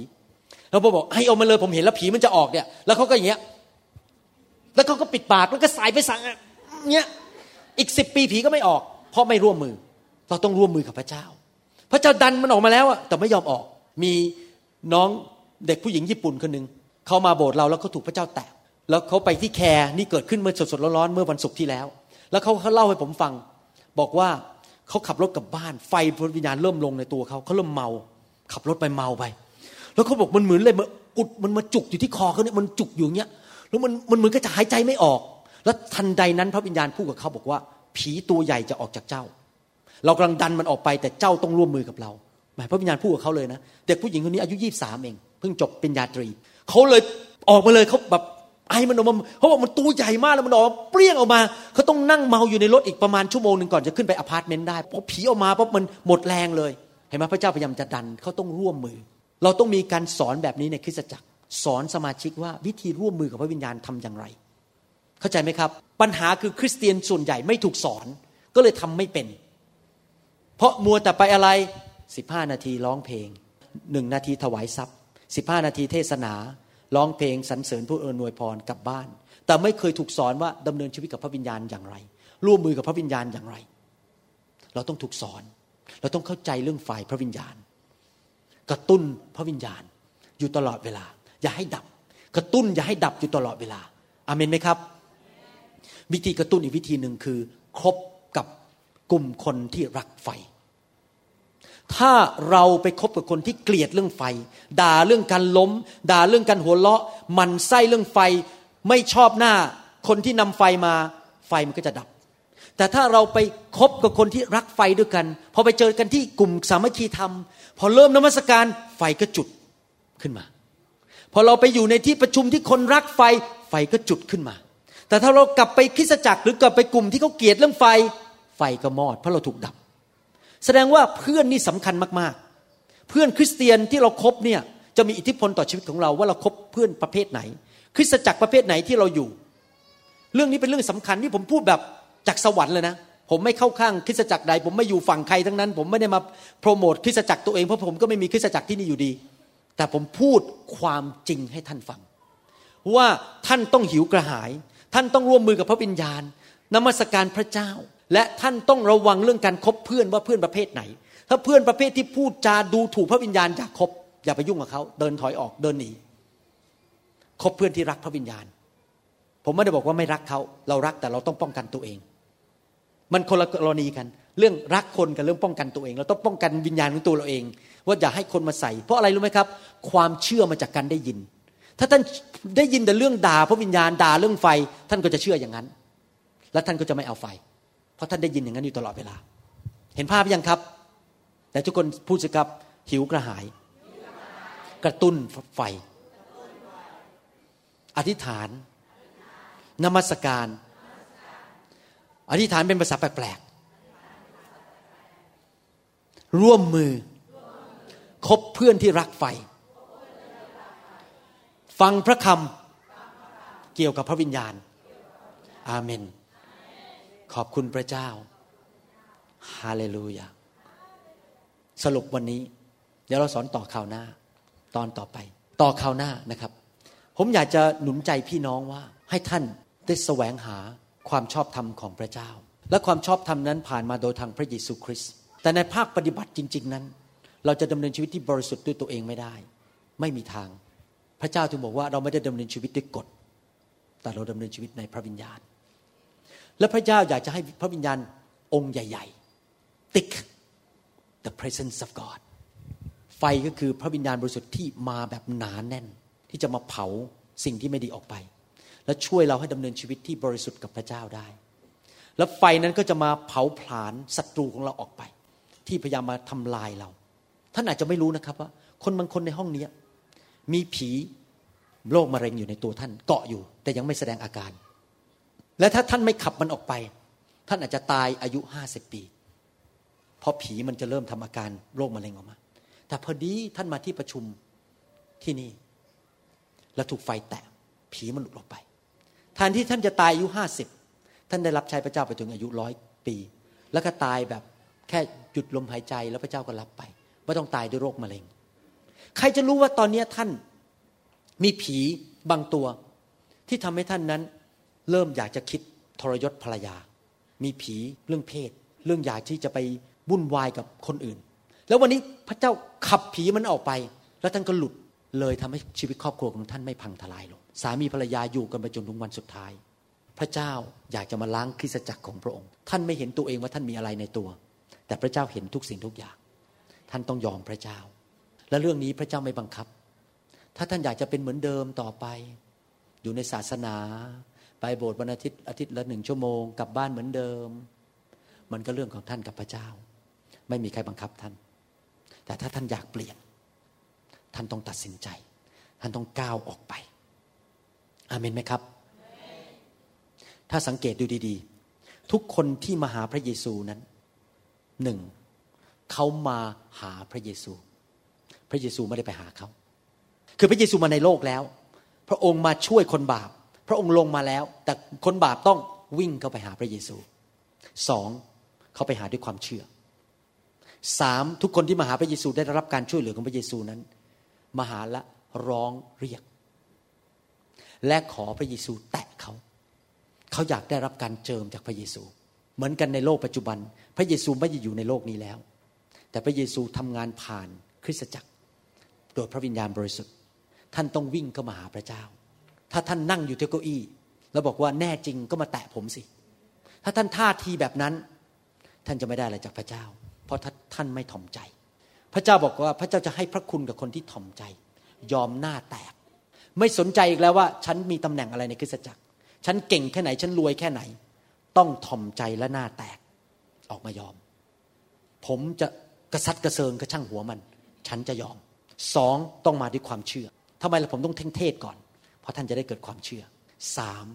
[0.75, 3.41] แล้วผมบอกไอออกมาเลยผมเห็นแล้วผีมันจะออกเนี่ย แล้วเขาก็อย่างเงี้ย
[4.75, 6.20] แล้วเขาก็ปิดปากแล้วก็สายไปสั่ง
[6.93, 7.07] เงี้ย
[7.79, 9.75] อีกสิบปีผีก็ไม่ออก เพราะไม่ร่วมมือ
[10.29, 11.25] เราต้องร่วมมือกับพระเจ้า
[11.93, 13.62] พระเจ้าดันมันออกมาแล้วอะแต่ไม่ยอมออก
[14.03, 14.12] มี
[14.95, 15.09] น้อง
[15.66, 16.64] เด็กผู้หญิงญี่ปุ่นคนหนึ่ง
[17.07, 18.49] เขามาโบสถ์เราแล้วเขาถูกพระเจ้าแตะ
[18.91, 21.87] แล้วเขาไปที่แคร์นี่เกิดขึ้นเมื่อสดๆร้อนๆเมื่อวันศุกร์ที่แล้ว
[22.31, 23.33] แล้วเขาเขาเล่าให้ผมฟัง
[23.99, 24.29] บอกว่า
[24.89, 27.89] เขาขับรถกลับบ้าน ไฟพระวิญญาณเริ่มลงในตัวเขาเขาเริ่มเมา
[28.53, 29.25] ขับรถไปเมาไป
[29.95, 30.86] แล้วเขาบอกมันเหมือนเลยมัน
[31.18, 33.28] อุดมันมาจุกอยู่ที่คอเขาเนี่ยมันจุกอยู่อย่างเงี้ย
[33.70, 35.20] แล้วมันมันเหมือนก็จะหายใจไม่ออก
[35.64, 37.59] แล้วทันใดนั้นพระวิญญาณพูดกับเขาบอกว่า
[37.97, 39.22] ผีตัวใหญ่จะออกจากเจ้า
[40.05, 42.11] เรากำลังดันมันออกไปแต่เจ้าต้องร่วมมือกับเรา
[42.57, 46.28] หมายพระวิญญาณพูดกับเขาเลยนะเด็กผู้หญิงคนนี้อายุยี่สามเองเพิ่งจบปริญญาตรี
[46.68, 47.01] เขาเลย
[47.51, 48.22] ออกมาเลยเขาแบบ
[48.70, 51.40] ไอ้มันออกมาเขาบอกมันตัวใหญ่มากแล้วมันออกมาเปรี้ยงออกมา
[51.74, 56.72] เขาต้องนั่งเมาอยู่ในรถอีกประมาณชั่วโมงหนึ่งก่อนจะขึ้นไปอพาร์ตเมนต์ได้เพราะผีออกมาเพราะมันหมดแรงเลย
[57.09, 58.97] เห็นไหมพระเจ้าพยายามจะดันเขาต้องร่วมมือ
[59.45, 61.26] เราต้องมีการสอนแบบนี้ในคริสตจักร
[61.64, 64.24] สอนสมาชิกว่าวิธีร่วมมือกับพระวิญญาณทำอย่างไร
[65.20, 65.70] เข้าใจไหมครับ
[66.01, 68.07] ปัญหาคือคริสเตียนส่วนใหญ่ไม่ถูกสอน
[68.55, 69.26] ก็เลยทำไม่เป็น
[70.57, 71.49] เพราะมัวแต่ไปอะไร
[72.05, 73.28] 15 นาทีร้องเพลง
[73.92, 74.97] หนึ่งนาทีถวายทรัพย์
[75.34, 76.34] 15 นาทีเทศนา
[76.97, 79.09] ร้องเพลงสรรเสริญผู้อิญนวยพรกลับบ้าน
[79.47, 81.97] แต่ไม่เคยถูกสอนว่าดำเนินชีวิตกับพระวิญญาณอย่างไร
[82.47, 83.57] ร่วมมือกับพระวิญญาณอย่างไร
[84.74, 85.42] เราต้องถูกสอน
[86.01, 87.55] เราต้องเข้าใจเรื่องฝ่ายพระวิญญาณ
[88.71, 89.03] กระตุ้น
[89.37, 89.83] พระวิญญาณ
[90.39, 91.05] อยู่ตลอดเวลา
[91.43, 91.85] อย่าให้ดับ
[92.37, 93.81] กระตุ้นอย่าให้ดับอยู่ตลอดเวลา
[94.29, 94.79] อาเมนไหมครับ
[96.12, 97.39] วิธีกระตุ้นอีกวิธีหนึ่งคือ
[97.81, 97.97] คบ
[98.37, 98.47] กับ
[99.11, 100.29] กลุ่มคนที่รักไฟ
[101.97, 102.12] ถ้า
[102.51, 104.23] เราไปคบกับคนที่เกลียดเรื่องไฟ
[104.81, 105.71] ด่าเรื่องการล้ม
[106.11, 107.03] ด่าเรื่องการหัวเราะ
[107.39, 108.19] มันไส้เรื่องไฟ
[108.89, 109.55] ไม่ชอบหน้า
[110.09, 110.95] คนที่นำไฟมา
[111.49, 112.09] ไฟมันก็จะดับ
[112.77, 113.39] แต่ถ้าเราไป
[113.79, 117.33] คบกับคนที่รักไฟด้วยกัน พอไปเจอกันที่กลุ่มสามัคคีธรรม
[117.79, 118.64] พอเริ่มนมัสการ
[118.97, 119.47] ไฟก็จุด
[120.22, 120.45] ขึ้นมา
[121.33, 123.20] พอเราไปอยู่ในที่ประชุมที่คนรักไฟ
[123.70, 124.55] ไฟก็จุดขึ้นมา
[125.09, 127.85] แต่ถ้าเรากลับไปคริสตจักรหรือกลับไปกลุ่มที่เขาเกลียดเรื่องไฟ
[128.57, 129.75] ไฟก็มอด เพราะเราถูกดับ
[130.64, 134.61] แสดงว่าเพื่อนนี่สำคัญมากๆ เพื่อนคริสเตียนที่เราครบเนี่ย
[134.97, 137.41] จะมีอิทธิพลต่อชีวิตของเราว่าเราครบเพื่อนประเภทไหน
[137.97, 139.29] คริสตจักรประเภทไหนที่เราอยู่
[140.35, 141.81] เรื่องนี้เป็นเรื่องสำคัญที่ผมพูดแบบ
[142.29, 142.95] จากสวรรค์เลยนะ
[143.31, 146.20] ผมไม่เข้าข้างคริสตจักรใด ผมไม่อยู่ฝั่งใครทั้งนั้น ผมไม่ได้มา
[146.61, 149.11] โปรโมทคริสตจักรตัวเองเพราะผมก็ไม่มีคริสตจักรที่นี่อยู่ดี
[149.77, 150.41] แต่ผมพูด
[150.79, 152.01] ความจริงให้ท่านฟัง
[152.95, 153.07] ว่า
[153.47, 154.51] ท่านต้องหิวกระหาย
[154.95, 156.22] ท่านต้องร่วมมือกับพระวิญญาณ
[156.75, 157.70] นมัสการพระเจ้า
[158.12, 160.83] และท่านต้องระวังเรื่องการคบเพื่อนว่าเพื่อนประเภทไหน
[161.29, 163.91] ถ้าเพื่อนประเภทที่พูดจาดูถูกพระวิญญาณอย่าคบ
[164.25, 165.91] อย่าไปยุ่งกับเขาเดินถอยออกเดินหนี
[167.43, 168.45] คบเพื่อนที่รักพระวิญญาณ
[169.45, 171.99] ผมไม่ได้บอกว่าไม่รักเขาเรารักแต่เราต้องป้องกันตัวเอง
[173.12, 174.07] มันคนละกรณีกัน
[174.38, 177.42] เรื่องรักคนกับเรื่องป้องกันตัวเอง เราต้องป้องกันวิญญาณของตัวเราเอง
[177.86, 179.46] ว่าอย่าให้คนมาใส่ เพราะอะไรรู้ไหมครับ
[179.90, 181.18] ความเชื่อมาจากการได้ยิน
[181.78, 182.02] ถ้าท่าน
[182.57, 184.46] ได้ยินแต่เรื่องด่าพระวิญญาณด่าเรื่องไฟ
[184.90, 185.66] ท่านก็จะเชื่ออย่างนั้น
[186.52, 187.26] และท่านก็จะไม่เอาไฟ
[187.96, 189.16] เพราะท่านได้ยินอย่างนั้นอยู่ตลอดเวลา
[189.96, 190.59] เห็นภาพยังครับ
[191.52, 192.48] แต่ทุกคนพูดสิครับ
[192.90, 193.44] หิวกระหาย
[194.84, 195.14] กระตุ้น
[195.57, 195.61] ไฟ
[197.96, 198.48] อธิษฐาน
[199.84, 200.46] นมัสการ
[202.31, 203.55] อธิษฐานเป็นภาษาแปลกๆ
[206.41, 206.91] ร่วมมือ
[208.27, 209.25] คบเพื่อนที่รักไฟ
[211.81, 214.55] ฟังพระคำเกี่ยวกับพระวิญญาณ
[215.68, 216.03] อาเมน
[217.35, 218.09] ขอบคุณพระเจ้า
[219.57, 220.27] ฮาเลลูยา
[221.85, 222.41] สรุปวันนี้
[223.07, 224.05] เดี๋ยวเราสอนต่อข่าวหน้า
[224.77, 225.18] ตอนต่อไป
[225.62, 226.53] ต่อข่าวหน้านะครับ
[227.16, 229.45] ผมอยากจะหนุนใจพี่น้องว่า ให้ท่าน
[229.87, 230.59] ได้แสวงหา
[231.11, 232.30] ความชอบธรรมของพระเจ้า
[232.70, 235.11] และความชอบธรรมนั้นผ่านมาโดยทางพระเยซูคริสต์
[235.42, 236.84] แต่ในภาคปฏิบัติจริง ๆ นั้น
[237.46, 239.34] เราจะดำเนินชีวิตที่บริสุทธิ์ด้วยตัวเองไม่ได้
[240.00, 240.48] ไม่มีทาง
[241.20, 243.07] พระเจ้าถึงบอกว่าเราไม่ได้ดำเนินชีวิตด้วยกฎ
[244.02, 245.38] แต่เราดำเนินชีวิตในพระวิญญาณ
[246.59, 247.98] และพระเจ้าอยากจะให้พระวิญญาณ
[248.55, 250.11] องค์ใหญ่ๆ thick
[251.26, 252.18] the presence of God
[253.18, 255.86] ไฟก็คือพระวิญญาณบริสุทธิ์ที่มาแบบหนาแน่น
[256.30, 256.86] ที่จะมาเผา
[257.44, 258.14] สิ่งที่ไม่ดีออกไป
[258.87, 261.26] และช่วยเราให้ดำเนินชีวิตที่บริสุทธิ์กับพระเจ้าได้
[262.16, 265.03] แล้วไฟนั้นก็จะมาเผาผลาญศัตรูของเราออกไป
[265.66, 266.89] ที่พยายามมาทำลายเรา
[267.55, 268.49] ท่านอาจจะไม่รู้นะครับว่า
[268.85, 269.64] คนบางคนในห้องนี้
[270.53, 270.91] มีผี
[271.91, 274.51] โรคมะเร็งอยู่ในตัวท่านเกาะอยู่ แต่ยังไม่แสดงอาการ
[275.61, 276.72] และถ้าท่านไม่ขับมันออกไป
[277.49, 279.03] ท่านอาจจะตายอายุห้าสิบปี
[280.20, 282.37] เพราะผีมันจะเริ่มทำอาการโรคมะเร็งออกมา
[282.89, 284.22] แต่พอดีท่านมาที่ประชุม
[285.22, 285.51] ที่นี่
[286.76, 287.45] แล้วถูกไฟแตะ
[287.95, 288.57] ผีมันหลุดออกไป
[289.35, 290.68] แทนที่ท่านจะตายอายุห้าสิบ
[291.30, 292.72] ท่านได้รับใช้พระเจ้าไปถึงอายุร้อย
[293.07, 293.16] ปี
[293.72, 294.43] แล้วก็ตายแบบ
[294.89, 295.01] แค่
[295.32, 296.82] หยุดลมหายใจแล้วพระเจ้าก็รับไป
[297.24, 298.24] ไม่ต้องตายด้วยโรคมะเร็ง
[299.18, 300.30] ใครจะรู้ว่าตอนนี้ท่าน
[301.45, 301.78] มีผี
[302.30, 302.66] บางตัว
[303.49, 304.22] ที่ทำให้ท่านนั้น
[304.91, 305.61] เริ่มอยากจะคิด
[306.01, 306.76] ทรยศภรรยา
[307.45, 307.76] มีผี
[308.09, 308.51] เรื่องเพศ
[308.87, 309.59] เรื่องอยากที่จะไป
[310.11, 311.18] วุ่นวายกับคนอื่น
[311.68, 312.53] แล้ววันนี้พระเจ้า
[312.89, 313.72] ขับผีมันออกไป
[314.20, 314.74] แล้วท่านก็หลุด
[315.20, 319.52] เลยทำให้ชีวิตครอบครัวของท่านไม่พังทลายลง สามีภรรยาอยู่กันไปจนถึงวันสุดท้าย
[320.18, 320.52] พระเจ้า
[320.92, 324.28] อยากจะมาล้างคริสตจักรของพระองค์ ท่านไม่เห็นตัวเองว่าท่านมีอะไรในตัว
[324.86, 326.16] แต่พระเจ้าเห็นทุกสิ่งทุกอย่าง
[326.90, 327.78] ท่านต้องยอมพระเจ้า
[328.50, 329.66] และเรื่องนี้พระเจ้าไม่บังคับ
[330.57, 332.07] ถ้าท่านอยากจะเป็นเหมือนเดิมต่อไป
[333.02, 333.76] อยู่ในศาสนา
[334.61, 337.48] ไปโบสถ์วันอาทิตย์อาทิตย์ละหนึ่งชั่วโมงกลับบ้านเหมือนเดิม
[338.52, 339.66] มันก็เรื่องของท่านกับพระเจ้า
[340.48, 341.34] ไม่มีใครบังคับท่าน
[342.24, 343.16] แต่ถ้าท่านอยากเปลี่ยน
[344.34, 345.09] ท่านต้องตัดสินใจ
[345.80, 346.74] ท่านต้องก้าวออกไป
[348.15, 348.61] อาเมนไหมครับ
[350.51, 351.35] ถ้าสังเกตดูดี
[351.73, 353.81] ๆ ทุกคนที่มาหาพระเยซูนั้น
[354.83, 354.99] หนึ่ง
[355.93, 356.39] เขามา
[356.81, 357.53] หาพระเยซู
[358.51, 359.49] พระเยซูไม่ได้ไปหาเขา
[360.39, 361.43] คือพระเยซูมาในโลกแล้ว
[362.09, 363.31] พระองค์มาช่วยคนบาป
[363.69, 364.73] พระองค์ลงมาแล้ว แต่
[365.05, 365.59] คนบาปต้อง
[365.99, 366.97] วิ่งเข้าไปหาพระเยซู
[367.89, 368.09] สอง
[368.75, 369.62] เขาไปหาด้วยความเชื่อ
[371.01, 373.81] สามทุกคนที่มาหาพระเยซูได้รับการช่วยเหลือของพระเยซูนั้น
[374.59, 375.03] มาหาและ
[375.49, 376.23] ร้องเรียก
[377.87, 379.33] และขอพระเยซูแตะเขา
[380.33, 382.03] เขาอยากได้รับการเจิมจากพระเยซู
[382.57, 383.59] เหมือนกันในโลกปัจจุบัน
[383.97, 385.39] พระเยซูไม่ได้อยู่ในโลกนี้แล้ว
[386.11, 387.49] แต่พระเยซูทำงานผ่าน
[387.85, 388.29] คริสตจักร
[389.14, 390.14] โดยพระวิญญาณบริสุทธิ์
[390.75, 392.03] ท่านต้องวิ่งเข้ามาหาพระเจ้า
[392.72, 393.81] ถ้าท่านนั่งอยู่ที่เก้าอี้
[394.33, 396.03] แล้วบอกว่าแน่จริงก็มาแตะผมสิ
[396.85, 397.95] ถ้าท่านท่าทีแบบนั้น
[398.87, 399.85] ท่านจะไม่ได้อะไรจากพระเจ้า
[400.27, 400.41] เพราะ
[400.75, 401.39] ท่านไม่ถ่อมใจ
[402.14, 404.43] พระเจ้าบอกว่าพระเจ้าจะให้พระคุณกับคนที่ถ่อมใจ
[405.12, 405.93] ยอมหน้าแตก
[406.59, 409.00] ไม่สนใจอีกแล้วว่า ฉันมีตำแหน่งอะไรในคริสตจักร
[409.46, 410.80] ฉันเก่งแค่ไหน ฉันรวยแค่ไหน
[411.57, 412.98] ต้องถ่อมใจและหน้าแตก
[413.70, 414.14] ออกมายอม
[415.26, 415.66] ผมจะ
[416.12, 417.40] กระซัดกระเซิงกระช่างหัวมัน
[417.88, 418.36] ฉันจะยอม
[418.94, 420.26] สองต้องมาด้วยความเชื่อ
[420.62, 421.76] ทำไมล่ะผมต้องเท่งเทศก่อน
[422.20, 423.22] เพราะท่านจะได้เกิดความเชื่อ
[423.76, 424.07] สาม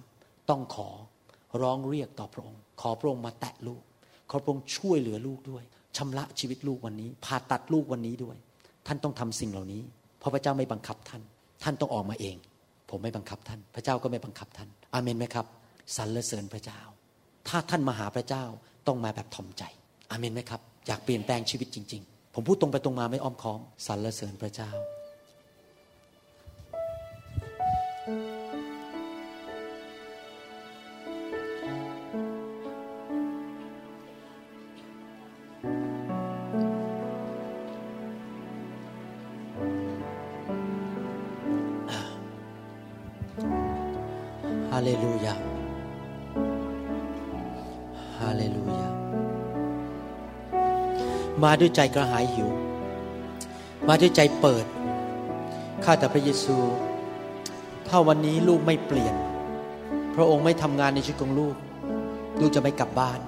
[0.50, 0.90] ต้องขอ
[1.62, 3.84] ร้องเรียกต่อพระองค์ ขอพระองค์มาแตะลูก
[4.30, 5.64] ขอพระองค์ช่วยเหลือลูกด้วย
[5.98, 8.38] ชำระชีวิตลูกวันนี้ผ่าตัดลูกวันนี้ด้วย
[8.88, 9.82] ท่านต้องทำสิ่งเหล่านี้
[10.20, 11.22] เพราะพระเจ้าไม่บังคับท่าน
[11.64, 12.36] ท่านต้องออกมาเอง
[12.90, 15.46] ผมไม่บังคับท่าน พระเจ้าก็ไม่บังคับท่าน อาเมนไหมครับ
[15.98, 16.80] สรรเสริญพระเจ้า
[17.48, 18.44] ถ้าท่านมาหาพระเจ้า
[18.88, 19.64] ต้องมาแบบทอมใจ
[20.12, 24.72] อาเมนไหมครับ อยากเปลี่ยนแปลงชีวิตจริง ๆ ผมพูดตรงไปตรงมาไม่อ้อมค้อมสรรเสริญพระเจ้า
[51.52, 52.50] มาด้วยใจกระหายหิว
[53.88, 54.66] มาด้วยใจเปิด
[55.84, 56.58] ข้าแต่พระเยซู
[57.88, 59.16] ถ้าวันนี้ลูกไม่เปลี่ยน
[60.16, 61.56] พระองค์ไม่ทำงานในชีวิตของลูก
[62.40, 63.20] ลูกจะไม่กลับบ้าน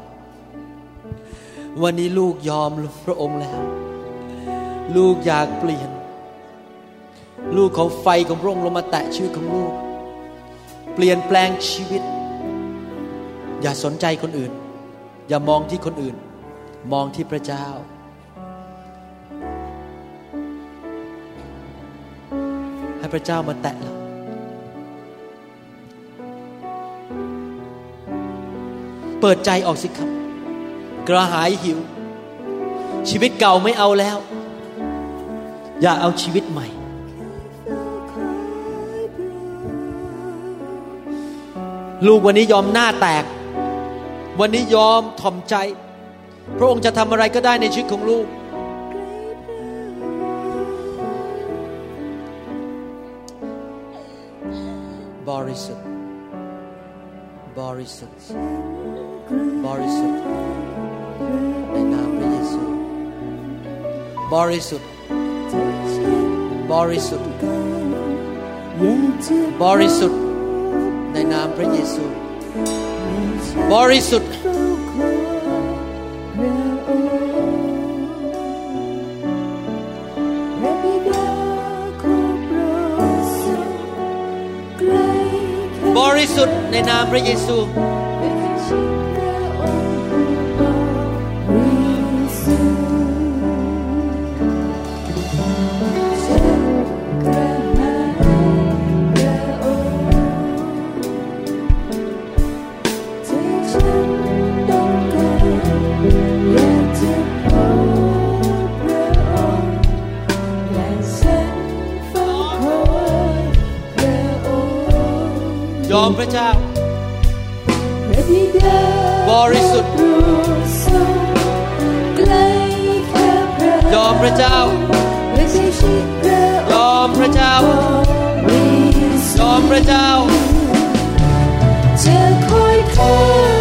[1.84, 2.70] วันนี้ลูกยอม
[3.06, 3.62] พระองค์แล้ว
[4.96, 5.90] ลูกอยากเปลี่ยน
[7.56, 9.72] ลูกขอไฟของพระองค์ลงมาแตะชีวิตของลูก
[10.96, 12.02] เปลี่ยนแปลงชีวิต
[13.62, 14.52] อย่าสนใจคนอื่น
[15.28, 16.16] อย่ามองที่คนอื่น
[16.94, 17.68] มองที่พระเจ้า
[23.12, 23.94] พระเจ้ามาแตะเรา
[29.22, 30.10] เปิดใจออกสิครับ
[31.08, 31.80] กระหายหิว
[33.10, 34.18] ชีวิตเก่าไม่เอาแล้ว
[35.82, 36.68] อยากเอาชีวิตใหม่
[42.08, 43.24] ลูกวันนี้ยอมหน้าแตก
[44.40, 45.56] วันนี้ยอมถ่อมใจ
[46.58, 48.26] พระองค์จะทำอะไรก็ได้ในชีวิตของลูก
[55.30, 55.86] บริสุทธิ์
[57.60, 58.20] บริสุทธิ์
[59.66, 60.22] บริสุทธิ์
[61.72, 62.62] ในนามพระเยซู
[64.34, 64.90] บริสุทธิ์
[66.72, 67.32] บริสุทธิ์
[69.64, 70.22] บริสุทธิ์
[71.14, 72.04] ในนามพระเยซู
[73.74, 74.32] บริสุทธิ์
[86.22, 87.58] ริสุทธิ์ในนามพระเยซู
[116.24, 116.52] พระเจ้า
[119.30, 119.94] บริสุทธิ์
[123.94, 124.58] ยอมพระเจ้า
[126.72, 127.54] ยอมพระเจ้า
[129.40, 130.08] ยอมพระเจ้า
[132.04, 132.18] จะ
[132.48, 133.61] คอยเธอ